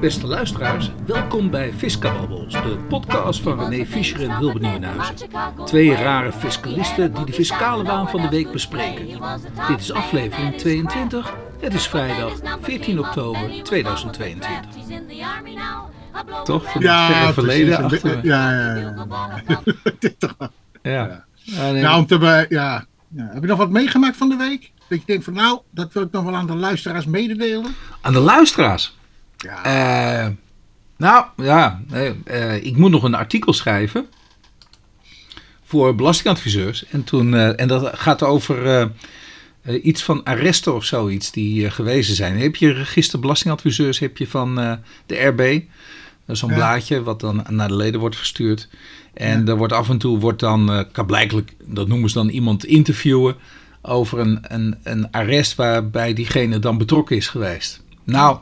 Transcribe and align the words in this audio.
Beste 0.00 0.26
luisteraars, 0.26 0.90
welkom 1.06 1.50
bij 1.50 1.72
Fiscababbels, 1.72 2.52
de 2.52 2.78
podcast 2.88 3.40
van 3.40 3.58
René 3.58 3.86
Fischer 3.86 4.30
en 4.30 4.38
Wilbert 4.38 4.62
Nieuwenhuizen. 4.62 5.14
Twee 5.64 5.94
rare 5.94 6.32
fiscalisten 6.32 7.14
die 7.14 7.24
de 7.24 7.32
fiscale 7.32 7.84
waan 7.84 8.08
van 8.08 8.20
de 8.20 8.28
week 8.28 8.52
bespreken. 8.52 9.20
Dit 9.68 9.80
is 9.80 9.92
aflevering 9.92 10.56
22. 10.56 11.34
Het 11.60 11.74
is 11.74 11.86
vrijdag 11.88 12.32
14 12.60 12.98
oktober 12.98 13.62
2022. 13.62 14.48
Toch? 16.44 16.62
Van 16.64 16.72
het 16.72 16.82
Ja, 16.82 17.32
verleden 17.32 17.84
achter. 17.84 18.26
Ja, 18.26 18.52
ja, 18.52 18.74
ja. 18.76 19.62
Dit 19.98 20.20
toch 20.20 20.34
wel. 20.38 20.50
Ja. 20.82 21.24
Ja, 21.34 21.70
Nou, 21.70 21.98
om 21.98 22.06
te 22.06 22.46
ja. 22.48 22.84
Heb 23.16 23.42
je 23.42 23.48
nog 23.48 23.58
wat 23.58 23.70
meegemaakt 23.70 24.16
van 24.16 24.28
de 24.28 24.36
week? 24.36 24.72
Dat 24.88 24.98
je 24.98 25.04
denkt 25.06 25.24
van 25.24 25.34
nou, 25.34 25.60
dat 25.70 25.92
wil 25.92 26.02
ik 26.02 26.10
nog 26.10 26.24
wel 26.24 26.36
aan 26.36 26.46
de 26.46 26.54
luisteraars 26.54 27.04
mededelen. 27.04 27.74
Aan 28.00 28.12
de 28.12 28.18
luisteraars. 28.18 28.98
Ja, 29.42 29.64
Eh, 30.24 30.28
nou, 30.96 31.24
ja. 31.36 31.80
nee, 31.88 32.14
eh, 32.24 32.64
ik 32.64 32.76
moet 32.76 32.90
nog 32.90 33.02
een 33.02 33.14
artikel 33.14 33.52
schrijven. 33.52 34.06
Voor 35.64 35.94
belastingadviseurs. 35.94 36.86
En, 36.86 37.04
toen, 37.04 37.34
eh, 37.34 37.60
en 37.60 37.68
dat 37.68 37.90
gaat 37.98 38.22
over 38.22 38.66
eh, 38.66 38.82
eh, 39.62 39.84
iets 39.84 40.02
van 40.02 40.24
arresten 40.24 40.74
of 40.74 40.84
zoiets 40.84 41.30
die 41.30 41.64
eh, 41.66 41.72
gewezen 41.72 42.14
zijn. 42.14 42.38
Heb 42.38 42.56
je 42.56 42.72
register 42.72 43.18
belastingadviseurs 43.20 43.98
heb 43.98 44.16
je 44.16 44.26
van 44.26 44.60
eh, 44.60 44.72
de 45.06 45.14
RB. 45.26 45.60
Zo'n 46.26 46.48
Ja. 46.50 46.54
blaadje 46.56 47.02
wat 47.02 47.20
dan 47.20 47.44
naar 47.48 47.68
de 47.68 47.76
leden 47.76 48.00
wordt 48.00 48.16
verstuurd. 48.16 48.68
En 49.14 49.48
er 49.48 49.56
wordt 49.56 49.72
af 49.72 49.88
en 49.88 49.98
toe 49.98 50.18
wordt 50.18 50.40
dan, 50.40 50.72
eh 50.72 50.80
kan 50.92 51.06
blijkelijk, 51.06 51.52
dat 51.64 51.88
noemen 51.88 52.08
ze 52.08 52.14
dan 52.18 52.28
iemand 52.28 52.64
interviewen 52.64 53.36
over 53.82 54.18
een, 54.18 54.38
een, 54.42 54.76
een 54.82 55.10
arrest 55.10 55.54
waarbij 55.54 56.12
diegene 56.14 56.58
dan 56.58 56.78
betrokken 56.78 57.16
is 57.16 57.28
geweest. 57.28 57.82
Nou, 58.04 58.38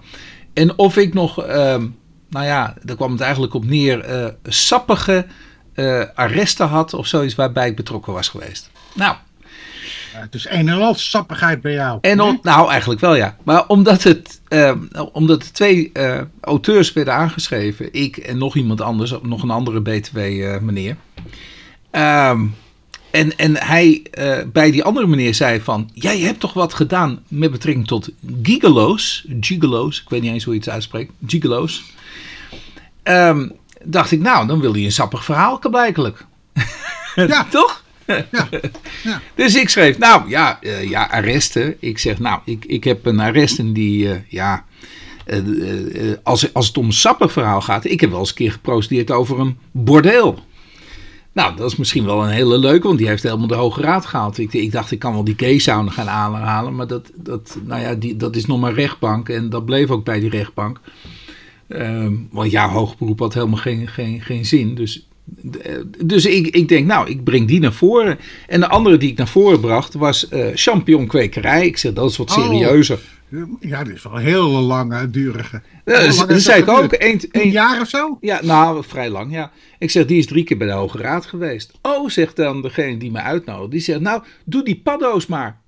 en 0.58 0.78
of 0.78 0.96
ik 0.96 1.14
nog, 1.14 1.44
ehm, 1.44 1.86
nou 2.28 2.46
ja, 2.46 2.74
daar 2.82 2.96
kwam 2.96 3.12
het 3.12 3.20
eigenlijk 3.20 3.54
op 3.54 3.64
neer, 3.64 4.00
eh, 4.00 4.26
sappige 4.44 5.26
eh, 5.74 6.04
arresten 6.14 6.66
had 6.66 6.94
of 6.94 7.06
zoiets 7.06 7.34
waarbij 7.34 7.68
ik 7.68 7.76
betrokken 7.76 8.12
was 8.12 8.28
geweest. 8.28 8.70
Nou, 8.94 9.16
het 10.12 10.34
is 10.34 10.46
een 10.48 10.68
en 10.68 10.80
al 10.80 10.94
sappigheid 10.94 11.60
bij 11.60 11.72
jou. 11.72 11.98
en 12.00 12.20
om, 12.20 12.38
nou, 12.42 12.70
eigenlijk 12.70 13.00
wel 13.00 13.14
ja. 13.14 13.36
Maar 13.44 13.66
omdat, 13.66 14.02
het, 14.02 14.40
eh, 14.48 14.74
omdat 15.12 15.42
er 15.42 15.52
twee 15.52 15.90
eh, 15.92 16.20
auteurs 16.40 16.92
werden 16.92 17.14
aangeschreven, 17.14 17.92
ik 17.92 18.16
en 18.16 18.38
nog 18.38 18.56
iemand 18.56 18.80
anders, 18.80 19.14
nog 19.22 19.42
een 19.42 19.50
andere 19.50 19.80
BTW-meneer. 19.80 20.96
Ehm, 21.90 22.46
en, 23.10 23.38
en 23.38 23.56
hij 23.56 24.02
eh, 24.10 24.38
bij 24.52 24.70
die 24.70 24.84
andere 24.84 25.06
meneer 25.06 25.34
zei 25.34 25.60
van, 25.60 25.90
jij 25.94 26.18
hebt 26.18 26.40
toch 26.40 26.52
wat 26.52 26.74
gedaan 26.74 27.22
met 27.28 27.50
betrekking 27.50 27.86
tot 27.86 28.10
gigolo's, 28.42 29.24
gigolo's, 29.40 30.00
ik 30.00 30.08
weet 30.08 30.22
niet 30.22 30.32
eens 30.32 30.44
hoe 30.44 30.52
je 30.52 30.60
het 30.60 30.68
uitspreekt, 30.68 31.12
gigolo's. 31.26 31.82
Ehm, 33.02 33.48
dacht 33.84 34.10
ik, 34.10 34.20
nou, 34.20 34.46
dan 34.46 34.60
wil 34.60 34.72
hij 34.72 34.84
een 34.84 34.92
sappig 34.92 35.24
verhaal, 35.24 35.60
blijkelijk. 35.70 36.26
Ja. 37.14 37.44
toch? 37.50 37.84
Ja. 38.06 38.26
Ja. 39.02 39.20
Dus 39.34 39.54
ik 39.54 39.68
schreef, 39.68 39.98
nou 39.98 40.28
ja, 40.28 40.60
eh, 40.60 40.88
ja, 40.88 41.08
arresten. 41.10 41.76
Ik 41.80 41.98
zeg, 41.98 42.18
nou, 42.18 42.40
ik, 42.44 42.64
ik 42.64 42.84
heb 42.84 43.06
een 43.06 43.20
arrest 43.20 43.58
en 43.58 43.72
die, 43.72 44.10
eh, 44.10 44.16
ja, 44.28 44.64
als, 46.22 46.54
als 46.54 46.66
het 46.66 46.78
om 46.78 46.86
een 46.86 46.92
sappig 46.92 47.32
verhaal 47.32 47.60
gaat. 47.60 47.84
Ik 47.84 48.00
heb 48.00 48.10
wel 48.10 48.18
eens 48.18 48.28
een 48.28 48.34
keer 48.34 48.52
geprocedeerd 48.52 49.10
over 49.10 49.40
een 49.40 49.58
bordeel. 49.70 50.46
Nou, 51.38 51.56
dat 51.56 51.70
is 51.70 51.76
misschien 51.76 52.04
wel 52.04 52.22
een 52.22 52.30
hele 52.30 52.58
leuke, 52.58 52.86
want 52.86 52.98
die 52.98 53.08
heeft 53.08 53.22
helemaal 53.22 53.46
de 53.46 53.54
Hoge 53.54 53.80
Raad 53.80 54.06
gehaald. 54.06 54.38
Ik, 54.38 54.52
ik 54.52 54.72
dacht, 54.72 54.90
ik 54.90 54.98
kan 54.98 55.12
wel 55.12 55.24
die 55.24 55.34
gay 55.36 55.58
sauna 55.58 55.90
gaan 55.90 56.08
aanhalen, 56.08 56.74
maar 56.74 56.86
dat, 56.86 57.10
dat, 57.14 57.58
nou 57.64 57.80
ja, 57.80 57.94
die, 57.94 58.16
dat 58.16 58.36
is 58.36 58.46
nog 58.46 58.60
maar 58.60 58.74
rechtbank. 58.74 59.28
En 59.28 59.50
dat 59.50 59.64
bleef 59.64 59.90
ook 59.90 60.04
bij 60.04 60.20
die 60.20 60.30
rechtbank. 60.30 60.80
Ehm, 61.68 62.12
want 62.30 62.50
ja, 62.50 62.68
hoog 62.68 62.98
beroep 62.98 63.18
had 63.18 63.34
helemaal 63.34 63.58
geen, 63.58 63.88
geen, 63.88 64.20
geen 64.20 64.46
zin. 64.46 64.74
Dus, 64.74 65.08
eh, 65.62 65.74
dus 66.04 66.26
ik, 66.26 66.46
ik 66.46 66.68
denk, 66.68 66.86
nou, 66.86 67.08
ik 67.10 67.24
breng 67.24 67.48
die 67.48 67.60
naar 67.60 67.72
voren. 67.72 68.18
En 68.46 68.60
de 68.60 68.68
andere 68.68 68.96
die 68.96 69.10
ik 69.10 69.16
naar 69.16 69.28
voren 69.28 69.60
bracht 69.60 69.94
was 69.94 70.28
eh 70.28 70.46
champignonkwekerij. 70.54 71.66
Ik 71.66 71.76
zeg, 71.76 71.92
dat 71.92 72.10
is 72.10 72.16
wat 72.16 72.36
Oh. 72.36 73.17
Ja, 73.60 73.84
dit 73.84 73.94
is 73.96 74.02
wel 74.02 74.12
een 74.12 74.24
heel 74.24 74.48
lange, 74.48 75.10
durige. 75.10 75.62
Ja, 75.84 75.98
Hoe 75.98 76.06
dat, 76.06 76.28
lang 76.28 76.40
zei 76.40 76.62
ik 76.62 76.68
ook. 76.68 76.92
Een 76.98 77.20
één, 77.30 77.50
jaar 77.50 77.80
of 77.80 77.88
zo? 77.88 78.18
ja, 78.20 78.40
nou, 78.42 78.84
vrij 78.84 79.10
lang, 79.10 79.32
ja. 79.32 79.50
Ik 79.78 79.90
zeg, 79.90 80.06
die 80.06 80.18
is 80.18 80.26
drie 80.26 80.44
keer 80.44 80.56
bij 80.56 80.66
de 80.66 80.72
Hoge 80.72 80.98
Raad 80.98 81.26
geweest. 81.26 81.72
Oh, 81.82 82.08
zegt 82.08 82.36
dan 82.36 82.62
degene 82.62 82.96
die 82.96 83.10
me 83.10 83.20
uitnodigt. 83.20 83.70
Die 83.70 83.80
zegt, 83.80 84.00
nou, 84.00 84.22
doe 84.44 84.64
die 84.64 84.80
paddo's 84.80 85.26
maar. 85.26 85.60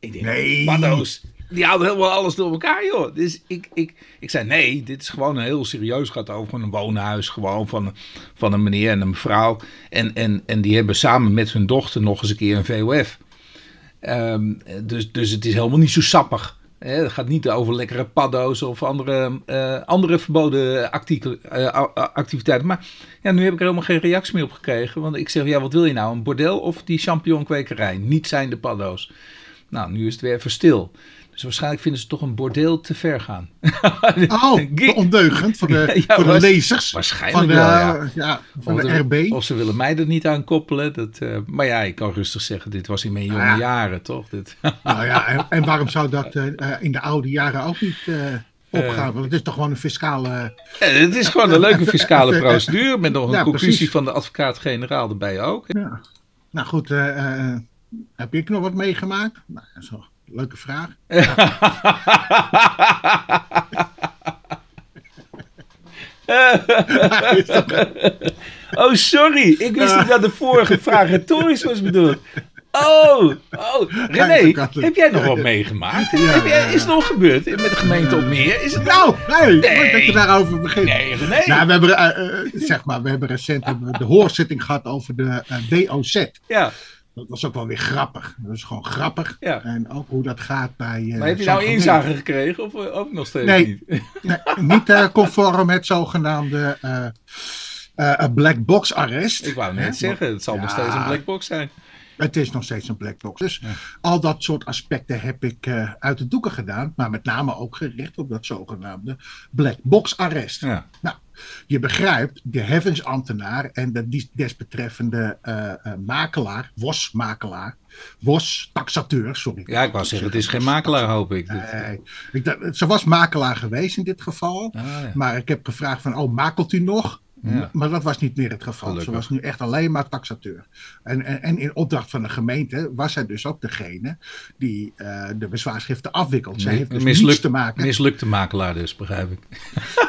Ik 0.00 0.12
denk, 0.12 0.24
Nee. 0.24 0.64
paddo's? 0.64 1.22
Die 1.50 1.64
houden 1.64 1.86
helemaal 1.88 2.10
alles 2.10 2.34
door 2.34 2.50
elkaar, 2.52 2.84
joh. 2.84 3.14
Dus 3.14 3.42
ik, 3.46 3.68
ik, 3.74 3.94
ik 4.20 4.30
zei, 4.30 4.46
nee, 4.46 4.82
dit 4.82 5.02
is 5.02 5.08
gewoon 5.08 5.36
een 5.36 5.44
heel 5.44 5.64
serieus. 5.64 6.08
Het 6.08 6.16
gaat 6.16 6.30
over 6.30 6.62
een 6.62 6.70
woonhuis, 6.70 7.28
gewoon 7.28 7.68
van, 7.68 7.94
van 8.34 8.52
een 8.52 8.62
meneer 8.62 8.90
en 8.90 9.00
een 9.00 9.08
mevrouw. 9.08 9.56
En, 9.90 10.14
en, 10.14 10.42
en 10.46 10.60
die 10.60 10.74
hebben 10.76 10.96
samen 10.96 11.34
met 11.34 11.52
hun 11.52 11.66
dochter 11.66 12.00
nog 12.00 12.22
eens 12.22 12.30
een 12.30 12.36
keer 12.36 12.56
een 12.56 12.64
VOF. 12.64 13.18
Ehm, 14.00 14.52
dus, 14.82 15.12
dus 15.12 15.30
het 15.30 15.44
is 15.44 15.54
helemaal 15.54 15.78
niet 15.78 15.90
zo 15.90 16.00
sappig. 16.00 16.60
Het 16.82 17.12
gaat 17.12 17.28
niet 17.28 17.48
over 17.48 17.74
lekkere 17.74 18.04
paddo's 18.04 18.62
of 18.62 18.82
andere, 18.82 19.40
eh, 19.46 19.82
andere 19.82 20.18
verboden 20.18 20.92
eh, 20.92 22.06
activiteiten. 22.14 22.66
Maar 22.66 22.86
ja, 23.22 23.32
nu 23.32 23.44
heb 23.44 23.52
ik 23.52 23.58
er 23.58 23.64
helemaal 23.64 23.86
geen 23.86 23.98
reactie 23.98 24.34
meer 24.34 24.44
op 24.44 24.52
gekregen. 24.52 25.00
Want 25.00 25.16
ik 25.16 25.28
zeg, 25.28 25.44
ja, 25.44 25.60
wat 25.60 25.72
wil 25.72 25.84
je 25.84 25.92
nou? 25.92 26.12
Een 26.12 26.22
bordel 26.22 26.60
of 26.60 26.82
die 26.82 26.98
champignonkwekerij? 26.98 27.96
Niet 27.96 28.26
zijn 28.26 28.50
de 28.50 28.56
paddo's. 28.56 29.12
Nou, 29.68 29.92
nu 29.92 30.06
is 30.06 30.12
het 30.12 30.22
weer 30.22 30.34
even 30.34 30.50
stil. 30.50 30.90
Dus 31.32 31.42
waarschijnlijk 31.42 31.82
vinden 31.82 32.00
ze 32.00 32.06
toch 32.06 32.20
een 32.22 32.34
bordeel 32.34 32.80
te 32.80 32.94
ver 32.94 33.20
gaan. 33.20 33.48
Oh, 34.28 34.60
ondeugend 34.94 35.56
voor 35.56 35.68
de, 35.68 35.92
Ja, 36.06 36.14
voor 36.14 36.24
de 36.24 36.40
lezers. 36.40 36.90
waarschijnlijk 36.92 37.38
van 37.38 37.46
de, 37.46 37.54
wel, 37.54 37.64
ja. 37.66 38.10
ja, 38.14 38.40
van 38.60 38.74
Of 38.74 38.80
de 38.80 38.98
RB. 38.98 39.32
Of 39.32 39.44
ze 39.44 39.54
willen 39.54 39.76
mij 39.76 39.96
er 39.96 40.06
niet 40.06 40.26
aan 40.26 40.44
koppelen. 40.44 40.92
Dat, 40.92 41.18
eh, 41.18 41.36
maar 41.46 41.66
ja, 41.66 41.80
ik 41.80 41.94
kan 41.94 42.12
rustig 42.12 42.40
zeggen, 42.42 42.70
dit 42.70 42.86
was 42.86 43.04
in 43.04 43.12
mijn 43.12 43.24
jonge 43.24 43.38
Ja. 43.38 43.56
jaren, 43.58 44.02
toch? 44.02 44.28
Dit. 44.28 44.56
Nou 44.82 45.04
ja, 45.04 45.26
en, 45.26 45.46
en 45.48 45.64
waarom 45.64 45.88
zou 45.88 46.08
dat 46.08 46.34
eh, 46.34 46.46
eh, 46.46 46.82
in 46.82 46.92
de 46.92 47.00
oude 47.00 47.28
jaren 47.28 47.62
ook 47.62 47.80
niet 47.80 47.98
eh, 48.06 48.14
opgaan? 48.70 49.12
Want 49.12 49.24
het 49.24 49.34
is 49.34 49.42
toch 49.42 49.54
gewoon 49.54 49.70
een 49.70 49.76
fiscale... 49.76 50.54
Het 50.78 51.14
is 51.16 51.28
gewoon 51.28 51.52
een 51.52 51.60
leuke 51.60 51.86
fiscale 51.86 52.38
procedure. 52.38 52.98
Met 52.98 53.12
nog 53.12 53.32
een 53.32 53.42
conclusie 53.42 53.68
precies. 53.68 53.90
van 53.90 54.04
de 54.04 54.12
advocaat-generaal 54.12 55.08
erbij 55.08 55.40
ook. 55.42 55.64
Ja. 55.66 56.00
Nou 56.50 56.66
goed, 56.66 56.90
eh, 56.90 57.48
eh, 57.50 57.56
heb 58.16 58.34
ik 58.34 58.48
nog 58.48 58.60
wat 58.60 58.74
meegemaakt? 58.74 59.38
Nou, 59.46 59.66
een 59.74 59.82
leuke 60.32 60.56
vraag. 60.56 60.88
Oh, 68.74 68.94
sorry. 68.94 69.54
Ik 69.58 69.74
wist 69.74 69.96
niet 69.96 70.08
dat 70.08 70.22
de 70.22 70.30
vorige 70.30 70.78
vraag 70.78 71.08
retorisch 71.08 71.64
was 71.64 71.82
bedoeld. 71.82 72.18
Oh, 72.72 73.34
oh. 73.50 73.92
René, 74.10 74.52
heb 74.80 74.94
jij 74.94 75.08
nog 75.10 75.24
wat 75.24 75.38
meegemaakt? 75.38 76.10
Ja, 76.10 76.18
heb 76.18 76.46
jij, 76.46 76.58
ja, 76.58 76.66
is 76.66 76.80
het 76.80 76.86
nog 76.86 77.06
gebeurd 77.06 77.44
met 77.44 77.58
de 77.58 77.76
gemeente 77.76 78.16
op 78.16 78.22
meer? 78.22 78.62
Is 78.62 78.74
het 78.74 78.84
Nou, 78.84 79.14
nee, 79.28 79.58
Nee. 79.60 79.92
dat 79.92 80.04
je 80.04 80.12
daarover 80.12 80.60
begint. 80.60 80.86
Nee, 80.86 81.16
René. 81.16 81.42
Nou, 81.46 81.66
we 81.66 81.72
hebben, 81.72 81.96
eh, 81.96 82.38
eh, 82.40 82.50
zeg 82.54 82.84
maar, 82.84 83.02
we 83.02 83.08
hebben 83.08 83.28
recent 83.28 83.64
de 83.98 84.04
hoorzitting 84.04 84.64
gehad 84.64 84.84
over 84.84 85.16
de 85.16 85.42
eh, 85.46 85.88
WOZ. 85.88 86.26
Ja, 86.48 86.72
Dat 87.14 87.24
was 87.28 87.44
ook 87.44 87.54
wel 87.54 87.66
weer 87.66 87.76
grappig. 87.78 88.34
Dat 88.38 88.54
is 88.56 88.64
gewoon 88.64 88.84
grappig. 88.84 89.36
Ja. 89.40 89.62
En 89.62 89.90
ook 89.90 90.08
hoe 90.08 90.22
dat 90.22 90.40
gaat 90.40 90.76
bij. 90.76 91.08
eh, 91.12 91.18
maar 91.18 91.28
heb 91.28 91.38
je 91.38 91.44
nou 91.44 91.64
inzage 91.64 92.14
gekregen 92.14 92.64
of 92.64 92.74
eh, 92.74 92.96
ook 92.96 93.12
nog 93.12 93.26
steeds 93.26 93.46
Nee. 93.46 93.66
niet? 93.66 94.02
Nee, 94.22 94.36
niet 94.56 94.88
eh, 94.88 95.08
conform 95.12 95.70
het 95.70 95.86
zogenaamde 95.86 96.78
black 98.34 98.64
box 98.64 98.94
arrest. 98.94 99.46
Ik 99.46 99.54
wou 99.54 99.74
net 99.74 99.84
Hè? 99.84 99.92
zeggen, 99.92 100.26
het 100.32 100.42
zal 100.42 100.56
nog 100.56 100.70
steeds 100.70 100.94
een 100.94 101.04
black 101.04 101.24
box 101.24 101.46
zijn. 101.46 101.70
Het 102.16 102.36
is 102.36 102.50
nog 102.50 102.64
steeds 102.64 102.88
een 102.88 102.96
black 102.96 103.18
box. 103.18 103.40
Dus 103.40 103.62
al 104.00 104.20
dat 104.20 104.42
soort 104.42 104.64
aspecten 104.64 105.20
heb 105.20 105.44
ik 105.44 105.66
eh, 105.66 105.92
uit 105.98 106.18
de 106.18 106.28
doeken 106.28 106.50
gedaan. 106.50 106.92
Maar 106.96 107.10
met 107.10 107.24
name 107.24 107.56
ook 107.56 107.76
gericht 107.76 108.18
op 108.18 108.28
dat 108.28 108.46
zogenaamde 108.46 109.16
black 109.50 109.76
box 109.82 110.16
arrest. 110.16 110.60
Ja. 110.60 110.86
Nou, 111.00 111.16
je 111.66 111.78
begrijpt, 111.78 112.40
de 112.44 112.60
heffensambtenaar 112.60 113.64
en 113.64 113.92
de 113.92 114.28
desbetreffende 114.32 115.38
eh, 115.42 115.72
makelaar, 116.06 116.72
WOS-makelaar, 116.74 117.76
WOS-taxateur, 118.20 119.36
sorry. 119.36 119.62
Ja, 119.66 119.82
ik 119.82 119.92
wou 119.92 120.04
zeggen, 120.04 120.28
het 120.28 120.36
is 120.36 120.46
geen 120.46 120.64
makelaar, 120.64 121.08
hoop 121.08 121.32
ik. 121.32 121.48
Nee, 121.48 122.00
ik 122.32 122.44
dacht, 122.44 122.76
ze 122.76 122.86
was 122.86 123.04
makelaar 123.04 123.56
geweest 123.56 123.96
in 123.96 124.04
dit 124.04 124.22
geval. 124.22 124.72
Ah, 124.74 124.84
ja. 124.84 125.10
Maar 125.14 125.36
ik 125.36 125.48
heb 125.48 125.66
gevraagd 125.66 126.02
van, 126.02 126.16
oh, 126.16 126.32
makelt 126.32 126.72
u 126.72 126.80
nog? 126.80 127.20
Ja. 127.42 127.70
Maar 127.72 127.90
dat 127.90 128.02
was 128.02 128.18
niet 128.18 128.36
meer 128.36 128.50
het 128.50 128.62
geval. 128.62 128.88
Gelukkig. 128.88 129.04
Ze 129.04 129.18
was 129.20 129.30
nu 129.30 129.38
echt 129.38 129.60
alleen 129.60 129.90
maar 129.90 130.08
taxateur. 130.08 130.66
En, 131.02 131.24
en, 131.24 131.42
en 131.42 131.58
in 131.58 131.76
opdracht 131.76 132.10
van 132.10 132.22
de 132.22 132.28
gemeente 132.28 132.90
was 132.94 133.12
zij 133.12 133.26
dus 133.26 133.46
ook 133.46 133.60
degene 133.60 134.16
die 134.56 134.92
eh, 134.96 135.28
de 135.36 135.48
bezwaarschriften 135.48 136.10
afwikkelt. 136.10 136.62
Zij 136.62 136.74
heeft 136.74 136.90
dus 136.90 137.20
niets 137.20 137.40
te 137.40 137.48
maken. 137.50 137.86
Mislukte 137.86 138.26
makelaar 138.26 138.74
dus, 138.74 138.96
begrijp 138.96 139.30
ik. 139.30 139.38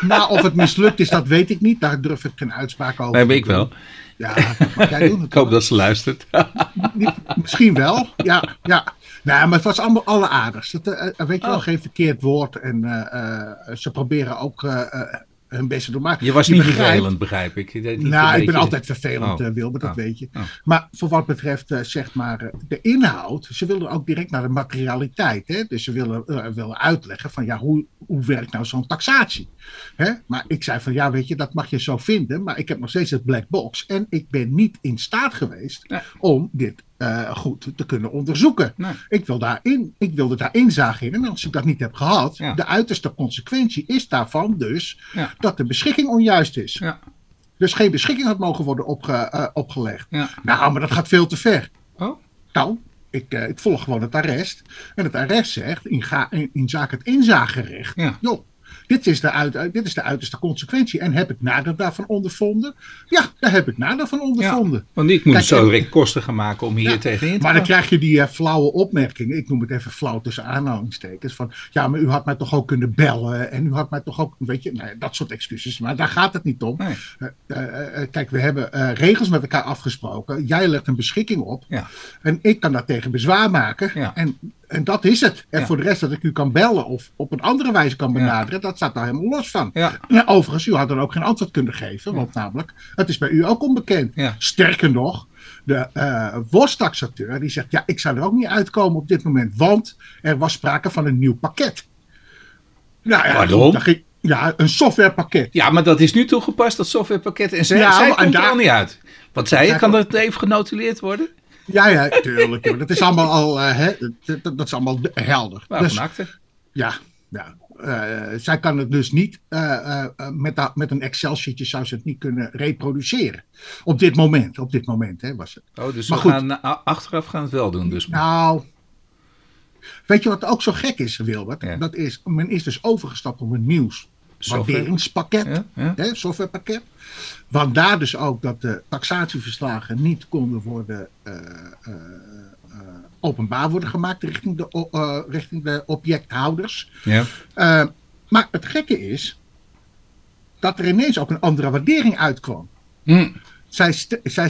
Nou, 0.01 0.29
of 0.29 0.41
het 0.41 0.53
mislukt 0.55 0.99
is, 0.99 1.09
dat 1.09 1.27
weet 1.27 1.49
ik 1.49 1.61
niet. 1.61 1.81
Daar 1.81 2.01
durf 2.01 2.23
ik 2.23 2.31
geen 2.35 2.53
uitspraak 2.53 2.99
over 2.99 3.13
Nee, 3.13 3.25
te 3.25 3.33
ik 3.33 3.45
wel. 3.45 3.69
Ja, 4.17 4.33
dat 4.57 4.75
mag 4.75 4.89
jij 4.89 5.07
doen. 5.09 5.23
Ik 5.33 5.33
hoop 5.33 5.49
dat 5.49 5.63
ze 5.63 5.75
luistert. 5.75 6.27
Misschien 7.35 7.73
wel, 7.73 8.09
ja. 8.17 8.43
ja. 8.63 8.93
Nee, 9.23 9.45
maar 9.45 9.51
het 9.51 9.63
was 9.63 9.79
allemaal 9.79 10.03
alleraardigst. 10.03 10.71
Het, 10.71 10.87
eh, 10.87 11.07
eh, 11.17 11.27
weet 11.27 11.41
je 11.41 11.47
wel, 11.47 11.55
Oh. 11.55 11.61
geen 11.61 11.81
verkeerd 11.81 12.21
woord. 12.21 12.55
En 12.55 12.81
ze 13.73 13.91
proberen 13.91 14.39
ook 14.39 14.63
hun 15.55 15.67
best 15.67 15.85
te 15.85 15.91
doen. 15.91 16.01
Maar 16.01 16.23
Je 16.23 16.31
was 16.31 16.47
je 16.47 16.53
niet 16.53 16.61
begrijpt- 16.61 16.87
vervelend, 16.89 17.17
begrijp 17.19 17.57
ik. 17.57 17.73
Niet 17.73 18.01
Nou, 18.01 18.39
ik 18.39 18.45
ben 18.45 18.55
altijd 18.55 18.85
vervelend, 18.85 19.39
Oh. 19.39 19.45
eh, 19.47 19.53
Wilbert, 19.53 19.81
dat 19.83 19.91
Oh. 19.91 19.97
weet 19.97 20.19
je. 20.19 20.29
Oh. 20.33 20.41
Maar 20.63 20.87
voor 20.91 21.09
wat 21.09 21.25
betreft, 21.25 21.71
eh, 21.71 21.79
zeg 21.81 22.13
maar, 22.13 22.41
eh, 22.41 22.53
de 22.67 22.79
inhoud, 22.81 23.47
ze 23.51 23.65
wilden 23.65 23.89
ook 23.89 24.05
direct 24.05 24.31
naar 24.31 24.41
de 24.41 24.49
materialiteit. 24.49 25.47
Hè? 25.47 25.63
Dus 25.67 25.83
ze 25.83 25.91
willen, 25.91 26.23
willen 26.55 26.79
uitleggen 26.79 27.29
van, 27.29 27.45
ja, 27.45 27.57
hoe, 27.57 27.85
hoe 28.05 28.25
werkt 28.25 28.51
nou 28.51 28.65
zo'n 28.65 28.87
taxatie? 28.87 29.49
Hè? 29.95 30.11
Maar 30.27 30.43
ik 30.47 30.63
zei 30.63 30.79
van, 30.79 30.93
ja, 30.93 31.11
weet 31.11 31.27
je, 31.27 31.35
dat 31.35 31.53
mag 31.53 31.69
je 31.69 31.79
zo 31.79 31.97
vinden, 31.97 32.43
maar 32.43 32.57
ik 32.59 32.67
heb 32.67 32.79
nog 32.79 32.89
steeds 32.89 33.11
het 33.11 33.25
black 33.25 33.45
box. 33.49 33.85
En 33.85 34.05
ik 34.09 34.29
ben 34.29 34.55
niet 34.55 34.77
in 34.81 34.97
staat 34.97 35.33
geweest 35.33 35.93
om 36.19 36.49
dit 36.51 36.83
eh, 37.03 37.35
goed 37.35 37.67
te 37.75 37.85
kunnen 37.85 38.11
onderzoeken. 38.11 38.73
Nee. 38.75 38.93
Ik, 39.09 39.25
wil 39.25 39.39
daarin, 39.39 39.95
ik 39.97 40.13
wilde 40.15 40.35
daar 40.35 40.49
inzage 40.55 41.05
in. 41.05 41.13
En 41.13 41.25
als 41.29 41.45
ik 41.45 41.51
dat 41.51 41.65
niet 41.65 41.79
heb 41.79 41.93
gehad, 41.93 42.37
Ja. 42.37 42.53
de 42.53 42.65
uiterste 42.65 43.13
consequentie 43.15 43.83
is 43.87 44.07
daarvan 44.07 44.55
dus 44.57 44.99
Ja. 45.13 45.33
dat 45.37 45.57
de 45.57 45.65
beschikking 45.65 46.07
onjuist 46.07 46.57
is. 46.57 46.73
Ja. 46.73 46.99
Dus 47.57 47.73
geen 47.73 47.91
beschikking 47.91 48.27
had 48.27 48.39
mogen 48.39 48.65
worden 48.65 48.85
opge, 48.85 49.11
eh, 49.13 49.47
opgelegd. 49.53 50.07
Ja. 50.09 50.29
Nou, 50.43 50.71
maar 50.71 50.81
dat 50.81 50.91
gaat 50.91 51.07
veel 51.07 51.27
te 51.27 51.37
ver. 51.37 51.69
Oh. 51.97 52.17
Nou, 52.53 52.77
ik, 53.09 53.33
eh, 53.33 53.47
ik 53.49 53.59
volg 53.59 53.83
gewoon 53.83 54.01
het 54.01 54.15
arrest. 54.15 54.61
En 54.95 55.03
het 55.03 55.15
arrest 55.15 55.51
zegt 55.51 55.85
in, 55.87 56.03
ga, 56.03 56.27
in, 56.31 56.49
in 56.53 56.69
zaken 56.69 56.97
het 56.97 57.07
inzagerecht. 57.07 57.95
Ja. 57.95 58.17
Joh, 58.21 58.45
dit 58.87 59.07
is, 59.07 59.19
de 59.19 59.31
uit, 59.31 59.73
dit 59.73 59.85
is 59.85 59.93
de 59.93 60.01
uiterste 60.01 60.39
consequentie. 60.39 60.99
En 60.99 61.13
heb 61.13 61.29
ik 61.29 61.37
nader 61.39 61.75
daarvan 61.75 62.07
ondervonden? 62.07 62.75
Ja, 63.07 63.29
daar 63.39 63.51
heb 63.51 63.67
ik 63.67 63.77
nader 63.77 64.07
van 64.07 64.21
ondervonden. 64.21 64.85
Want 64.93 65.09
ik 65.09 65.25
moet 65.25 65.33
Kijk, 65.33 65.45
zo 65.45 65.63
direct 65.63 65.89
kosten 65.89 66.23
gaan 66.23 66.35
maken 66.35 66.67
om 66.67 66.75
hier 66.75 66.89
Ja, 66.89 66.97
tegenin 66.97 67.37
te 67.37 67.43
Maar 67.43 67.53
dan 67.53 67.63
krijg 67.63 67.89
je 67.89 67.97
die 67.97 68.21
eh, 68.21 68.27
flauwe 68.27 68.71
opmerkingen. 68.71 69.37
Ik 69.37 69.49
noem 69.49 69.61
het 69.61 69.71
even 69.71 69.91
flauw 69.91 70.21
tussen 70.21 70.45
aanhalingstekens. 70.45 71.35
Van 71.35 71.51
ja, 71.71 71.87
maar 71.87 71.99
u 71.99 72.09
had 72.09 72.25
mij 72.25 72.35
toch 72.35 72.53
ook 72.53 72.67
kunnen 72.67 72.93
bellen. 72.93 73.51
En 73.51 73.65
u 73.65 73.73
had 73.73 73.89
mij 73.89 74.01
toch 74.01 74.19
ook. 74.19 74.35
Weet 74.37 74.63
je, 74.63 74.71
nou, 74.71 74.87
ja, 74.87 74.95
dat 74.99 75.15
soort 75.15 75.31
excuses. 75.31 75.79
Maar 75.79 75.95
daar 75.95 76.07
gaat 76.07 76.33
het 76.33 76.43
niet 76.43 76.61
om. 76.61 76.75
Nee. 76.77 76.95
Eh, 77.47 78.01
eh, 78.01 78.07
kijk, 78.11 78.29
we 78.29 78.39
hebben 78.39 78.93
regels 78.93 79.29
met 79.29 79.41
elkaar 79.41 79.61
afgesproken. 79.61 80.45
Jij 80.45 80.67
legt 80.67 80.87
een 80.87 80.95
beschikking 80.95 81.41
op. 81.41 81.63
Ja. 81.67 81.87
En 82.21 82.39
ik 82.41 82.59
kan 82.59 82.71
daar 82.71 82.85
tegen 82.85 83.11
bezwaar 83.11 83.51
maken. 83.51 83.91
Ja. 83.93 84.15
En, 84.15 84.37
en 84.73 84.83
dat 84.83 85.05
is 85.05 85.21
het. 85.21 85.45
En 85.49 85.59
Ja. 85.59 85.65
voor 85.65 85.77
de 85.77 85.83
rest 85.83 86.01
dat 86.01 86.11
ik 86.11 86.23
u 86.23 86.31
kan 86.31 86.51
bellen 86.51 86.85
of 86.85 87.11
op 87.15 87.31
een 87.31 87.41
andere 87.41 87.71
wijze 87.71 87.95
kan 87.95 88.13
benaderen, 88.13 88.61
dat 88.61 88.75
staat 88.75 88.93
daar 88.93 89.05
helemaal 89.05 89.29
los 89.29 89.49
van. 89.51 89.69
Ja. 89.73 89.99
Overigens, 90.25 90.65
u 90.65 90.73
had 90.75 90.87
dan 90.87 90.99
ook 90.99 91.11
geen 91.11 91.23
antwoord 91.23 91.51
kunnen 91.51 91.73
geven, 91.73 92.13
want 92.13 92.33
namelijk, 92.33 92.73
het 92.95 93.09
is 93.09 93.17
bij 93.17 93.29
u 93.29 93.45
ook 93.45 93.61
onbekend. 93.63 94.13
Sterker 94.37 94.91
nog, 94.91 95.27
de 95.63 95.87
worsttaxateur 96.49 97.39
die 97.39 97.49
zegt, 97.49 97.67
ja, 97.69 97.83
ik 97.85 97.99
zou 97.99 98.17
er 98.17 98.23
ook 98.23 98.33
niet 98.33 98.45
uitkomen 98.45 98.99
op 99.01 99.07
dit 99.07 99.23
moment, 99.23 99.53
want 99.57 99.97
er 100.21 100.37
was 100.37 100.53
sprake 100.53 100.89
van 100.89 101.05
een 101.05 101.19
nieuw 101.19 101.35
pakket. 101.35 101.85
Nou 103.01 103.27
ja, 103.27 103.79
ging- 103.79 104.03
ja, 104.21 104.53
een 104.57 104.69
softwarepakket. 104.69 105.49
Ja, 105.51 105.69
maar 105.69 105.83
dat 105.83 105.99
is 105.99 106.13
nu 106.13 106.25
toegepast, 106.25 106.77
dat 106.77 106.87
softwarepakket. 106.87 107.53
En 107.53 107.65
zij, 107.65 107.91
zij 107.91 108.07
komt 108.07 108.19
er 108.19 108.31
daar- 108.31 108.49
al 108.49 108.55
niet 108.55 108.67
uit. 108.67 108.99
Wat 109.33 109.47
zei 109.47 109.67
je? 109.67 109.75
Kan 109.75 109.91
dat 109.91 110.13
even 110.13 110.39
genotuleerd 110.39 110.99
worden? 110.99 111.27
Ja, 111.65 111.87
ja, 111.87 112.09
tuurlijk. 112.21 112.65
joh. 112.65 112.79
Dat 112.79 112.89
is 112.89 113.01
allemaal 113.01 113.31
al, 113.31 113.59
eh, 113.59 113.75
hè, 113.75 113.91
dat, 114.55 114.65
is 114.65 114.73
allemaal 114.73 114.99
helder. 115.13 115.65
Waarvan 115.67 116.09
Dus? 116.15 116.39
Ja, 116.71 116.93
ja. 117.29 117.55
Eh, 117.77 118.21
zij 118.37 118.59
kan 118.59 118.77
het 118.77 118.91
dus 118.91 119.11
niet, 119.11 119.39
eh, 119.47 120.05
met, 120.31 120.55
dat- 120.55 120.75
met 120.75 120.91
een 120.91 121.01
Excel-sheetje 121.01 121.65
zou 121.65 121.85
ze 121.85 121.95
het 121.95 122.05
niet 122.05 122.19
kunnen 122.19 122.49
reproduceren. 122.51 123.43
Op 123.83 123.99
dit 123.99 124.15
moment, 124.15 124.59
op 124.59 124.71
dit 124.71 124.85
moment 124.85 125.21
hè, 125.21 125.35
was 125.35 125.53
het. 125.55 125.63
Oh, 125.85 125.93
dus 125.93 126.09
Maar 126.09 126.17
we 126.17 126.23
goed. 126.23 126.31
gaan 126.33 126.61
achteraf 126.83 127.25
gaan 127.25 127.41
het 127.41 127.51
wel 127.51 127.71
doen. 127.71 127.89
Dus. 127.89 128.07
Nou, 128.07 128.61
weet 130.05 130.23
je 130.23 130.29
wat 130.29 130.45
ook 130.45 130.61
zo 130.61 130.71
gek 130.71 130.97
is, 130.99 131.17
Wilbert? 131.17 131.61
Ja. 131.61 131.75
Dat 131.77 131.95
is, 131.95 132.21
men 132.25 132.49
is 132.49 132.63
dus 132.63 132.83
overgestapt 132.83 133.41
op 133.41 133.51
een 133.51 133.65
nieuws. 133.65 134.09
Waarderingspakket, 134.47 135.45
Ja, 135.45 135.65
ja. 135.75 135.93
hè, 135.95 136.15
softwarepakket. 136.15 136.81
Vandaar 137.51 137.99
dus 137.99 138.15
ook 138.15 138.41
dat 138.41 138.61
de 138.61 138.81
taxatieverslagen 138.89 140.01
niet 140.01 140.27
konden 140.29 140.61
worden 140.61 141.07
eh, 141.23 141.33
eh, 141.35 141.41
eh, 141.83 142.77
openbaar 143.19 143.69
worden 143.69 143.89
gemaakt 143.89 144.23
richting 144.23 144.57
de, 144.57 145.25
richting 145.29 145.63
de 145.63 145.83
objecthouders. 145.85 146.91
Ja. 147.03 147.25
Maar 148.29 148.47
het 148.51 148.65
gekke 148.65 149.07
is 149.07 149.39
dat 150.59 150.79
er 150.79 150.87
ineens 150.87 151.19
ook 151.19 151.29
een 151.29 151.39
andere 151.39 151.69
waardering 151.69 152.17
uitkwam. 152.17 152.69
Hm. 153.03 153.29
Zij, 153.67 153.91
st- 153.91 154.19
zij 154.23 154.49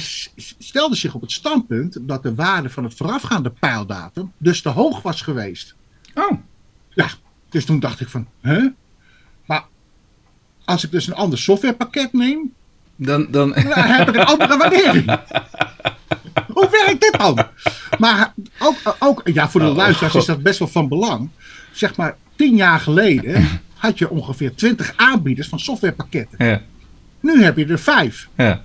stelde 0.59 0.95
zich 0.95 1.13
op 1.13 1.21
het 1.21 1.31
standpunt 1.31 1.97
dat 2.01 2.23
de 2.23 2.35
waarde 2.35 2.69
van 2.69 2.83
het 2.83 2.93
voorafgaande 2.93 3.49
pijldatum 3.49 4.31
dus 4.37 4.61
te 4.61 4.69
hoog 4.69 5.01
was 5.01 5.21
geweest. 5.21 5.75
Oh, 6.13 6.31
Ja, 6.89 7.07
dus 7.49 7.65
toen 7.65 7.79
dacht 7.79 7.99
ik 7.99 8.09
van, 8.09 8.27
hè? 8.41 8.59
Maar 8.59 8.71
als 10.73 10.83
ik 10.83 10.91
dus 10.91 11.07
een 11.07 11.13
ander 11.15 11.39
softwarepakket 11.39 12.13
neem, 12.13 12.53
dan, 12.95 13.27
dan, 13.29 13.49
dan 13.53 13.63
heb 13.73 14.07
ik 14.09 14.15
een 14.15 14.25
andere 14.25 14.57
waardering. 14.57 15.05
Hoe 16.53 16.69
werkt 16.71 17.01
dit 17.01 17.15
dan? 17.17 17.45
Maar 17.99 18.33
ook, 18.59 18.95
ook 18.99 19.21
ja, 19.23 19.49
voor 19.49 19.61
de 19.61 19.67
Oh, 19.67 19.75
luisteraars 19.75 20.15
is 20.15 20.25
dat 20.25 20.43
best 20.43 20.59
wel 20.59 20.67
van 20.67 20.87
belang. 20.87 21.29
Zeg 21.71 21.95
maar, 21.95 22.15
tien 22.35 22.55
jaar 22.55 22.79
geleden 22.79 23.61
had 23.77 23.97
je 23.97 24.09
ongeveer 24.09 24.55
twintig 24.55 24.93
aanbieders 24.95 25.47
van 25.47 25.59
softwarepakketten. 25.59 26.45
ja, 26.45 26.61
Nu 27.19 27.43
heb 27.43 27.57
je 27.57 27.65
er 27.65 27.79
vijf. 27.79 28.27
ja. 28.37 28.61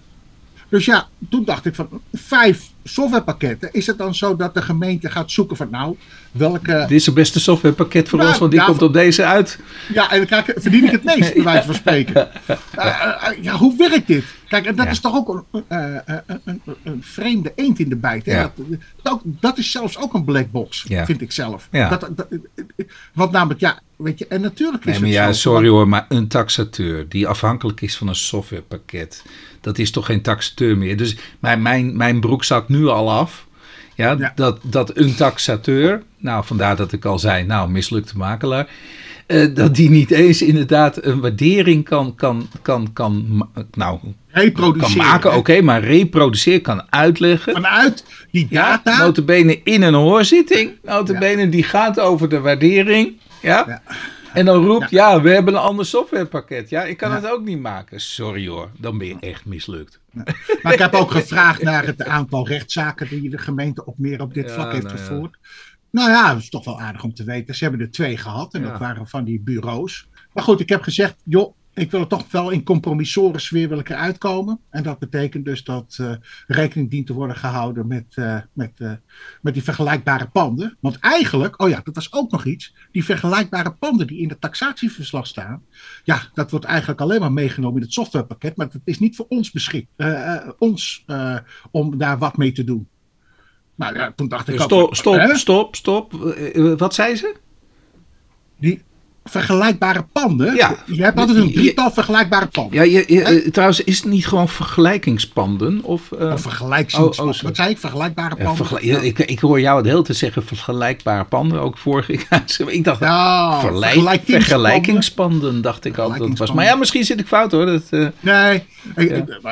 Dus 0.69 0.85
ja, 0.85 1.09
toen 1.31 1.45
dacht 1.45 1.65
ik 1.67 1.75
van 1.75 1.89
vijf 2.13 2.71
softwarepakketten. 2.85 3.69
Is 3.73 3.87
het 3.87 3.99
dan 3.99 4.15
zo 4.15 4.37
dat 4.37 4.55
de 4.55 4.63
gemeente 4.63 5.11
gaat 5.11 5.31
zoeken 5.31 5.57
van 5.57 5.71
nou, 5.71 5.97
welke... 6.33 6.73
Dit 6.89 6.91
is 6.91 7.07
het 7.07 7.15
beste 7.15 7.41
softwarepakket 7.41 8.09
voor 8.09 8.21
Ja, 8.21 8.29
ons, 8.29 8.39
want 8.39 8.51
die 8.51 8.61
ja, 8.61 8.67
komt 8.67 8.83
op 8.83 8.93
deze 8.93 9.25
uit. 9.25 9.59
Ja, 9.93 10.11
en 10.11 10.17
dan 10.17 10.27
krijg 10.27 10.45
verdien 10.63 10.85
ik 10.85 10.91
het 10.91 11.05
meest, 11.05 11.35
bij 11.35 11.43
wijze 11.43 11.67
van 11.67 11.75
spreken. 11.75 12.29
Eh, 12.75 12.87
eh, 12.87 13.43
ja, 13.43 13.55
hoe 13.57 13.77
werkt 13.77 14.07
dit? 14.07 14.25
Kijk, 14.49 14.67
en 14.67 14.77
dat 14.77 14.85
Ja. 14.85 14.91
is 14.91 15.01
toch 15.01 15.15
ook 15.15 15.45
een, 15.53 15.65
eh, 15.69 15.97
eh, 15.97 16.17
een, 16.83 17.03
vreemde 17.03 17.53
eend 17.55 17.79
in 17.79 17.89
de 17.89 17.97
bijt. 17.97 18.27
Hè? 18.27 18.33
Ja. 18.33 18.43
Dat, 18.43 18.53
dat, 19.03 19.13
ook- 19.13 19.23
dat 19.25 19.59
is 19.59 19.71
zelfs 19.71 19.99
ook 19.99 20.15
een 20.15 20.25
black 20.25 20.51
box, 20.51 20.85
Ja. 20.89 21.05
vind 21.05 21.21
ik 21.21 21.33
zelf. 21.33 21.69
Ja. 21.71 21.89
Dat, 21.89 22.09
dat, 22.17 22.27
want 23.15 23.31
namelijk, 23.33 23.61
ja, 23.61 23.81
weet 23.97 24.19
je, 24.19 24.27
en 24.27 24.41
natuurlijk 24.41 24.85
is 24.85 24.91
Nee, 24.91 25.01
maar 25.01 25.09
het 25.09 25.19
ja, 25.19 25.33
zo. 25.33 25.51
sorry 25.51 25.69
hoor, 25.69 25.89
maar 25.89 26.07
een 26.09 26.29
taxateur 26.29 27.09
die 27.09 27.27
afhankelijk 27.29 27.81
is 27.81 27.97
van 27.97 28.09
een 28.09 28.15
softwarepakket, 28.15 29.25
dat 29.61 29.79
is 29.79 29.91
toch 29.91 30.07
geen 30.07 30.23
taxateur 30.23 30.79
meer. 30.79 30.97
Dus 30.97 31.17
mijn, 31.39 31.63
mijn, 31.63 31.97
mijn 31.97 32.21
broek 32.21 32.45
zakt 32.45 32.69
nu 32.69 32.87
al 32.87 33.11
af. 33.11 33.47
Ja, 33.95 34.17
Ja. 34.19 34.33
Dat, 34.35 34.59
dat 34.63 34.97
een 34.97 35.15
taxateur, 35.15 36.03
nou 36.19 36.45
vandaar 36.45 36.77
dat 36.77 36.93
ik 36.93 37.05
al 37.05 37.19
zei, 37.19 37.45
nou 37.45 37.71
mislukte 37.71 38.17
makelaar, 38.17 38.67
eh, 39.27 39.55
dat 39.55 39.75
die 39.75 39.91
niet 39.91 40.11
eens 40.11 40.43
inderdaad 40.43 41.05
een 41.05 41.21
waardering 41.21 41.85
kan, 41.85 42.15
kan, 42.15 42.49
kan, 42.63 42.93
kan, 42.93 43.43
nou, 43.73 43.99
kan 44.73 44.97
maken, 44.97 45.35
oké, 45.37 45.61
maar 45.61 45.85
reproduceer 45.85 46.61
kan 46.61 46.83
uitleggen. 46.91 47.53
Vanuit 47.53 48.05
die 48.31 48.47
Ja, 48.51 48.81
data. 48.85 49.05
notabene 49.05 49.61
in 49.65 49.83
een 49.83 49.95
hoorzitting. 49.95 50.71
Notabene 50.83 51.49
die 51.49 51.63
gaat 51.63 52.01
over 52.01 52.29
de 52.29 52.41
waardering. 52.41 53.13
Ja. 53.43 53.65
Ja. 53.69 53.83
En 54.33 54.45
dan 54.45 54.65
roept, 54.65 54.91
ja. 54.91 55.21
we 55.21 55.31
hebben 55.31 55.55
een 55.55 55.61
ander 55.61 55.87
softwarepakket. 55.87 56.69
Ja, 56.69 56.83
ik 56.85 56.97
kan 56.97 57.11
Ja. 57.11 57.15
het 57.17 57.31
ook 57.31 57.45
niet 57.45 57.61
maken. 57.61 58.01
Sorry 58.01 58.49
hoor, 58.49 58.71
dan 58.79 58.99
ben 58.99 59.07
je 59.07 59.17
echt 59.21 59.45
mislukt. 59.45 60.01
Maar 60.63 60.73
ik 60.73 60.79
heb 60.79 60.95
ook 60.95 61.11
gevraagd 61.21 61.63
naar 61.63 61.87
het 61.87 62.05
aantal 62.05 62.49
rechtszaken 62.49 63.09
die 63.09 63.31
de 63.31 63.39
gemeente 63.39 63.85
op 63.85 63.99
meer 63.99 64.21
op 64.21 64.35
dit 64.35 64.51
vlak 64.53 64.73
heeft 64.73 64.85
nou 64.85 64.97
gevoerd. 64.97 65.39
Nou 65.91 66.11
ja, 66.11 66.33
dat 66.33 66.43
is 66.43 66.49
toch 66.51 66.65
wel 66.65 66.81
aardig 66.81 67.03
om 67.03 67.15
te 67.15 67.25
weten. 67.25 67.55
Ze 67.55 67.65
hebben 67.65 67.81
er 67.83 67.91
twee 67.91 68.17
gehad 68.17 68.55
en 68.55 68.63
dat 68.63 68.79
waren 68.79 69.09
van 69.09 69.25
die 69.25 69.41
bureaus. 69.41 70.09
Maar 70.33 70.45
goed, 70.45 70.61
ik 70.61 70.69
heb 70.69 70.83
gezegd, 70.83 71.15
joh, 71.25 71.55
ik 71.79 71.91
wil 71.91 72.01
er 72.01 72.07
toch 72.07 72.31
wel 72.31 72.51
in 72.51 72.65
compromissoren 72.65 73.41
sfeer 73.41 73.69
wil 73.69 73.79
ik 73.79 73.89
eruit 73.89 74.19
komen. 74.19 74.61
En 74.71 74.83
dat 74.83 74.99
betekent 74.99 75.45
dus 75.45 75.65
dat 75.65 75.97
eh, 76.01 76.13
rekening 76.47 76.91
dient 76.91 77.07
te 77.07 77.13
worden 77.13 77.37
gehouden 77.37 77.87
met, 77.87 78.05
eh, 78.15 78.39
met, 78.53 78.73
eh, 78.77 78.93
met 79.43 79.55
die 79.55 79.63
vergelijkbare 79.63 80.29
panden. 80.29 80.77
Want 80.81 80.99
eigenlijk, 80.99 81.63
oh 81.63 81.69
ja, 81.69 81.81
dat 81.85 81.95
was 81.95 82.13
ook 82.13 82.31
nog 82.31 82.45
iets. 82.45 82.75
Die 82.93 83.05
vergelijkbare 83.05 83.73
panden 83.73 84.07
die 84.07 84.21
in 84.21 84.29
het 84.29 84.41
taxatieverslag 84.41 85.27
staan. 85.27 85.63
Ja, 86.05 86.23
dat 86.35 86.51
wordt 86.51 86.67
eigenlijk 86.67 87.01
alleen 87.01 87.21
maar 87.21 87.33
meegenomen 87.33 87.77
in 87.77 87.83
het 87.83 87.93
softwarepakket. 87.93 88.57
Maar 88.57 88.67
het 88.67 88.83
is 88.85 88.99
niet 88.99 89.17
voor 89.17 89.27
ons 89.29 89.51
beschikt. 89.51 89.89
ons 90.59 91.05
eh, 91.07 91.37
om 91.71 91.99
daar 91.99 92.19
wat 92.19 92.37
mee 92.37 92.53
te 92.53 92.65
doen. 92.65 92.89
Nou 93.75 93.95
ja, 93.95 94.13
toen 94.13 94.29
dacht 94.29 94.49
ik 94.49 94.55
ook... 94.55 94.61
Stop, 94.61 94.97
stop, 94.97 95.15
hè? 95.15 95.37
stop, 95.37 95.77
stop. 95.77 96.13
Wat 96.77 96.95
zei 96.95 97.17
ze? 97.17 97.37
Die 98.59 98.83
vergelijkbare 99.31 100.05
panden. 100.13 100.55
Ja. 100.55 100.77
Je 100.87 101.03
hebt 101.03 101.19
altijd 101.19 101.37
een 101.39 101.53
drietal 101.53 101.91
vergelijkbare 101.91 102.47
panden. 102.47 102.77
Ja, 102.77 102.83
je, 102.83 103.05
je- 103.15 103.23
eh, 103.23 103.51
trouwens, 103.51 103.85
is 103.85 103.97
het 103.97 104.07
niet 104.07 104.27
gewoon 104.27 104.49
vergelijkingspanden? 104.49 105.83
Of, 105.83 106.13
eh, 106.13 106.33
Of 106.33 106.41
vergelijkings... 106.41 107.19
Oh, 107.19 107.27
oh, 107.27 107.41
wat 107.43 107.57
zei 107.57 107.71
ik? 107.71 107.79
Vergelijkbare 107.79 108.37
panden? 108.37 108.79
ja, 108.87 108.99
ik, 108.99 109.19
ik 109.19 109.39
hoor 109.39 109.61
jou 109.61 109.83
de 109.83 109.89
hele 109.89 110.03
tijd 110.03 110.19
zeggen 110.19 110.45
vergelijkbare 110.45 111.25
panden, 111.25 111.61
ook 111.61 111.79
vorige 111.79 112.13
keer. 112.17 112.27
Ik 112.69 112.85
dacht, 112.85 112.99
vergelijk- 112.99 113.93
vergelijkingspanden. 113.93 114.43
vergelijkingspanden, 114.43 115.63
dacht 115.63 115.85
ik 115.85 115.99
altijd 115.99 116.19
dat 116.21 116.29
het 116.29 116.39
was. 116.39 116.53
Maar 116.53 116.65
ja, 116.65 116.75
misschien 116.75 117.05
zit 117.05 117.21
ik 117.21 117.27
fout 117.27 117.53
hoor. 117.53 117.67
Dat, 117.67 117.83
eh, 117.91 118.07
Nee, 118.21 118.63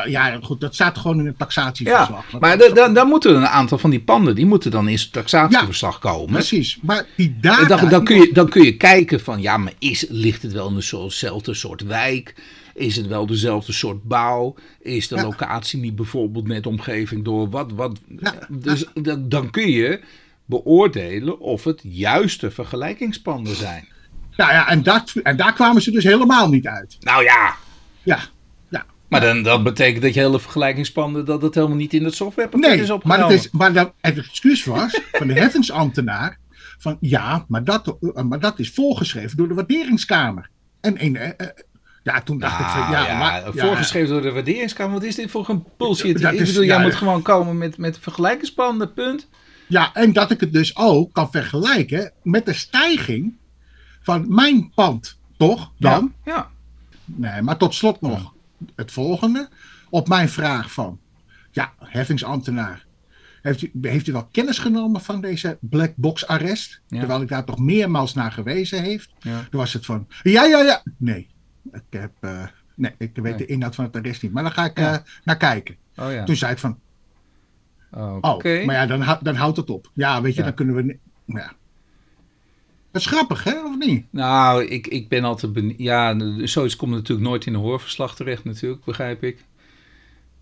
Ja. 0.06 0.38
goed, 0.42 0.60
dat 0.60 0.74
staat 0.74 0.98
gewoon 0.98 1.18
in 1.18 1.26
het 1.26 1.38
taxatieverslag. 1.38 2.24
ja, 2.32 2.38
maar 2.38 2.58
da- 2.58 2.68
da- 2.68 2.88
dan 2.88 3.08
moeten 3.08 3.36
een 3.36 3.46
aantal 3.46 3.78
van 3.78 3.90
die 3.90 4.00
panden, 4.00 4.34
die 4.34 4.46
moeten 4.46 4.70
dan 4.70 4.88
in 4.88 4.94
het 4.94 5.12
taxatieverslag 5.12 5.98
komen. 5.98 6.32
Precies, 6.32 6.78
maar 6.82 7.04
die 7.16 7.36
data... 7.40 7.76
Dan, 7.76 7.88
dan, 7.88 8.04
kun 8.04 8.16
je, 8.16 8.30
dan 8.32 8.48
kun 8.48 8.62
je 8.64 8.76
kijken 8.76 9.20
van, 9.20 9.40
ja, 9.40 9.56
maar 9.66 9.90
is, 9.90 10.06
ligt 10.08 10.42
het 10.42 10.52
wel 10.52 10.68
in 10.68 10.74
dezelfde 10.74 11.54
soort 11.54 11.82
wijk? 11.82 12.34
Is 12.74 12.96
het 12.96 13.06
wel 13.06 13.26
dezelfde 13.26 13.72
soort 13.72 14.02
bouw? 14.02 14.54
Is 14.80 15.08
de 15.08 15.16
Ja. 15.16 15.22
locatie 15.22 15.78
niet 15.80 15.96
bijvoorbeeld 15.96 16.46
net 16.46 16.66
omgeving 16.66 17.24
door 17.24 17.50
wat? 17.50 17.72
wat 17.72 17.98
Ja. 18.20 18.34
Dus 18.48 18.84
dan, 18.94 19.28
dan 19.28 19.50
kun 19.50 19.70
je 19.70 20.00
beoordelen 20.44 21.40
of 21.40 21.64
het 21.64 21.80
juiste 21.82 22.50
vergelijkingspanden 22.50 23.56
zijn. 23.56 23.88
Nou 24.36 24.52
ja, 24.52 24.68
en, 24.68 24.82
dat, 24.82 25.12
en 25.22 25.36
daar 25.36 25.52
kwamen 25.52 25.82
ze 25.82 25.90
dus 25.90 26.04
helemaal 26.04 26.48
niet 26.48 26.66
uit. 26.66 26.96
Nou 27.00 27.22
ja, 27.24 27.54
Ja, 28.02 28.18
ja. 28.68 28.84
maar 29.08 29.20
dan, 29.20 29.42
dat 29.42 29.62
betekent 29.62 30.02
dat 30.02 30.14
je 30.14 30.20
hele 30.20 30.40
vergelijkingspanden, 30.40 31.24
dat 31.24 31.42
het 31.42 31.54
helemaal 31.54 31.76
niet 31.76 31.94
in 31.94 32.04
het 32.04 32.14
softwarepakket 32.14 32.70
Nee, 32.70 32.80
is 32.80 32.86
maar, 32.88 32.96
opgenomen. 32.96 33.26
het, 33.26 33.44
is, 33.44 33.50
maar 33.50 33.72
dat, 33.72 33.92
het 34.00 34.18
excuus 34.18 34.64
was 34.64 35.00
van 35.12 35.26
de 35.26 35.32
heffingsambtenaar 35.40 36.38
van 36.78 36.96
ja, 37.00 37.44
maar 37.48 37.64
dat, 37.64 37.96
eh, 38.14 38.22
maar 38.22 38.40
dat 38.40 38.58
is 38.58 38.70
voorgeschreven 38.70 39.36
door 39.36 39.48
de 39.48 39.54
waarderingskamer. 39.54 40.50
En, 40.80 40.96
en 40.96 41.16
eh, 41.16 41.46
eh, 41.46 41.52
ja, 42.02 42.20
toen 42.20 42.38
dacht 42.38 42.60
ik 42.60 42.66
van 42.66 42.80
Nou 42.80 42.92
ja, 42.92 43.06
ja, 43.06 43.18
maar, 43.18 43.54
ja, 43.54 43.66
voorgeschreven 43.66 44.08
door 44.08 44.22
de 44.22 44.32
waarderingskamer. 44.32 44.92
Wat 44.92 45.02
is 45.02 45.14
dit 45.14 45.30
voor 45.30 45.48
een 45.48 45.64
bullshit? 45.76 46.20
Dat 46.20 46.32
ik 46.32 46.40
is- 46.40 46.48
bedoel, 46.48 46.64
jij 46.64 46.80
moet 46.82 46.94
gewoon 46.94 47.22
komen 47.22 47.58
met, 47.58 47.78
met 47.78 47.98
vergelijkingspanden, 47.98 48.92
punt. 48.92 49.28
Ja, 49.68 49.90
en 49.94 50.12
dat 50.12 50.30
ik 50.30 50.40
het 50.40 50.52
dus 50.52 50.76
ook 50.76 51.12
kan 51.12 51.30
vergelijken 51.30 52.12
met 52.22 52.46
de 52.46 52.52
stijging 52.52 53.36
van 54.02 54.34
mijn 54.34 54.72
pand, 54.74 55.18
toch? 55.36 55.72
Dan? 55.78 56.12
Ja. 56.24 56.50
Nee, 57.04 57.42
maar 57.42 57.56
tot 57.56 57.74
slot 57.74 58.00
nog 58.00 58.32
het 58.74 58.92
volgende. 58.92 59.48
Op 59.90 60.08
mijn 60.08 60.28
vraag 60.28 60.72
van, 60.72 60.98
ja, 61.50 61.72
heffingsambtenaar. 61.78 62.85
Heeft 63.46 63.62
u, 63.62 63.70
heeft 63.82 64.06
u 64.06 64.12
wel 64.12 64.28
kennis 64.30 64.58
genomen 64.58 65.00
van 65.00 65.20
deze 65.20 65.58
black 65.60 65.92
box 65.96 66.26
arrest? 66.26 66.80
Ja. 66.86 66.98
Terwijl 66.98 67.22
ik 67.22 67.28
daar 67.28 67.44
toch 67.44 67.58
meermaals 67.58 68.14
naar 68.14 68.32
gewezen 68.32 68.82
heeft. 68.82 69.10
Ja. 69.18 69.46
Toen 69.50 69.60
was 69.60 69.72
het 69.72 69.84
van, 69.86 70.06
ja, 70.22 70.44
ja, 70.44 70.62
ja. 70.62 70.82
Nee, 70.96 71.28
ik 71.72 71.82
heb, 71.90 72.10
eh, 72.20 72.46
nee, 72.74 72.94
ik 72.98 73.10
weet 73.14 73.22
Nee. 73.24 73.36
de 73.36 73.46
inhoud 73.46 73.74
van 73.74 73.84
het 73.84 73.96
arrest 73.96 74.22
niet. 74.22 74.32
Maar 74.32 74.42
daar 74.42 74.52
ga 74.52 74.64
ik 74.64 74.78
Ja. 74.78 74.92
eh, 74.94 74.98
naar 75.24 75.36
kijken. 75.36 75.76
Oh 75.96 76.12
ja. 76.12 76.24
Toen 76.24 76.36
zei 76.36 76.52
ik 76.52 76.58
van, 76.58 76.78
Oké. 78.20 78.58
oh, 78.58 78.66
maar 78.66 78.74
ja, 78.74 78.86
dan, 78.86 79.18
dan 79.22 79.34
houdt 79.34 79.56
het 79.56 79.70
op. 79.70 79.90
Ja, 79.94 80.22
weet 80.22 80.34
je, 80.34 80.42
dan 80.42 80.54
kunnen 80.54 80.74
we... 80.74 80.98
Ja. 81.24 81.52
Dat 82.90 83.00
is 83.00 83.06
grappig, 83.06 83.44
hè, 83.44 83.64
of 83.64 83.78
niet? 83.78 84.06
Nou, 84.10 84.64
ik, 84.64 84.86
ik 84.86 85.08
ben 85.08 85.24
altijd 85.24 85.52
benieuwd. 85.52 85.78
Ja, 85.78 86.16
zoiets 86.46 86.76
komt 86.76 86.92
natuurlijk 86.92 87.28
nooit 87.28 87.46
in 87.46 87.54
een 87.54 87.60
hoorverslag 87.60 88.16
terecht, 88.16 88.44
natuurlijk, 88.44 88.84
begrijp 88.84 89.22
ik. 89.22 89.44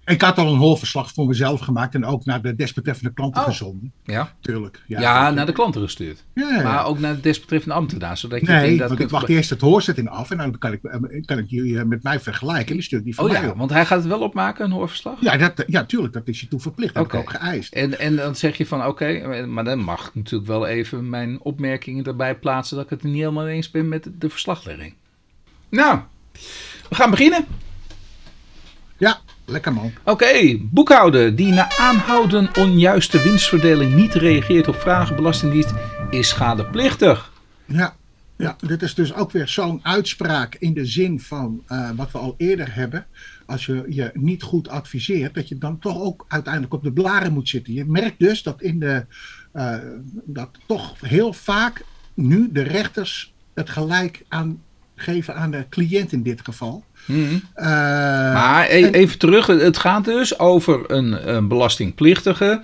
Ik 0.06 0.20
had 0.20 0.38
al 0.38 0.52
een 0.52 0.58
hoorverslag 0.58 1.12
voor 1.12 1.26
mezelf 1.26 1.60
gemaakt 1.60 1.94
en 1.94 2.04
ook 2.04 2.24
naar 2.24 2.42
de 2.42 2.54
desbetreffende 2.56 3.12
klanten 3.12 3.40
Oh. 3.42 3.46
gezonden. 3.48 3.92
Ja, 4.04 4.32
Tuurlijk. 4.40 4.82
ja, 4.86 5.00
Ja, 5.00 5.30
naar 5.30 5.46
de 5.46 5.52
klanten 5.52 5.82
gestuurd. 5.82 6.24
Ja, 6.34 6.48
ja. 6.50 6.62
Maar 6.62 6.86
ook 6.86 6.98
naar 6.98 7.14
de 7.14 7.20
desbetreffende 7.20 7.74
ambtenaar, 7.74 8.16
zodat 8.16 8.40
je 8.40 8.46
Nee, 8.46 8.78
want 8.78 9.00
ik 9.00 9.08
wacht 9.08 9.28
eerst 9.28 9.50
het 9.50 9.60
hoorzetting 9.60 10.08
af 10.08 10.30
en 10.30 10.36
dan 10.36 10.58
kan 10.58 10.72
ik, 10.72 10.82
eh, 10.84 11.24
kan 11.24 11.38
ik 11.38 11.44
jullie 11.50 11.78
eh, 11.78 11.84
met 11.84 12.02
mij 12.02 12.20
vergelijken. 12.20 12.66
En 12.68 12.74
die 12.74 12.82
stuurt 12.82 13.04
die 13.04 13.14
van 13.14 13.24
Oh 13.24 13.30
mij 13.32 13.42
ja, 13.42 13.48
op. 13.50 13.56
want 13.56 13.70
hij 13.70 13.86
gaat 13.86 13.98
het 13.98 14.06
wel 14.08 14.20
opmaken, 14.20 14.64
een 14.64 14.70
hoorverslag? 14.70 15.20
Ja, 15.20 15.36
dat, 15.36 15.64
ja, 15.66 15.84
tuurlijk, 15.84 16.12
dat 16.12 16.28
is 16.28 16.40
je 16.40 16.48
toe 16.48 16.60
verplicht. 16.60 16.94
Dat 16.94 17.02
heb 17.12 17.12
ik 17.12 17.18
ook 17.28 17.30
geëist. 17.40 17.72
En, 17.72 17.98
en 17.98 18.16
dan 18.16 18.34
zeg 18.36 18.56
je 18.56 18.66
van 18.66 18.86
oké, 18.86 19.44
maar 19.46 19.64
dan 19.64 19.78
mag 19.78 20.06
ik 20.08 20.14
natuurlijk 20.14 20.50
wel 20.50 20.66
even 20.66 21.08
mijn 21.08 21.40
opmerkingen 21.40 22.04
erbij 22.04 22.34
plaatsen 22.38 22.76
dat 22.76 22.84
ik 22.84 22.90
het 22.90 23.02
er 23.02 23.08
niet 23.08 23.18
helemaal 23.18 23.46
eens 23.48 23.70
ben 23.70 23.88
met 23.88 24.08
de 24.18 24.28
verslaglegging. 24.30 24.94
Nou, 25.68 25.98
we 26.88 26.94
gaan 26.94 27.10
beginnen. 27.10 27.44
Lekker 29.44 29.72
man. 29.72 29.92
Oké, 30.04 30.58
boekhouder 30.60 31.36
die 31.36 31.52
na 31.52 31.76
aanhouden 31.76 32.48
onjuiste 32.58 33.22
winstverdeling 33.22 33.94
niet 33.94 34.14
reageert 34.14 34.68
op 34.68 34.74
vragen 34.74 35.16
belastingdienst 35.16 35.72
is 36.10 36.28
schadeplichtig. 36.28 37.32
Ja, 37.64 37.96
ja, 38.36 38.56
dit 38.60 38.82
is 38.82 38.94
dus 38.94 39.14
ook 39.14 39.30
weer 39.30 39.48
zo'n 39.48 39.80
uitspraak 39.82 40.54
in 40.54 40.74
de 40.74 40.86
zin 40.86 41.20
van 41.20 41.62
eh, 41.66 41.90
wat 41.96 42.10
we 42.10 42.18
al 42.18 42.34
eerder 42.36 42.74
hebben. 42.74 43.06
Als 43.46 43.66
je 43.66 43.84
je 43.88 44.10
niet 44.14 44.42
goed 44.42 44.68
adviseert, 44.68 45.34
dat 45.34 45.48
je 45.48 45.58
dan 45.58 45.78
toch 45.78 46.00
ook 46.00 46.24
uiteindelijk 46.28 46.74
op 46.74 46.82
de 46.82 46.92
blaren 46.92 47.32
moet 47.32 47.48
zitten. 47.48 47.72
Je 47.72 47.84
merkt 47.84 48.18
dus 48.18 48.42
dat 48.42 48.62
in 48.62 48.78
de 48.78 49.06
eh, 49.52 49.76
dat 50.24 50.50
toch 50.66 51.00
heel 51.00 51.32
vaak 51.32 51.84
nu 52.14 52.52
de 52.52 52.62
rechters 52.62 53.34
het 53.54 53.70
gelijk 53.70 54.24
aan 54.28 54.62
geven 54.96 55.34
aan 55.34 55.50
de 55.50 55.64
cliënt 55.70 56.12
in 56.12 56.22
dit 56.22 56.40
geval. 56.44 56.84
Mhm. 57.06 57.34
Eh, 57.54 57.64
Maar 58.34 58.64
e- 58.70 58.82
en- 58.82 58.92
even 58.94 59.18
terug, 59.18 59.46
het 59.46 59.78
gaat 59.78 60.04
dus 60.04 60.38
over 60.38 60.90
een, 60.90 61.34
een 61.34 61.48
belastingplichtige. 61.48 62.62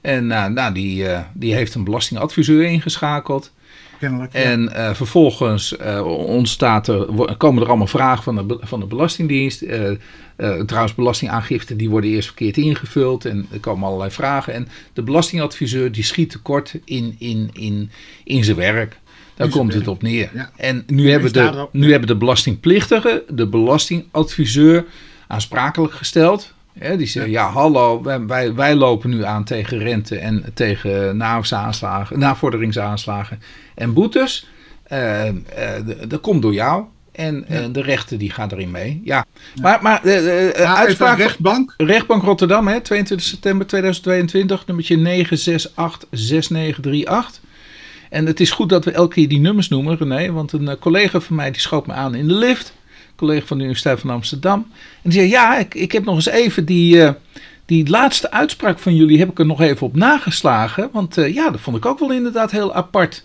En 0.00 0.26
nou, 0.26 0.52
nou, 0.52 0.74
die, 0.74 1.06
eh, 1.08 1.20
die 1.34 1.54
heeft 1.54 1.74
een 1.74 1.84
belastingadviseur 1.84 2.62
ingeschakeld. 2.64 3.52
kennelijk. 4.00 4.32
En 4.32 4.74
eh, 4.74 4.94
vervolgens 4.94 5.76
eh, 5.76 6.06
ontstaat 6.26 6.88
er, 6.88 7.06
komen 7.36 7.62
er 7.62 7.68
allemaal 7.68 7.86
vragen 7.86 8.22
van 8.22 8.48
de, 8.48 8.58
van 8.60 8.80
de 8.80 8.86
Belastingdienst. 8.86 9.62
Eh, 9.62 9.90
eh, 9.90 10.60
trouwens, 10.60 10.94
belastingaangiften 10.94 11.76
die 11.76 11.90
worden 11.90 12.10
eerst 12.10 12.26
verkeerd 12.26 12.56
ingevuld. 12.56 13.24
En 13.24 13.46
er 13.52 13.60
komen 13.60 13.86
allerlei 13.88 14.10
vragen. 14.10 14.52
En 14.54 14.68
de 14.92 15.02
belastingadviseur 15.02 15.92
die 15.92 16.04
schiet 16.04 16.30
tekort 16.30 16.74
in, 16.84 17.16
in, 17.18 17.50
in, 17.52 17.90
in 18.24 18.44
zijn 18.44 18.56
werk. 18.56 18.98
Daar 19.42 19.50
komt 19.58 19.74
het 19.74 19.88
op 19.88 20.02
neer. 20.02 20.30
ja. 20.34 20.50
En 20.56 20.82
nu 20.86 21.10
hebben, 21.10 21.32
de, 21.32 21.68
nu 21.72 21.90
hebben 21.90 22.08
de 22.08 22.16
belastingplichtigen 22.16 23.22
de 23.28 23.46
belastingadviseur 23.46 24.84
aansprakelijk 25.26 25.92
gesteld. 25.94 26.52
Hè, 26.78 26.96
die 26.96 27.06
zeggen, 27.06 27.32
ja 27.32 27.50
hallo, 27.50 28.02
wij, 28.26 28.54
wij, 28.54 28.74
lopen 28.74 29.10
nu 29.10 29.24
aan 29.24 29.44
tegen 29.44 29.78
rente 29.78 30.18
en 30.18 30.44
tegen 30.54 31.16
navorderingsaanslagen 32.10 33.40
en 33.74 33.92
boetes. 33.92 34.46
Eh, 34.82 35.22
d- 35.86 36.10
dat 36.10 36.20
komt 36.20 36.42
door 36.42 36.54
jou. 36.54 36.84
En 37.12 37.44
eh, 37.48 37.64
de 37.72 37.82
rechter 37.82 38.18
die 38.18 38.30
gaat 38.30 38.52
erin 38.52 38.70
mee. 38.70 39.00
Ja. 39.04 39.24
Maar, 39.62 39.78
maar 39.82 40.08
Ja, 40.08 40.76
uitspraak 40.76 41.18
rechtbank. 41.18 41.74
Rechtbank 41.76 42.22
Rotterdam, 42.22 42.66
hè, 42.68 42.80
22 42.80 43.26
september 43.26 43.66
2022, 43.66 44.66
nummertje 44.66 44.96
9686938. 44.96 47.40
En 48.12 48.26
het 48.26 48.40
is 48.40 48.50
goed 48.50 48.68
dat 48.68 48.84
we 48.84 48.90
elke 48.90 49.14
keer 49.14 49.28
die 49.28 49.40
nummers 49.40 49.68
noemen, 49.68 49.96
René, 49.96 50.32
want 50.32 50.52
een 50.52 50.68
eh, 50.68 50.74
collega 50.80 51.20
van 51.20 51.36
mij 51.36 51.50
die 51.50 51.60
schoot 51.60 51.86
me 51.86 51.92
aan 51.92 52.14
in 52.14 52.28
de 52.28 52.34
lift. 52.34 52.68
Een 52.86 53.16
collega 53.16 53.46
van 53.46 53.56
de 53.56 53.62
Universiteit 53.62 54.00
van 54.00 54.10
Amsterdam. 54.10 54.66
En 55.02 55.10
die 55.10 55.12
zei, 55.12 55.28
ja, 55.28 55.56
ik, 55.58 55.74
ik 55.74 55.92
heb 55.92 56.04
nog 56.04 56.14
eens 56.14 56.28
even 56.28 56.64
die, 56.64 57.02
eh, 57.04 57.12
die 57.66 57.88
laatste 57.88 58.30
uitspraak 58.30 58.78
van 58.78 58.96
jullie 58.96 59.18
heb 59.18 59.30
ik 59.30 59.38
er 59.38 59.46
nog 59.46 59.60
even 59.60 59.86
op 59.86 59.96
nageslagen. 59.96 60.88
Want 60.92 61.18
eh, 61.18 61.34
ja, 61.34 61.50
dat 61.50 61.60
vond 61.60 61.76
ik 61.76 61.86
ook 61.86 61.98
wel 61.98 62.12
inderdaad 62.12 62.50
heel 62.50 62.74
apart. 62.74 63.24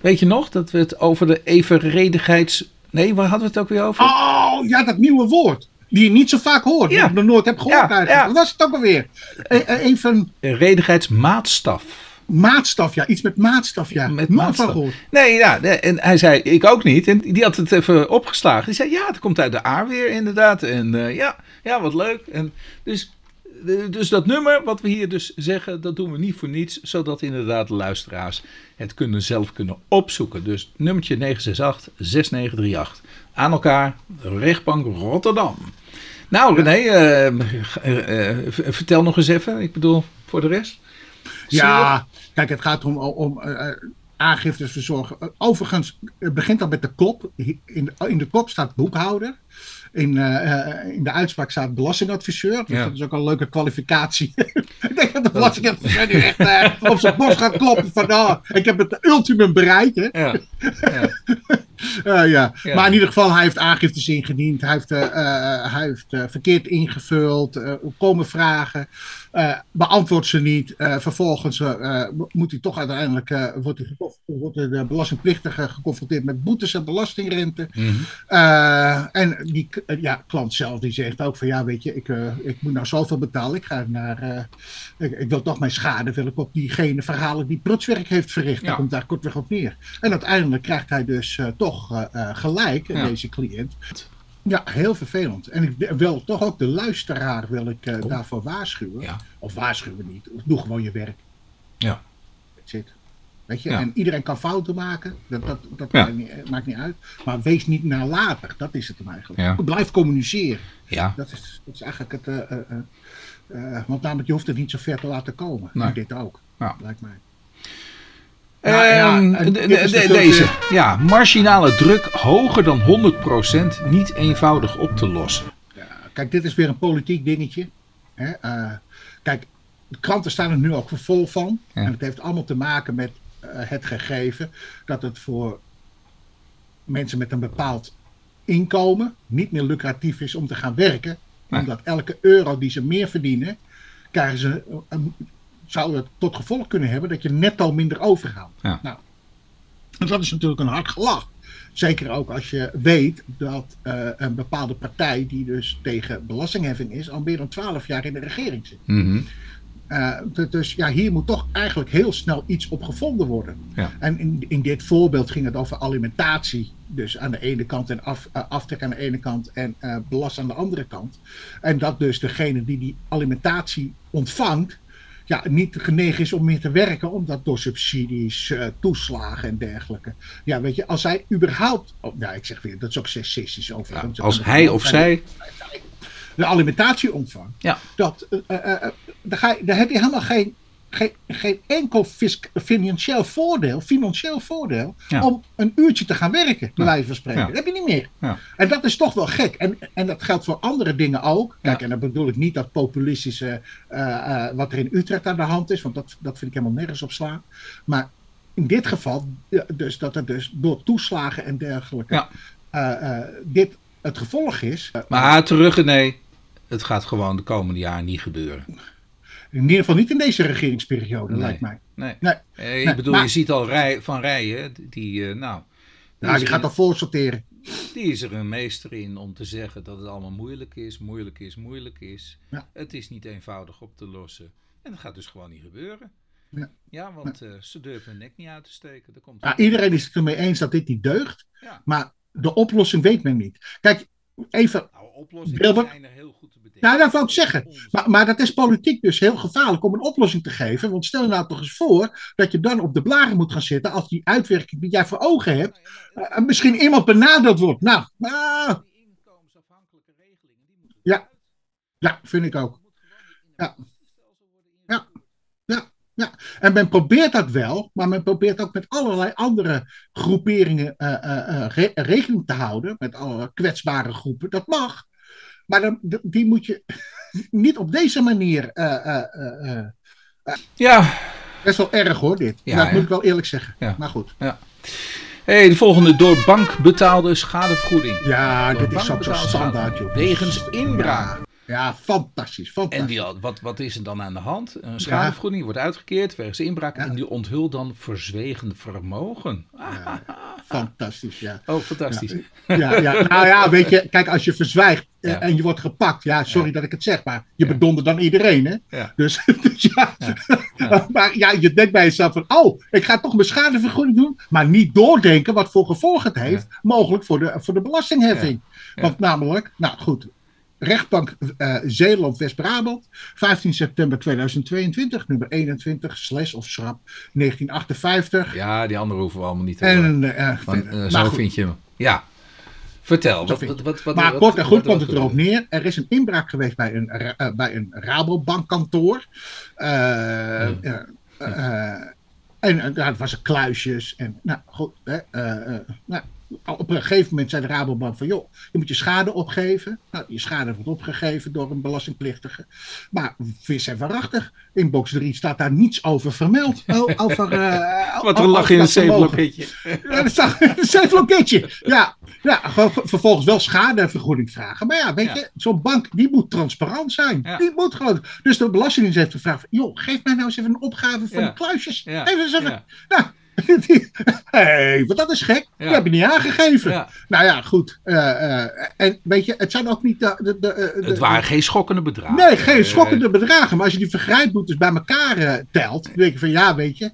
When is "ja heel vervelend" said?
94.42-95.48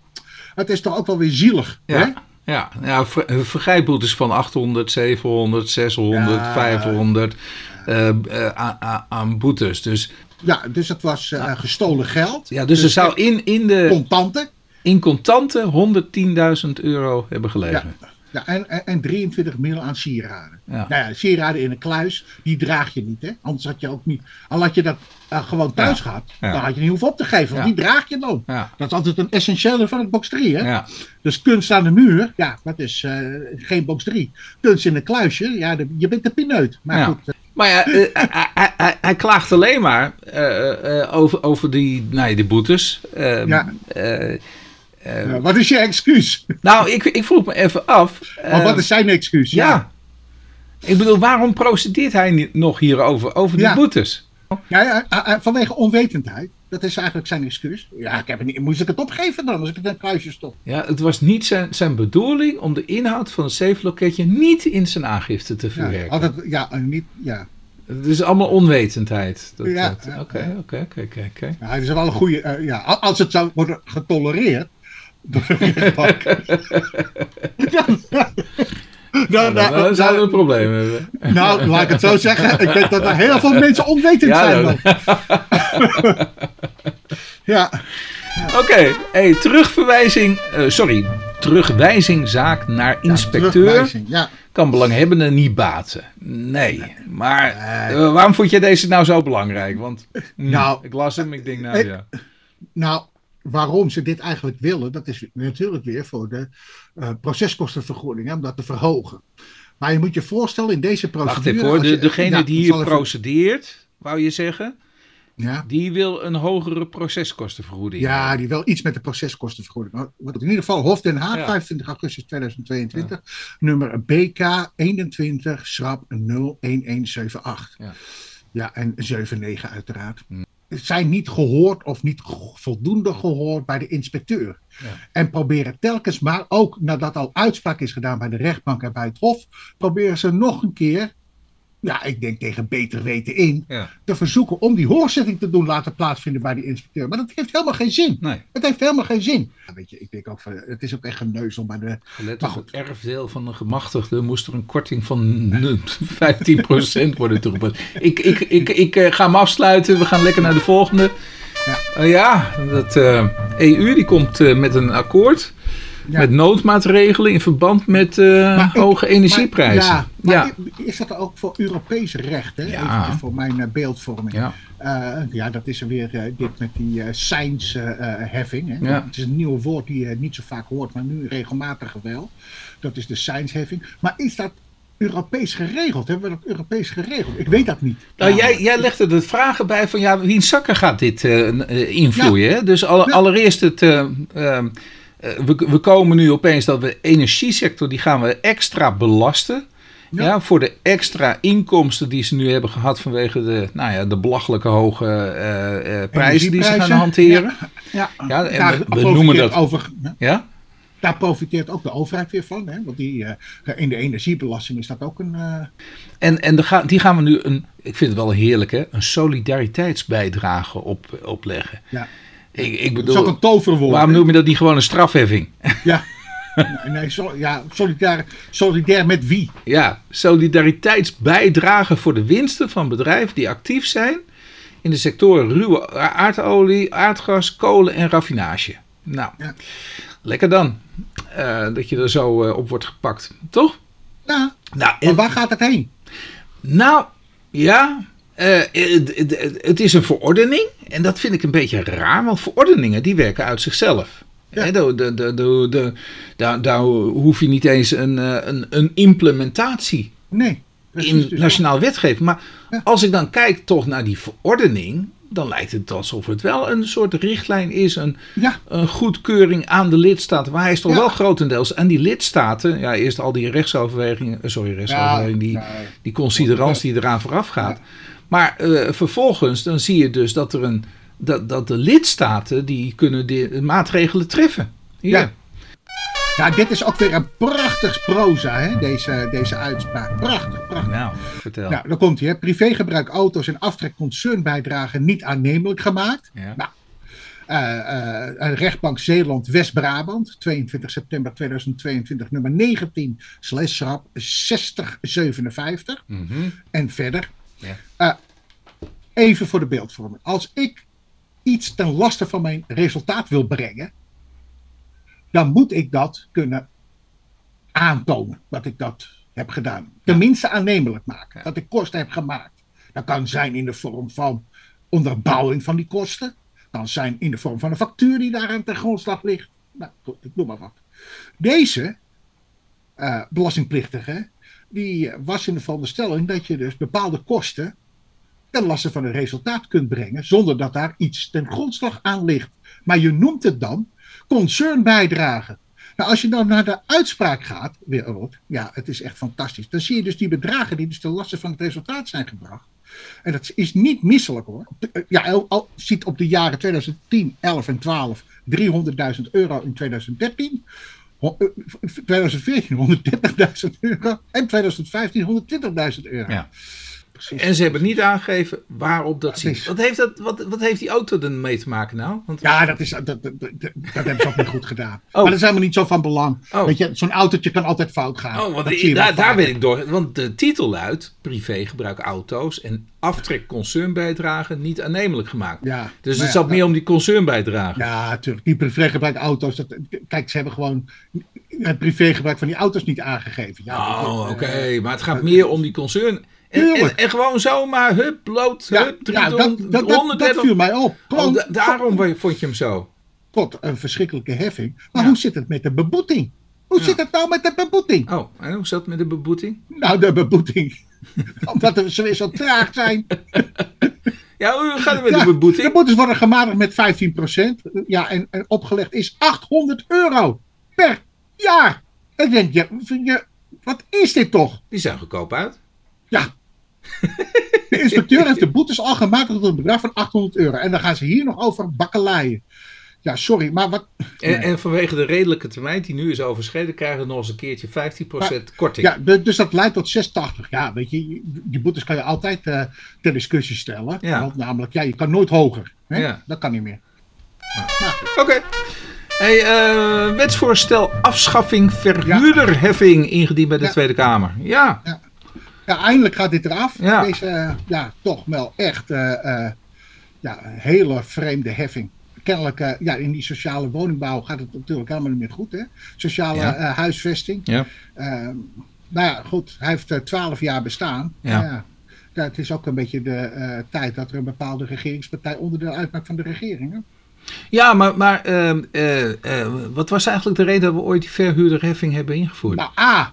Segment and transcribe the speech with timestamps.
[0.55, 1.81] het is toch ook wel weer zielig.
[1.87, 1.99] Ja.
[1.99, 2.11] Hè?
[2.53, 6.53] Ja, ja ver, vergrijpboetes van 800, 700, 600, ja.
[6.53, 7.35] 500
[8.55, 9.83] aan, aan boetes.
[9.83, 12.49] Dus ja, dus het was uh, gestolen geld.
[12.49, 13.87] Ja, dus, dus er zou in, in de...
[13.89, 14.49] Contanten
[14.83, 15.73] in contanten
[16.67, 17.95] 110.000 euro hebben gelegen.
[18.01, 18.11] Ja.
[18.33, 20.61] Ja, en, en, en 23 mil aan sieraden.
[20.65, 20.87] Ja.
[20.89, 23.23] Nou ja, sieraden in een kluis, die draag je niet.
[23.23, 23.31] Hè?
[23.41, 24.23] Anders had je ook niet.
[24.49, 24.97] Al had je dat
[25.33, 26.03] uh, gewoon thuis ja.
[26.03, 27.55] gehad, dan had je niet hoeven op te geven.
[27.55, 28.45] Want die draag je dan.
[28.47, 30.57] Dat is altijd een essentiële van het box 3.
[30.57, 30.81] Hè?
[31.23, 33.19] Dus kunst aan de muur, ja, dat is uh,
[33.57, 34.31] geen box 3.
[34.61, 36.79] Kunst in een kluisje, ja, de, je bent de pineut.
[36.83, 37.19] Maar goed.
[37.25, 40.15] Uh, maar ja, hij, hij, hij, klaagt alleen maar
[41.11, 43.01] over, over die, nou, die boetes.
[43.15, 43.63] Ehm,
[45.05, 45.25] ja.
[45.25, 46.47] Uh, wat is je excuus?
[46.61, 48.21] Nou, ik, ik vroeg me even af.
[48.51, 49.51] Maar wat is zijn excuus?
[49.51, 49.91] Ja.
[50.85, 53.75] Ik bedoel, waarom procedeert hij nog hierover, over die ja.
[53.75, 54.31] boetes?
[54.67, 56.51] Ja, ja, vanwege onwetendheid.
[56.69, 57.89] Dat is eigenlijk zijn excuus.
[57.97, 60.33] Ja, ik heb het niet, moest ik het opgeven dan, als ik het in kluisje
[60.33, 60.55] stop?
[60.63, 64.87] Ja, het was niet zijn, zijn bedoeling om de inhoud van het safe niet in
[64.87, 66.05] zijn aangifte te verwerken.
[66.05, 67.47] Ja, altijd, ja, niet, ja.
[67.87, 69.53] Het is allemaal onwetendheid.
[69.57, 69.97] Dat, ja.
[70.19, 71.57] Oké, oké, oké, oké.
[71.59, 72.43] Het is wel een goede.
[72.59, 74.69] Uh, ja, als het zou worden getolereerd,
[75.23, 76.23] door de rechtbank.
[79.29, 81.09] dan, zouden we een probleem hebben.
[81.35, 82.61] Nou, laat ik het zo zeggen.
[82.61, 84.65] Ik denk dat er heel veel mensen onwetend ja, zijn.
[84.65, 84.79] Dan.
[87.55, 87.71] ja.
[88.47, 88.95] Oké, okay.
[89.13, 90.41] hey, terugverwijzing.
[90.57, 91.05] Uh, sorry,
[91.41, 93.91] terugwijzingzaak naar inspecteur.
[94.07, 96.05] Ja, kan belanghebbenden niet baten.
[96.19, 96.97] Nee, nee.
[97.09, 97.57] maar
[97.91, 99.79] uh, waarom vond je deze nou zo belangrijk?
[99.79, 102.05] Want mm, nou, ik las hem, ik denk nou ik, ja.
[102.73, 103.03] Nou,
[103.43, 106.49] waarom ze dit eigenlijk willen, dat is natuurlijk weer voor de
[106.95, 109.23] uh, proceskostenvergoeding, hè, om dat te verhogen.
[109.79, 111.35] Maar je moet je voorstellen in deze procedure...
[111.35, 114.77] Wacht even voor de, degene die hier procedeert, wou je zeggen...
[115.37, 115.65] Ja.
[115.67, 118.03] Die wil een hogere proceskostenvergoeding.
[118.03, 120.11] Ja, die wil iets met de proceskostenvergoeding.
[120.17, 121.45] Wat in ieder geval Hof Den Haag, ja.
[121.45, 123.33] 25 augustus 2022, ja.
[123.59, 127.75] nummer BK 21 schrap 01178.
[127.79, 127.95] Ja.
[128.53, 130.23] ja, en 79 uiteraard.
[130.29, 130.43] Hm
[130.79, 132.23] zijn niet gehoord of niet
[132.55, 134.59] voldoende gehoord bij de inspecteur.
[134.69, 135.09] Ja.
[135.13, 139.05] En proberen telkens maar, ook nadat al uitspraak is gedaan bij de rechtbank en bij
[139.05, 139.47] het Hof,
[139.79, 141.15] proberen ze nog een keer
[141.83, 143.91] ja, ik denk tegen beter weten in, ja.
[144.05, 147.09] te verzoeken om die hoorzitting te doen laten plaatsvinden bij de inspecteur.
[147.09, 148.17] Maar dat heeft helemaal geen zin.
[148.21, 148.43] Nee.
[148.53, 149.53] Het heeft helemaal geen zin.
[149.67, 151.99] Ja, weet je, ik denk ook van, het is ook echt geneuzel bij de...
[152.03, 155.53] Gelet op het erfdeel van de gemachtigde moest er een korting van
[157.15, 157.81] 15% worden toegepast.
[158.01, 161.11] Ik, ik, ik, ik uh, ga hem afsluiten, we gaan lekker naar de volgende.
[161.67, 165.53] Ja, uh, ja dat uh, EU die komt met een akkoord.
[166.07, 169.95] Met noodmaatregelen in verband met uh, hoge energieprijzen.
[169.95, 170.85] Maar, ja, maar ja.
[170.85, 172.57] is dat ook voor Europees recht?
[172.57, 172.65] Hè?
[172.65, 173.03] Ja.
[173.03, 174.33] Even voor mijn uh, beeldvorming.
[174.33, 174.53] Ja.
[174.83, 178.79] Uh, ja, dat is er weer dit met die uh, seinsheffing.
[178.81, 179.05] Ja.
[179.07, 182.31] Het is een nieuw woord die je niet zo vaak hoort, maar nu regelmatig wel.
[182.81, 183.83] Dat is de seinsheffing.
[184.01, 184.53] Maar is dat
[184.97, 186.09] Europees geregeld?
[186.09, 187.39] Hebben we dat Europees geregeld?
[187.39, 187.99] Ik weet dat niet.
[188.17, 192.51] Nou, jij, jij legde de vragen bij van ja, wie in zakken gaat dit invloeien?
[192.51, 192.61] Ja.
[192.61, 194.59] Dus alle, allereerst het ehm, uh,
[195.23, 199.67] we, we komen nu opeens dat we de energiesector, die gaan we extra belasten.
[200.11, 200.25] Ja.
[200.25, 200.41] ja.
[200.41, 204.69] voor de extra inkomsten die ze nu hebben gehad vanwege de, nou ja, de belachelijke
[204.69, 207.57] hoge uh, uh, prijzen die ze gaan hanteren.
[207.93, 208.45] Ja, ja.
[208.45, 209.53] ja en we, we noemen dat.
[209.53, 210.47] Over, ja?
[211.01, 212.69] Daar profiteert ook de overheid weer van.
[212.69, 212.83] Hè?
[212.85, 213.27] Want die,
[213.77, 215.37] in de energiebelasting is dat ook een.
[216.19, 218.85] En, en de ga, die gaan we nu een, ik vind het wel heerlijk, hè,
[218.91, 221.81] een solidariteitsbijdrage op, opleggen.
[221.89, 222.09] Ja.
[222.53, 223.93] Ik, ik bedoel, dat is ook een toverwoord.
[223.93, 225.49] Waarom noem je dat niet gewoon een strafheffing?
[225.85, 226.05] Ja.
[226.85, 229.51] Nee, so, ja, solidair, solidair met wie?
[229.65, 234.19] Ja, solidariteitsbijdrage voor de winsten van bedrijven die actief zijn
[234.81, 238.77] in de sectoren ruwe aardolie, aardgas, kolen en raffinage.
[239.03, 239.55] Nou, ja.
[240.23, 240.79] lekker dan.
[241.39, 243.79] Uh, dat je er zo uh, op wordt gepakt, toch?
[244.27, 244.55] Ja.
[244.75, 245.91] Nou, en, maar waar gaat het heen?
[246.61, 247.05] Nou,
[247.51, 248.05] ja,
[248.73, 253.15] het, het is een verordening en dat vind ik een beetje raar, want verordeningen die
[253.17, 254.25] werken uit zichzelf.
[254.49, 254.63] Ja.
[254.65, 255.93] Hè, de, de, de, de, de-
[256.37, 260.63] daar, daar hoef je niet eens een, eh, een, een implementatie Nee.
[260.95, 262.21] in dus nationaal wetgeving.
[262.21, 262.81] Maar Ja.
[262.85, 266.87] als ik dan kijk toch naar die verordening, dan lijkt het alsof het wel een
[266.89, 270.53] soort richtlijn is, een, Ja, een goedkeuring aan de lidstaten.
[270.53, 274.51] Maar hij is toch wel grotendeels aan die lidstaten, ja, eerst al die rechtsoverwegingen, eh,
[274.51, 275.59] sorry, rechtsoverwegingen, die,
[276.03, 277.81] die considerans die eraan vooraf gaat.
[278.33, 280.85] Maar eh, vervolgens dan zie je dus dat er een
[281.17, 284.73] dat, dat de lidstaten die kunnen de maatregelen treffen.
[285.01, 285.19] Hier.
[285.19, 285.33] Ja.
[286.37, 290.17] ja, dit is ook weer een prachtig proza, hè, deze, deze uitspraak.
[290.17, 290.93] Prachtig, prachtig.
[290.93, 291.71] Nou, vertel.
[291.71, 292.39] Nou, dan komt hij.
[292.39, 296.31] Privégebruik auto's en aftrek concernbijdragen niet aannemelijk gemaakt.
[296.35, 296.55] Ja.
[296.57, 296.71] Nou,
[297.47, 306.05] eh, eh, rechtbank Zeeland West-Brabant, 22 september 2022, nummer 19, slash rap 6057.
[306.07, 306.49] Mhm.
[306.71, 307.31] En verder.
[307.63, 307.77] Ja.
[307.97, 308.15] Eh,
[309.13, 310.23] even voor de beeldvorming.
[310.23, 310.87] Als ik
[311.43, 313.93] iets ten laste van mijn resultaat wil brengen,
[315.31, 316.69] dan moet ik dat kunnen
[317.73, 319.93] aantonen dat ik dat heb gedaan.
[320.05, 321.45] Tenminste aannemelijk maken.
[321.45, 322.63] Dat ik kosten heb gemaakt.
[322.93, 324.45] Dat kan zijn in de vorm van
[324.89, 326.35] onderbouwing van die kosten.
[326.71, 329.49] Kan zijn in de vorm van een factuur die daaraan ten grondslag ligt.
[329.73, 330.75] Nou, ik noem maar wat.
[331.37, 331.97] Deze
[332.95, 334.29] eh, belastingplichtige,
[334.73, 337.75] die eh, was in de veronderstelling dat je dus bepaalde kosten
[338.51, 342.51] ten laste van een resultaat kunt brengen, zonder dat daar iets ten grondslag aan ligt.
[342.85, 343.89] Maar je noemt het dan
[344.29, 345.59] concernbijdrage.
[345.97, 349.69] Nou, als je dan naar de uitspraak gaat, weer ja, het is echt fantastisch.
[349.69, 352.67] Dan zie je dus die bedragen die dus ten laste van het resultaat zijn gebracht.
[353.23, 354.67] En dat is niet misselijk hoor.
[355.09, 360.65] Ja, al, al ziet op de jaren 2010, 11 en 12 300.000 euro in 2013.
[361.23, 361.53] Ho- eh,
[362.07, 366.31] 2014 130.000 euro en 2015 120.000 euro.
[366.33, 366.51] Ja.
[367.27, 367.47] Precies.
[367.47, 369.67] En ze hebben niet aangegeven waarop dat zit.
[369.67, 372.21] Wat heeft, dat, wat, wat heeft die auto er mee te maken nou?
[372.27, 375.01] Want, Ja, dat, is, dat, dat, dat, dat hebben ze ook niet goed gedaan.
[375.07, 375.13] Oh.
[375.13, 376.39] Maar dat is helemaal niet zo van belang.
[376.51, 376.65] Oh.
[376.65, 378.41] Weet je, zo'n autootje kan altijd fout gaan.
[378.41, 379.91] Oh, want daar, daar weet ik door.
[379.91, 385.65] Want de titel luidt: privégebruik auto's en aftrek concernbijdragen niet aannemelijk gemaakt.
[385.65, 387.85] Ja, Dus het ja, zat meer om die concernbijdragen.
[387.85, 388.45] Ja, natuurlijk.
[388.45, 389.57] Die privégebruik auto's.
[389.57, 389.67] Dat,
[390.09, 390.89] kijk, ze hebben gewoon
[391.49, 393.65] het privégebruik van die auto's niet aangegeven.
[393.65, 394.81] Ja, oh, eh, oké.
[394.83, 396.25] maar het gaat meer om die concern.
[396.53, 400.43] En, en, gewoon zomaar, hup, bloot, hup, ja, dat, 300, dat, dat, dat 130.
[400.43, 400.91] viel mij op.
[401.09, 402.91] Oh, Gewoon daarom vond je hem zo.
[403.31, 404.89] tot een verschrikkelijke heffing.
[404.93, 405.09] Maar Ja.
[405.09, 406.31] hoe zit het met de beboeting?
[406.67, 408.11] Hoe zit het nou met de beboeting?
[408.13, 409.59] Oh, en hoe zat het met de beboeting?
[409.69, 410.81] Nou, de beboeting.
[411.53, 413.07] Omdat we ze weer zo traag zijn.
[414.39, 415.73] Ja, hoe gaat het met de De beboeting?
[415.73, 417.83] boetes worden gematigd met 15%.
[417.87, 420.41] Ja, en, en opgelegd is 800 euro
[420.75, 421.03] per
[421.37, 421.83] jaar.
[422.17, 423.25] En denk, vind je,
[423.63, 424.61] wat is dit toch?
[424.69, 425.59] Die zijn goedkoop uit.
[426.09, 426.35] Ja.
[427.71, 430.57] De inspecteur heeft de boetes al gematigd tot een bedrag van 800 euro.
[430.57, 432.43] En dan gaan ze hier nog over bakkeleien.
[433.01, 433.87] Ja, sorry, maar wat.
[434.19, 437.37] En, en vanwege de redelijke termijn die nu is overschreden, krijgen we nog eens een
[437.37, 437.73] keertje 15%
[438.57, 438.87] korting.
[438.87, 440.51] Ja, de- dus dat leidt tot 680.
[440.51, 442.63] Ja, weet je, die boetes kan je altijd eh,
[443.01, 443.99] ter discussie stellen.
[444.01, 444.21] Ja.
[444.21, 445.73] Want namelijk, ja, je kan nooit hoger.
[445.89, 445.99] Hè?
[445.99, 446.23] Ja.
[446.27, 446.79] Dat kan niet meer.
[448.17, 448.43] Oké.
[449.19, 453.71] Hey, eh, wetsvoorstel afschaffing verhuurderheffing ingediend bij de Ja.
[453.71, 454.35] Tweede Kamer.
[454.43, 454.83] Ja,
[455.67, 456.79] Ja, eindelijk gaat dit eraf.
[456.81, 457.05] Ja.
[457.05, 459.53] Deze, eh, ja, toch wel echt eh, eh,
[460.21, 461.91] ja, een hele vreemde heffing.
[462.23, 465.63] Kennelijk, ja, in die sociale woningbouw gaat het natuurlijk helemaal niet meer goed, hè?
[465.97, 466.73] Sociale Ja.
[466.73, 467.41] huisvesting.
[467.45, 467.67] ja.
[467.95, 468.29] Eh,
[468.89, 471.15] nou ja, goed, hij heeft twaalf jaar bestaan.
[471.21, 471.65] Ja.
[472.15, 476.07] Ja, het is ook een beetje de tijd dat er een bepaalde regeringspartij onderdeel uitmaakt
[476.07, 476.73] van de regering.
[476.73, 476.79] Hè?
[477.51, 481.11] ja maar, maar ehm, eh, eh, wat was eigenlijk de reden dat we ooit die
[481.11, 482.57] verhuurderheffing hebben ingevoerd?
[482.57, 483.13] Nou, A,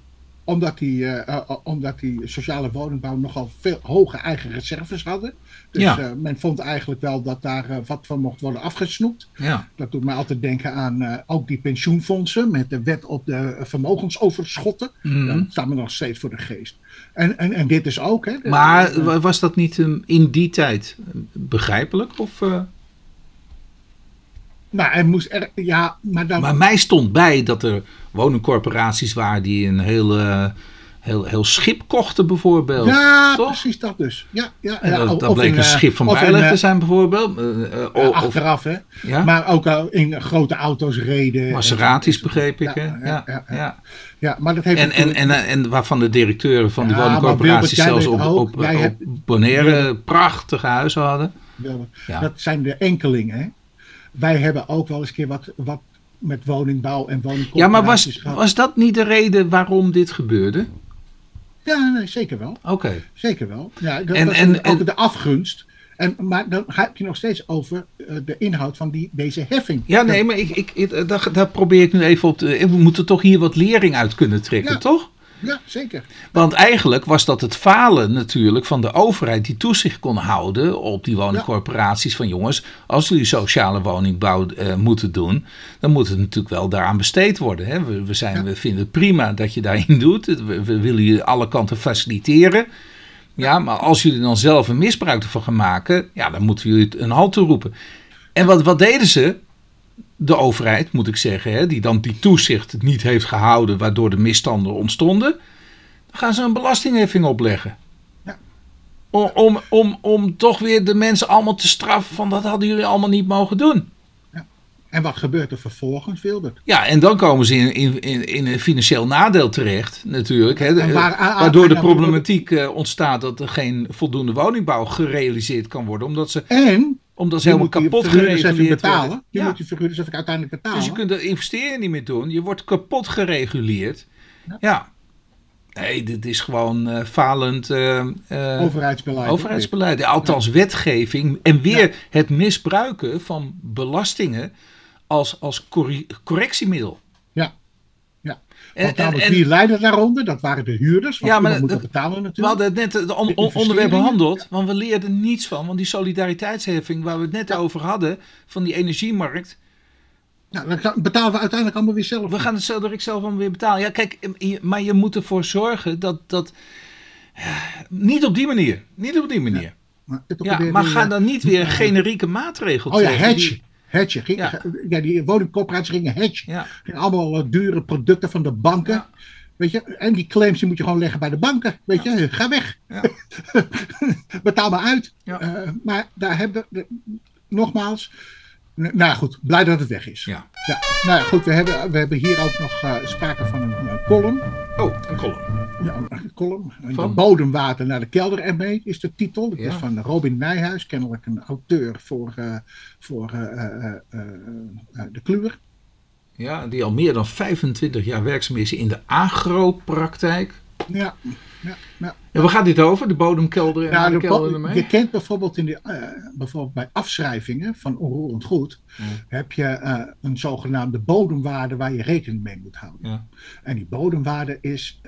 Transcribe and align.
omdat 0.49 0.77
die, 0.77 1.05
eh, 1.05 1.35
eh, 1.35 1.49
omdat 1.63 1.99
die 1.99 2.21
sociale 2.27 2.71
woningbouw 2.71 3.15
nogal 3.17 3.51
veel 3.59 3.79
hoge 3.81 4.17
eigen 4.17 4.51
reserves 4.51 5.03
hadden. 5.03 5.33
Dus 5.71 5.81
Ja. 5.83 5.99
eh, 5.99 6.11
men 6.21 6.39
vond 6.39 6.59
eigenlijk 6.59 7.01
wel 7.01 7.21
dat 7.21 7.41
daar 7.41 7.69
eh, 7.69 7.77
wat 7.85 8.05
van 8.05 8.19
mocht 8.19 8.41
worden 8.41 8.61
afgesnoept. 8.61 9.29
ja. 9.37 9.67
Dat 9.75 9.91
doet 9.91 10.03
mij 10.03 10.15
altijd 10.15 10.41
denken 10.41 10.73
aan 10.73 11.01
eh, 11.01 11.17
ook 11.25 11.47
die 11.47 11.57
pensioenfondsen 11.57 12.51
met 12.51 12.69
de 12.69 12.83
wet 12.83 13.05
op 13.05 13.25
de 13.25 13.57
vermogensoverschotten. 13.61 14.89
Mhm. 15.03 15.25
Dat 15.27 15.45
staat 15.49 15.67
me 15.67 15.75
nog 15.75 15.91
steeds 15.91 16.19
voor 16.19 16.29
de 16.29 16.37
geest. 16.37 16.75
En, 17.13 17.37
en, 17.37 17.53
en 17.53 17.67
dit 17.67 17.85
is 17.85 17.99
ook. 17.99 18.25
Hè, 18.25 18.37
de- 18.43 18.49
Maar 18.49 19.19
was 19.21 19.39
dat 19.39 19.55
niet 19.55 19.79
ehm, 19.79 19.97
in 20.05 20.29
die 20.31 20.49
tijd 20.49 20.95
begrijpelijk? 21.31 22.19
Of, 22.19 22.41
eh? 22.41 22.61
Nou, 24.69 24.93
er 24.93 25.05
moest 25.05 25.27
er, 25.31 25.49
ja, 25.55 25.97
maar 26.01 26.27
dan. 26.27 26.41
Maar 26.41 26.55
mij 26.55 26.77
stond 26.77 27.11
bij 27.11 27.43
dat 27.43 27.63
er 27.63 27.81
woningcorporaties 28.11 29.13
waren 29.13 29.43
die 29.43 29.67
een 29.67 29.79
heel, 29.79 30.19
eh, 30.19 30.45
heel, 30.99 31.23
heel 31.23 31.43
schip 31.43 31.81
kochten 31.87 32.27
bijvoorbeeld. 32.27 32.87
ja, 32.87 33.35
toch? 33.35 33.47
precies 33.47 33.79
dat 33.79 33.97
dus. 33.97 34.27
Ja, 34.29 34.51
ja, 34.59 34.79
ja, 34.83 35.05
dat, 35.05 35.33
bleek 35.33 35.45
in, 35.45 35.53
een 35.53 35.59
eh, 35.59 35.65
schip 35.65 35.95
van 35.95 36.07
in, 36.07 36.13
bijleg 36.13 36.41
eh, 36.41 36.49
te 36.49 36.55
zijn 36.55 36.79
bijvoorbeeld. 36.79 37.37
Of, 37.93 38.13
achteraf, 38.13 38.63
hè. 38.63 38.75
ja? 39.01 39.23
Maar 39.23 39.47
ook 39.47 39.65
in 39.89 40.21
grote 40.21 40.55
auto's 40.55 40.97
reden. 40.97 41.51
Maseratis 41.51 42.19
begreep 42.19 42.61
ik. 42.61 42.75
Ja, 42.75 42.97
hè? 42.99 43.07
ja, 43.07 43.43
Ja, 43.49 43.79
ja, 44.19 44.35
maar 44.39 44.55
dat 44.55 44.63
heeft 44.63 44.79
En, 44.81 44.91
en, 44.91 45.13
en, 45.13 45.31
en 45.47 45.69
waarvan 45.69 45.99
de 45.99 46.09
directeuren 46.09 46.71
van 46.71 46.87
die 46.87 46.95
woningcorporaties 46.95 47.77
zelfs 47.77 48.05
op, 48.05 48.21
ook, 48.21 48.37
op, 48.37 48.55
op 48.55 48.63
hebt- 48.63 49.25
Bonaire 49.25 49.95
prachtige 49.95 50.67
huizen 50.67 51.01
hadden. 51.01 51.31
Ja. 52.07 52.19
Dat 52.19 52.31
zijn 52.35 52.63
de 52.63 52.75
enkelingen. 52.75 53.37
Hè? 53.37 53.47
Wij 54.11 54.37
hebben 54.37 54.69
ook 54.69 54.87
wel 54.87 54.99
eens 54.99 55.07
een 55.09 55.15
keer 55.15 55.27
wat, 55.27 55.49
wat 55.55 55.81
met 56.17 56.45
woningbouw 56.45 57.07
en 57.07 57.21
woningcorporaties 57.21 57.53
Ja, 57.61 57.67
maar 57.67 57.83
was, 57.83 58.05
gehad. 58.05 58.37
was 58.37 58.53
dat 58.53 58.75
niet 58.75 58.93
de 58.93 59.03
reden 59.03 59.49
waarom 59.49 59.91
dit 59.91 60.11
gebeurde? 60.11 60.65
Ja, 61.63 61.91
nee, 61.97 62.07
zeker 62.07 62.37
wel. 62.39 62.57
Oké. 62.63 63.03
Zeker 63.13 63.47
wel. 63.47 63.71
Ja, 63.79 64.03
dat 64.03 64.15
En- 64.15 64.25
was 64.27 64.35
en- 64.37 64.57
ook 64.65 64.79
en- 64.79 64.85
de 64.85 64.95
afgunst. 64.95 65.65
En, 65.97 66.15
maar 66.17 66.49
dan 66.49 66.63
heb 66.67 66.97
je 66.97 67.03
nog 67.03 67.15
steeds 67.15 67.47
over 67.47 67.85
eh, 67.97 68.15
de 68.25 68.35
inhoud 68.37 68.77
van 68.77 68.89
die, 68.89 69.09
deze 69.11 69.45
heffing. 69.49 69.81
Ja, 69.85 70.01
nee, 70.01 70.23
maar 70.23 70.37
ik, 70.37 70.49
ik, 70.49 70.71
ik- 70.73 71.07
daar, 71.07 71.27
daar 71.33 71.47
probeer 71.47 71.81
ik 71.81 71.93
nu 71.93 72.01
even 72.01 72.27
op 72.29 72.37
te... 72.37 72.45
We 72.69 72.77
moeten 72.77 73.05
toch 73.05 73.21
hier 73.21 73.39
wat 73.39 73.55
lering 73.55 73.95
uit 73.95 74.15
kunnen 74.15 74.41
trekken, 74.41 74.71
Ja. 74.73 74.77
toch? 74.79 75.09
Ja, 75.39 75.61
zeker. 75.65 76.03
Want 76.31 76.53
eigenlijk 76.53 77.05
was 77.05 77.25
dat 77.25 77.41
het 77.41 77.55
falen 77.55 78.11
natuurlijk 78.11 78.65
van 78.65 78.81
de 78.81 78.93
overheid 78.93 79.45
die 79.45 79.57
toezicht 79.57 79.99
kon 79.99 80.17
houden 80.17 80.81
op 80.81 81.05
die 81.05 81.15
woningcorporaties. 81.15 82.15
Van 82.15 82.27
jongens, 82.27 82.63
als 82.87 83.07
jullie 83.07 83.25
sociale 83.25 83.81
woningbouw 83.81 84.45
eh, 84.45 84.75
moeten 84.75 85.11
doen, 85.11 85.45
dan 85.79 85.91
moet 85.91 86.07
het 86.07 86.17
natuurlijk 86.17 86.49
wel 86.49 86.69
daaraan 86.69 86.97
besteed 86.97 87.37
worden. 87.37 87.65
Hè? 87.65 87.83
We, 87.83 88.03
we, 88.03 88.13
zijn, 88.13 88.43
we 88.43 88.55
vinden 88.55 88.79
het 88.79 88.91
prima 88.91 89.33
dat 89.33 89.53
je 89.53 89.61
daarin 89.61 89.99
doet. 90.05 90.25
We, 90.25 90.63
we 90.63 90.79
willen 90.79 91.03
je 91.03 91.25
alle 91.25 91.47
kanten 91.47 91.77
faciliteren. 91.77 92.65
Ja, 93.33 93.59
maar 93.59 93.77
als 93.77 94.03
jullie 94.03 94.19
dan 94.19 94.37
zelf 94.37 94.67
een 94.67 94.77
misbruik 94.77 95.23
ervan 95.23 95.41
gaan 95.41 95.55
maken, 95.55 96.09
ja, 96.13 96.29
dan 96.29 96.41
moeten 96.41 96.69
jullie 96.69 96.85
het 96.85 96.99
een 96.99 97.11
halt 97.11 97.33
toeroepen. 97.33 97.73
En 98.33 98.45
wat, 98.45 98.63
wat 98.63 98.79
deden 98.79 99.07
ze? 99.07 99.35
De 100.21 100.37
overheid, 100.37 100.91
moet 100.91 101.07
ik 101.07 101.15
zeggen, 101.15 101.51
hè, 101.53 101.67
die 101.67 101.81
dan 101.81 102.01
die 102.01 102.19
toezicht 102.19 102.81
niet 102.81 103.01
heeft 103.01 103.25
gehouden, 103.25 103.77
waardoor 103.77 104.09
de 104.09 104.17
misstanden 104.17 104.73
ontstonden. 104.73 105.31
Dan 106.11 106.19
gaan 106.19 106.33
ze 106.33 106.41
een 106.43 106.53
belastingheffing 106.53 107.25
opleggen. 107.25 107.77
Ja. 108.25 108.37
Om, 109.09 109.31
om, 109.33 109.59
om, 109.69 109.97
om 110.01 110.37
toch 110.37 110.59
weer 110.59 110.83
de 110.85 110.93
mensen 110.93 111.27
allemaal 111.27 111.55
te 111.55 111.67
straffen 111.67 112.15
van 112.15 112.29
dat 112.29 112.43
hadden 112.43 112.67
jullie 112.67 112.85
allemaal 112.85 113.09
niet 113.09 113.27
mogen 113.27 113.57
doen. 113.57 113.89
En 114.89 115.01
wat 115.01 115.17
gebeurt 115.17 115.51
er 115.51 115.57
vervolgens, 115.57 116.21
Wilbert? 116.21 116.59
Ja, 116.63 116.85
en 116.85 116.99
dan 116.99 117.17
komen 117.17 117.45
ze 117.45 117.55
in, 117.55 117.73
in, 117.73 117.99
in, 117.99 118.25
in 118.25 118.47
een 118.47 118.59
financieel 118.59 119.07
nadeel 119.07 119.49
terecht, 119.49 120.01
natuurlijk. 120.05 120.59
Hè, 120.59 120.93
waar- 120.93 121.15
ah, 121.15 121.39
waardoor 121.39 121.67
de 121.67 121.75
problematiek 121.75 122.51
eh, 122.51 122.75
ontstaat 122.75 123.21
dat 123.21 123.39
er 123.39 123.47
geen 123.47 123.87
voldoende 123.89 124.33
woningbouw 124.33 124.85
gerealiseerd 124.85 125.67
kan 125.67 125.85
worden. 125.85 126.07
Omdat 126.07 126.31
ze, 126.31 126.43
En 126.47 126.99
omdat 127.19 127.41
ze 127.41 127.47
helemaal 127.47 127.69
kapot 127.69 128.07
gereguleerd 128.07 128.69
betalen. 128.81 129.23
Je 129.29 129.39
Ja. 129.39 129.45
moet 129.45 129.57
die 129.57 129.65
verhuurders 129.65 129.99
even 129.99 130.13
uiteindelijk 130.13 130.55
betalen. 130.55 130.77
Dus 130.79 130.87
je 130.87 130.93
kunt 130.93 131.09
de 131.09 131.21
investeringen 131.21 131.79
niet 131.79 131.89
meer 131.89 132.03
doen. 132.05 132.29
Je 132.29 132.41
wordt 132.41 132.63
kapot 132.63 133.07
gereguleerd. 133.07 134.07
Ja. 134.59 134.91
Nee, 135.73 136.03
dit 136.03 136.25
is 136.25 136.41
gewoon 136.41 136.87
eh, 136.89 137.03
falend 137.05 137.69
eh, 137.69 138.05
overheidsbeleid. 138.61 139.29
overheidsbeleid. 139.29 140.03
Althans, 140.03 140.47
wetgeving. 140.47 141.39
En 141.43 141.61
weer 141.61 141.95
het 142.09 142.29
misbruiken 142.29 143.21
van 143.21 143.53
belastingen 143.61 144.53
als, 145.07 145.41
als 145.41 145.67
correctiemiddel. 146.23 146.99
Ja. 148.79 148.85
Ja. 148.85 148.89
En- 148.89 148.95
namelijk, 148.97 149.23
en- 149.25 149.31
en- 149.31 149.35
wie 149.37 149.45
leidde 149.45 149.79
daaronder? 149.79 150.25
Dat 150.25 150.41
waren 150.41 150.65
de 150.65 150.71
huurders. 150.71 151.19
Want 151.19 151.31
Ja, 151.33 151.39
maar 151.39 151.51
iemand 151.51 151.59
moet 151.59 151.69
dat- 151.69 151.81
dat 151.81 151.91
betalen 151.91 152.17
We 152.17 152.23
natuurlijk. 152.23 152.47
hadden 152.47 152.65
het 152.65 152.75
net 152.93 152.93
het 153.01 153.15
on- 153.17 153.35
on- 153.35 153.53
onderwerp 153.53 153.89
behandeld, 153.89 154.47
want 154.49 154.67
we 154.67 154.73
leerden 154.75 155.19
niets 155.19 155.47
van. 155.47 155.65
Want 155.65 155.77
die 155.77 155.87
solidariteitsheffing 155.87 157.03
waar 157.03 157.15
we 157.17 157.21
het 157.21 157.31
net 157.31 157.53
over 157.53 157.81
hadden, 157.81 158.17
van 158.45 158.63
die 158.63 158.73
energiemarkt. 158.73 159.57
Nou, 160.51 160.81
dan 160.81 160.93
betalen 160.95 161.31
we 161.31 161.37
uiteindelijk 161.39 161.77
allemaal 161.77 161.93
weer 161.95 162.03
zelf. 162.03 162.31
We 162.31 162.39
gaan 162.39 162.53
het 162.53 162.63
zo 162.63 162.79
direct 162.79 163.03
zelf 163.03 163.21
allemaal 163.21 163.39
weer 163.39 163.51
betalen. 163.51 163.81
Ja, 163.81 163.89
kijk, 163.89 164.17
je- 164.37 164.59
maar 164.61 164.81
je 164.81 164.93
moet 164.93 165.15
ervoor 165.15 165.43
zorgen 165.43 165.99
dat. 165.99 166.21
dat 166.29 166.53
eh, 167.33 167.45
niet 167.89 168.25
op 168.25 168.35
die 168.35 168.47
manier. 168.47 168.83
Niet 168.95 169.19
op 169.19 169.29
die 169.29 169.39
manier. 169.41 169.73
Maar, 170.03 170.23
het 170.27 170.37
Ja, 170.43 170.59
maar 170.59 170.83
ga 170.83 171.03
eh, 171.03 171.09
dan 171.09 171.23
niet 171.23 171.43
weer 171.43 171.67
generieke 171.81 172.27
maatregel 172.27 172.91
Oh 172.91 173.01
ja, 173.01 173.09
hedge. 173.09 173.35
die- 173.49 173.61
Hedge. 173.89 174.21
Ging- 174.21 174.37
Ja. 174.37 174.61
ja. 174.89 174.99
die 175.01 175.23
woningcorporaties 175.23 175.89
gingen 175.89 176.13
hedge. 176.13 176.51
Ja, 176.51 176.65
Gingen 176.83 176.99
allemaal 177.01 177.37
eh, 177.37 177.43
dure 177.47 177.81
producten 177.83 178.29
van 178.29 178.43
de 178.43 178.51
banken. 178.51 178.93
Ja. 178.93 179.09
Weet 179.55 179.71
je, 179.71 179.83
en 179.83 180.13
die 180.13 180.27
claims 180.27 180.59
die 180.59 180.67
moet 180.67 180.77
je 180.77 180.83
gewoon 180.83 180.99
leggen 180.99 181.19
bij 181.19 181.29
de 181.29 181.37
banken. 181.37 181.77
Weet 181.83 182.03
je, 182.03 182.27
ga 182.31 182.49
weg. 182.49 182.77
Ja. 182.87 183.01
Betaal 184.43 184.69
maar 184.69 184.79
uit. 184.83 185.13
Ja. 185.23 185.39
Eh, 185.39 185.69
maar 185.83 186.07
daar 186.13 186.37
hebben 186.37 186.65
we, 186.69 186.85
nogmaals, 187.47 188.11
nou 188.73 189.15
goed, 189.15 189.39
blij 189.41 189.63
dat 189.63 189.79
het 189.79 189.87
weg 189.89 190.09
is. 190.09 190.25
ja. 190.25 190.47
Ja, 190.65 190.79
nou 191.05 191.21
goed, 191.23 191.45
we 191.45 191.53
hebben, 191.53 191.91
we 191.91 191.97
hebben 191.97 192.17
hier 192.17 192.39
ook 192.39 192.59
nog 192.59 192.81
eh, 192.81 192.95
sprake 193.05 193.45
van 193.45 193.61
een 193.61 193.87
eh, 193.89 194.05
column. 194.07 194.41
Oh, 194.77 194.95
een 195.09 195.15
kolom. 195.15 195.58
Ja, 195.83 196.03
een 196.09 196.33
column. 196.33 196.71
Van? 196.81 196.93
Van 196.93 197.13
bodemwater 197.13 197.85
naar 197.85 197.99
de 197.99 198.05
kelder 198.05 198.39
ermee 198.39 198.81
is 198.83 198.99
de 198.99 199.15
titel. 199.15 199.49
Dat 199.49 199.59
Ja. 199.59 199.67
is 199.67 199.73
van 199.75 199.99
Robin 199.99 200.37
Nijhuis, 200.37 200.85
kennelijk 200.85 201.25
een 201.25 201.41
auteur 201.43 201.95
voor, 201.99 202.33
eh, 202.35 202.55
voor 202.99 203.31
eh, 203.31 203.93
eh, 203.93 203.99
de 205.11 205.21
Kluwer. 205.23 205.59
Ja, 206.35 206.67
die 206.67 206.83
al 206.83 206.91
meer 206.91 207.13
dan 207.13 207.25
25 207.25 208.05
jaar 208.05 208.23
werkzaam 208.23 208.57
is 208.57 208.73
in 208.73 208.87
de 208.87 208.99
agropraktijk. 209.05 210.53
Ja, 210.87 211.15
ja, 211.61 211.75
ja. 211.97 212.15
En 212.31 212.41
waar 212.41 212.49
gaat 212.51 212.65
dit 212.65 212.79
over? 212.79 213.07
De 213.07 213.15
bodemkelder 213.15 213.85
en 213.85 213.91
Nou, 213.93 214.11
de 214.11 214.19
de 214.19 214.27
kelder 214.27 214.75
je 214.75 214.87
kent 214.87 215.11
bijvoorbeeld, 215.11 215.57
in 215.57 215.65
de, 215.65 215.79
bijvoorbeeld 216.37 216.73
bij 216.73 216.89
afschrijvingen 216.91 217.75
van 217.75 217.97
onroerend 217.97 218.43
goed, 218.43 218.81
Ja. 218.97 219.03
heb 219.27 219.51
je 219.51 219.79
een 220.21 220.37
zogenaamde 220.37 220.99
bodemwaarde 220.99 221.75
waar 221.75 221.93
je 221.93 222.01
rekening 222.01 222.43
mee 222.43 222.59
moet 222.63 222.75
houden. 222.75 223.09
Ja. 223.11 223.25
En 223.63 223.75
die 223.75 223.85
bodemwaarde 223.89 224.57
is 224.61 225.01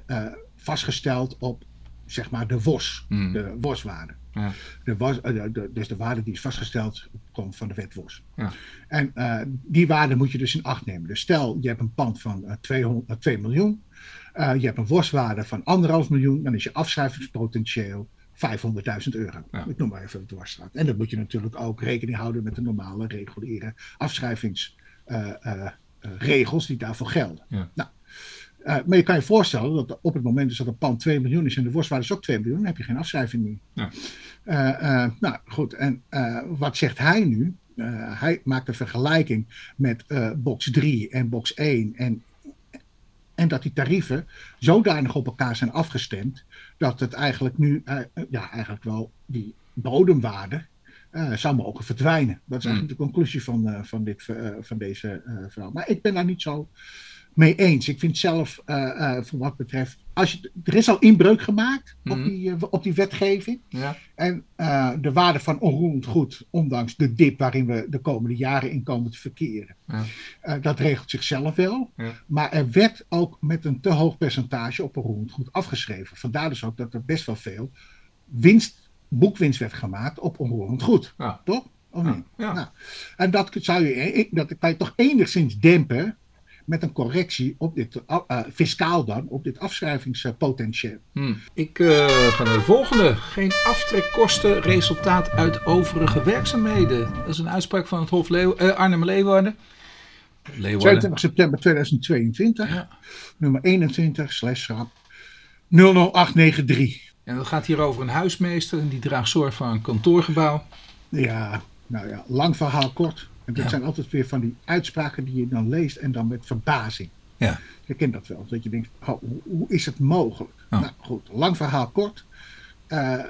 vastgesteld 0.61 1.37
op 1.37 1.63
zeg 2.05 2.29
maar 2.29 2.47
de 2.47 2.61
WOS, 2.61 3.05
Hmm. 3.07 3.31
de 3.33 3.55
WOS-waarde. 3.61 4.13
Ja. 4.33 4.51
De 4.83 4.97
WOS, 4.97 5.21
eh, 5.21 5.33
de- 5.33 5.51
de- 5.51 5.69
dus 5.73 5.87
de 5.87 5.95
waarde 5.95 6.23
die 6.23 6.33
is 6.33 6.41
vastgesteld 6.41 7.07
komt 7.31 7.55
van 7.55 7.67
de 7.67 7.73
wet 7.73 7.93
WOS. 7.93 8.23
Ja. 8.35 8.51
En 8.87 9.11
eh, 9.13 9.41
die 9.47 9.87
waarde 9.87 10.15
moet 10.15 10.31
je 10.31 10.37
dus 10.37 10.55
in 10.55 10.63
acht 10.63 10.85
nemen. 10.85 11.07
Dus 11.07 11.19
stel, 11.19 11.57
je 11.61 11.67
hebt 11.67 11.79
een 11.79 11.93
pand 11.93 12.21
van 12.21 12.45
eh, 12.45 12.53
200, 12.61 13.09
eh, 13.09 13.15
2 13.15 13.37
miljoen. 13.37 13.81
je 14.35 14.65
hebt 14.65 14.77
een 14.77 14.87
WOS-waarde 14.87 15.43
van 15.43 15.63
anderhalf 15.63 16.09
miljoen. 16.09 16.43
Dan 16.43 16.53
is 16.55 16.63
je 16.63 16.73
afschrijvingspotentieel 16.73 18.09
500.000 18.33 19.15
euro. 19.15 19.43
Ja. 19.51 19.65
Ik 19.65 19.77
noem 19.77 19.89
maar 19.89 20.03
even 20.03 20.19
de 20.19 20.25
dwarsstraat. 20.25 20.75
En 20.75 20.85
dan 20.85 20.97
moet 20.97 21.09
je 21.09 21.17
natuurlijk 21.17 21.59
ook 21.59 21.81
rekening 21.81 22.17
houden 22.17 22.43
met 22.43 22.55
de 22.55 22.61
normale 22.61 23.07
reguliere 23.07 23.73
afschrijvingsregels 23.97 26.67
die 26.67 26.77
daarvoor 26.77 27.07
gelden. 27.07 27.45
Ja. 27.47 27.69
Nou, 27.73 27.89
eh, 28.63 28.77
maar 28.85 28.97
je 28.97 29.03
kan 29.03 29.15
je 29.15 29.21
voorstellen 29.21 29.87
dat 29.87 29.99
op 30.01 30.13
het 30.13 30.23
moment 30.23 30.49
dus 30.49 30.57
dat 30.57 30.67
een 30.67 30.77
pand 30.77 30.99
2 30.99 31.19
miljoen 31.19 31.45
is 31.45 31.57
en 31.57 31.63
de 31.63 31.71
worstwaarde 31.71 32.05
is 32.05 32.11
ook 32.11 32.21
2 32.21 32.39
miljoen, 32.39 32.57
dan 32.57 32.65
heb 32.65 32.77
je 32.77 32.83
geen 32.83 32.97
afschrijving 32.97 33.43
meer. 33.43 33.57
Ja. 33.73 33.89
Eh, 34.43 35.03
eh, 35.03 35.11
nou 35.19 35.37
goed, 35.45 35.73
en 35.73 36.03
wat 36.47 36.77
zegt 36.77 36.97
hij 36.97 37.23
nu? 37.23 37.55
Hij 37.75 38.41
maakt 38.43 38.67
een 38.67 38.73
vergelijking 38.73 39.71
met 39.75 40.03
box 40.35 40.71
3 40.71 41.09
en 41.09 41.29
box 41.29 41.53
1 41.53 41.95
en, 41.95 42.23
en 43.35 43.47
dat 43.47 43.61
die 43.61 43.73
tarieven 43.73 44.27
zodanig 44.59 45.15
op 45.15 45.25
elkaar 45.25 45.55
zijn 45.55 45.71
afgestemd 45.71 46.43
dat 46.77 46.99
het 46.99 47.13
eigenlijk 47.13 47.57
nu, 47.57 47.83
ja, 48.29 48.51
eigenlijk 48.51 48.83
wel 48.83 49.11
die 49.25 49.55
bodemwaarde 49.73 50.65
zou 51.33 51.55
mogen 51.55 51.85
verdwijnen. 51.85 52.41
Dat 52.45 52.59
is 52.59 52.65
eigenlijk 52.65 52.97
de 52.97 53.03
conclusie 53.03 53.43
van, 53.43 53.85
van, 53.85 54.03
dit, 54.03 54.25
van 54.61 54.77
deze 54.77 55.21
verhaal. 55.49 55.71
Maar 55.71 55.89
ik 55.89 56.01
ben 56.01 56.13
daar 56.13 56.25
niet 56.25 56.41
zo 56.41 56.69
mee 57.33 57.55
eens. 57.55 57.87
Ik 57.87 57.99
vind 57.99 58.17
zelf, 58.17 58.61
eh, 58.65 59.17
eh, 59.17 59.23
voor 59.23 59.39
wat 59.39 59.57
betreft, 59.57 59.97
als 60.13 60.31
je, 60.31 60.51
er 60.63 60.73
is 60.75 60.89
al 60.89 60.99
inbreuk 60.99 61.41
gemaakt 61.41 61.95
Mhm. 62.03 62.19
op, 62.19 62.25
die, 62.25 62.49
eh, 62.51 62.55
op 62.69 62.83
die 62.83 62.93
wetgeving. 62.93 63.59
Ja. 63.69 63.97
En 64.15 64.45
de 65.01 65.11
waarde 65.13 65.39
van 65.39 65.59
onroerend 65.59 66.05
goed, 66.05 66.45
ondanks 66.49 66.95
de 66.95 67.13
dip 67.13 67.39
waarin 67.39 67.65
we 67.65 67.85
de 67.89 67.99
komende 67.99 68.35
jaren 68.37 68.71
in 68.71 68.83
komen 68.83 69.11
te 69.11 69.17
verkeren, 69.17 69.75
Ja. 70.41 70.57
dat 70.59 70.79
regelt 70.79 71.09
zichzelf 71.09 71.55
wel. 71.55 71.91
Ja. 71.97 72.11
Maar 72.27 72.51
er 72.51 72.71
werd 72.71 73.05
ook 73.09 73.37
met 73.41 73.65
een 73.65 73.79
te 73.79 73.89
hoog 73.89 74.17
percentage 74.17 74.83
op 74.83 74.97
onroerend 74.97 75.31
goed 75.31 75.51
afgeschreven. 75.51 76.17
Vandaar 76.17 76.49
dus 76.49 76.63
ook 76.63 76.77
dat 76.77 76.93
er 76.93 77.05
best 77.05 77.25
wel 77.25 77.35
veel 77.35 77.71
winst, 78.25 78.89
boekwinst 79.07 79.59
werd 79.59 79.73
gemaakt 79.73 80.19
op 80.19 80.39
onroerend 80.39 80.81
goed. 80.81 81.15
Toch? 81.45 81.67
Of 81.89 82.03
niet? 82.03 82.23
Nou, 82.37 82.67
en 83.17 83.31
dat, 83.31 83.49
zou 83.59 83.85
je, 83.85 84.27
dat 84.31 84.57
kan 84.57 84.69
je 84.69 84.77
toch 84.77 84.93
enigszins 84.95 85.59
dempen 85.59 86.17
met 86.65 86.83
een 86.83 86.91
correctie 86.91 87.55
op 87.57 87.75
dit, 87.75 88.01
eh, 88.07 88.17
eh, 88.27 88.39
fiscaal 88.53 89.05
dan, 89.05 89.27
op 89.27 89.43
dit 89.43 89.59
afschrijvingspotentieel. 89.59 90.97
Hm. 91.13 91.33
Ik 91.53 91.79
eh, 91.79 92.07
ga 92.07 92.43
naar 92.43 92.53
de 92.53 92.61
volgende. 92.61 93.15
Geen 93.15 93.51
aftrekkosten, 93.67 94.61
resultaat 94.61 95.29
uit 95.29 95.65
overige 95.65 96.23
werkzaamheden. 96.23 97.13
Dat 97.13 97.27
is 97.27 97.37
een 97.37 97.49
uitspraak 97.49 97.87
van 97.87 97.99
het 97.99 98.09
Hof 98.09 98.29
Leeuw, 98.29 98.55
eh, 98.55 98.69
Arnhem-Leeuwarden. 98.69 99.55
Leeuwarden. 100.43 100.79
22 100.79 101.19
september 101.19 101.59
2022, 101.59 102.69
Ja. 102.73 102.87
nummer 103.37 103.61
21, 103.63 104.33
slash 104.33 104.67
rap 104.67 104.89
00893. 105.67 107.09
En 107.23 107.35
dat 107.35 107.47
gaat 107.47 107.65
hier 107.65 107.79
over 107.79 108.01
een 108.01 108.09
huismeester 108.09 108.79
en 108.79 108.87
die 108.87 108.99
draagt 108.99 109.29
zorg 109.29 109.53
voor 109.53 109.67
een 109.67 109.81
kantoorgebouw. 109.81 110.63
Ja, 111.09 111.61
nou 111.87 112.07
ja, 112.09 112.23
lang 112.27 112.57
verhaal 112.57 112.91
kort. 112.91 113.29
En 113.51 113.57
dat 113.57 113.71
Ja. 113.71 113.77
zijn 113.77 113.83
altijd 113.83 114.09
weer 114.09 114.27
van 114.27 114.39
die 114.39 114.55
uitspraken 114.65 115.25
die 115.25 115.35
je 115.35 115.47
dan 115.47 115.69
leest 115.69 115.95
en 115.97 116.11
dan 116.11 116.27
met 116.27 116.45
verbazing. 116.45 117.09
Ja. 117.37 117.59
Je 117.85 117.93
kent 117.93 118.13
dat 118.13 118.27
wel, 118.27 118.45
dat 118.49 118.63
je 118.63 118.69
denkt, 118.69 118.89
oh, 119.05 119.21
hoe, 119.43 119.65
is 119.67 119.85
het 119.85 119.99
mogelijk? 119.99 120.53
Nou 120.69 120.85
goed, 120.97 121.27
lang 121.31 121.57
verhaal 121.57 121.87
kort. 121.87 122.25
Eh, 122.87 123.23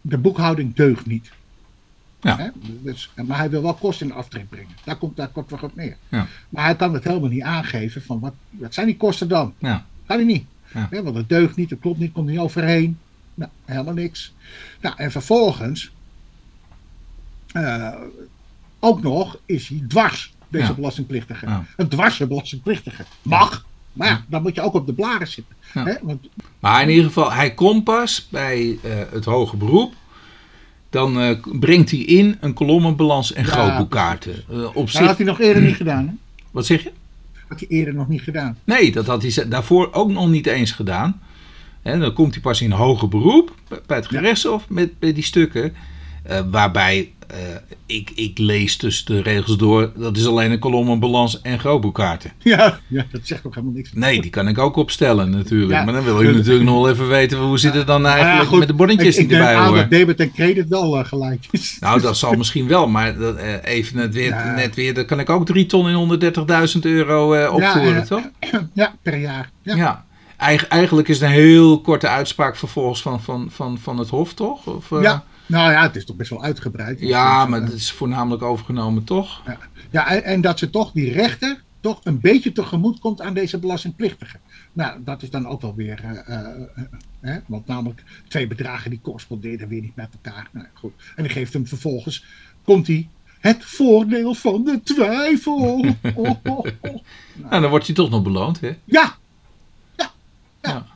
de 0.00 0.18
boekhouding 0.18 0.74
deugt 0.74 1.06
niet. 1.06 1.30
Ja. 2.20 2.36
Hè? 2.38 2.48
Dus, 2.82 3.10
maar 3.26 3.38
hij 3.38 3.50
wil 3.50 3.62
wel 3.62 3.74
kosten 3.74 4.06
in 4.06 4.12
aftrek 4.12 4.48
brengen. 4.48 4.74
Daar 4.84 4.96
komt 4.96 5.16
daar 5.16 5.28
kort 5.28 5.62
op 5.62 5.76
neer. 5.76 5.96
Ja. 6.08 6.26
Maar 6.48 6.64
hij 6.64 6.76
kan 6.76 6.94
het 6.94 7.04
helemaal 7.04 7.28
niet 7.28 7.42
aangeven 7.42 8.02
van 8.02 8.20
wat, 8.20 8.34
wat 8.50 8.74
zijn 8.74 8.86
die 8.86 8.96
kosten 8.96 9.28
dan? 9.28 9.54
Ja. 9.58 9.86
Kan 10.06 10.16
hij 10.16 10.26
niet. 10.26 10.44
Ja. 10.74 10.86
Hè, 10.90 11.02
want 11.02 11.16
het 11.16 11.28
deugt 11.28 11.56
niet, 11.56 11.70
het 11.70 11.80
klopt 11.80 11.98
niet, 11.98 12.12
komt 12.12 12.28
niet 12.28 12.38
overheen. 12.38 12.98
Nou, 13.34 13.50
helemaal 13.64 13.94
niks. 13.94 14.34
Nou, 14.80 14.94
en 14.98 15.10
vervolgens 15.10 15.92
eh, 17.52 17.94
ook 18.84 19.02
nog 19.02 19.38
is 19.46 19.68
hij 19.68 19.82
dwars, 19.88 20.34
deze 20.48 20.66
Ja. 20.66 20.74
belastingplichtige. 20.74 21.46
Ja. 21.46 21.64
Een 21.76 21.88
dwarse 21.88 22.26
belastingplichtige. 22.26 23.04
Mag. 23.22 23.64
Maar 23.92 24.08
ja, 24.08 24.24
dan 24.28 24.42
moet 24.42 24.54
je 24.54 24.60
ook 24.60 24.74
op 24.74 24.86
de 24.86 24.92
blaren 24.92 25.28
zitten. 25.28 25.54
Hè? 25.72 25.94
Want, 26.02 26.26
Maar 26.60 26.82
in 26.82 26.88
ieder 26.88 27.04
geval, 27.04 27.32
hij 27.32 27.54
komt 27.54 27.84
pas 27.84 28.26
bij 28.30 28.78
eh, 28.82 28.90
het 29.10 29.24
hoge 29.24 29.56
beroep. 29.56 29.92
Dan 30.90 31.20
eh, 31.20 31.36
brengt 31.60 31.90
hij 31.90 31.98
in 32.00 32.36
een 32.40 32.52
kolommenbalans 32.52 33.32
en 33.32 33.44
grootboekkaarten. 33.44 34.44
Eh, 34.50 34.64
op 34.66 34.74
dat 34.74 34.90
zich, 34.90 35.06
had 35.06 35.16
hij 35.16 35.26
nog 35.26 35.40
eerder 35.40 35.62
niet 35.62 35.76
gedaan. 35.76 36.06
Hè? 36.06 36.12
wat 36.50 36.66
zeg 36.66 36.82
je? 36.82 36.92
Had 37.48 37.58
hij 37.60 37.68
eerder 37.68 37.94
nog 37.94 38.08
niet 38.08 38.22
gedaan. 38.22 38.58
Nee, 38.64 38.92
dat 38.92 39.06
had 39.06 39.22
hij 39.22 39.48
daarvoor 39.48 39.92
ook 39.92 40.10
nog 40.10 40.28
niet 40.28 40.46
eens 40.46 40.72
gedaan. 40.72 41.20
En 41.82 42.00
dan 42.00 42.12
komt 42.12 42.32
hij 42.32 42.42
pas 42.42 42.60
in 42.60 42.70
hoger 42.70 43.08
beroep 43.08 43.54
bij- 43.86 43.96
het 43.96 44.06
gerechtshof 44.06 44.68
met, 44.68 44.92
met 45.00 45.14
die 45.14 45.24
stukken. 45.24 45.74
Eh, 46.24 46.40
waarbij 46.50 47.12
eh, 47.26 47.38
ik, 47.86 48.10
ik 48.14 48.38
lees 48.38 48.76
tussen 48.76 49.06
de 49.06 49.22
regels 49.22 49.56
door, 49.56 49.92
dat 49.96 50.16
is 50.16 50.26
alleen 50.26 50.50
een 50.50 50.58
kolommenbalans 50.58 51.40
en 51.40 51.58
grootboekkaarten. 51.58 52.32
Ja, 52.38 52.78
ja, 52.86 53.06
dat 53.12 53.20
zegt 53.24 53.46
ook 53.46 53.54
helemaal 53.54 53.74
niks. 53.76 53.90
Nee, 53.92 54.20
die 54.20 54.30
kan 54.30 54.48
ik 54.48 54.58
ook 54.58 54.76
opstellen 54.76 55.30
natuurlijk. 55.30 55.72
Ja. 55.72 55.84
Maar 55.84 55.94
dan 55.94 56.04
wil 56.04 56.22
je 56.22 56.32
natuurlijk 56.32 56.64
nog 56.64 56.74
wel 56.74 56.90
even 56.90 57.08
weten 57.08 57.38
hoe 57.38 57.58
zit 57.58 57.74
het 57.74 57.86
dan 57.86 58.02
ja, 58.02 58.14
eigenlijk 58.16 58.48
goed, 58.48 58.58
met 58.58 58.68
de 58.68 58.74
bonnetjes 58.74 59.16
ik, 59.16 59.22
ik 59.22 59.28
die 59.28 59.36
erbij 59.38 59.54
horen. 59.56 59.74
dat 59.80 59.90
debit 59.90 60.20
en 60.20 60.32
credit 60.32 60.68
wel 60.68 60.98
eh, 60.98 61.04
gelijk 61.04 61.46
is. 61.50 61.76
Nou, 61.80 62.00
dat 62.00 62.16
zal 62.16 62.32
misschien 62.32 62.68
wel, 62.68 62.88
maar 62.88 63.18
dat, 63.18 63.36
even 63.62 63.96
net 63.96 64.14
weer, 64.14 64.28
Ja. 64.28 64.54
net 64.54 64.74
weer, 64.74 64.94
dan 64.94 65.04
kan 65.06 65.20
ik 65.20 65.30
ook 65.30 65.46
3 65.46 65.66
ton 65.66 65.88
in 65.88 66.20
130.000 66.74 66.80
euro 66.80 67.46
opvoeren, 67.48 68.04
toch? 68.06 68.22
Ja, 68.72 68.94
per 69.02 69.16
jaar. 69.18 69.50
Ja. 69.62 69.76
Ja. 69.76 70.04
Eig- 70.36 70.66
eigenlijk 70.68 71.08
is 71.08 71.20
het 71.20 71.28
een 71.28 71.34
heel 71.34 71.80
korte 71.80 72.08
uitspraak 72.08 72.56
vervolgens 72.56 73.02
van, 73.02 73.22
van, 73.22 73.48
van, 73.50 73.78
van 73.82 73.98
het 73.98 74.08
Hof, 74.08 74.34
toch? 74.34 74.66
Of, 74.66 74.90
Ja. 75.02 75.24
Nou 75.46 75.72
ja, 75.72 75.82
het 75.82 75.96
is 75.96 76.04
toch 76.04 76.16
best 76.16 76.30
wel 76.30 76.42
uitgebreid. 76.42 77.00
Ja, 77.00 77.46
maar 77.46 77.60
eh, 77.60 77.66
dat 77.66 77.74
is 77.76 77.92
voornamelijk 77.92 78.42
overgenomen, 78.42 79.04
toch? 79.04 79.42
Ja, 79.46 79.58
ja 79.90 80.08
en, 80.08 80.24
en 80.24 80.40
dat 80.40 80.58
ze 80.58 80.70
toch 80.70 80.92
die 80.92 81.12
rechten 81.12 81.58
toch 81.80 82.00
een 82.04 82.20
beetje 82.20 82.52
tegemoet 82.52 82.98
komt 82.98 83.20
aan 83.20 83.34
deze 83.34 83.58
belastingplichtigen. 83.58 84.40
Nou, 84.72 85.00
dat 85.04 85.22
is 85.22 85.30
dan 85.30 85.46
ook 85.46 85.60
wel 85.60 85.74
weer. 85.74 86.00
eh, 86.04 86.36
eh, 86.38 86.46
eh, 86.74 86.84
hè, 87.20 87.38
want 87.46 87.66
namelijk 87.66 88.02
twee 88.28 88.46
bedragen 88.46 88.90
die 88.90 89.00
corresponderen 89.02 89.68
weer 89.68 89.80
niet 89.80 89.96
met 89.96 90.08
elkaar. 90.22 90.48
Nou, 90.52 90.66
goed. 90.72 90.92
En 91.16 91.22
die 91.22 91.32
geeft 91.32 91.52
hem 91.52 91.66
vervolgens. 91.66 92.24
Komt 92.62 92.86
hij. 92.86 93.08
Het 93.40 93.64
voordeel 93.64 94.34
van 94.34 94.64
de 94.64 94.80
twijfel. 94.82 95.54
Oh, 95.54 95.90
oh, 96.14 96.30
oh. 96.44 96.64
Nou, 97.34 97.60
dan 97.60 97.70
wordt 97.70 97.86
hij 97.86 97.94
toch 97.94 98.10
nog 98.10 98.22
beloond, 98.22 98.60
hè? 98.60 98.68
Ja. 98.84 99.16
Ja. 99.96 100.10
Ja. 100.62 100.70
Ja. 100.70 100.86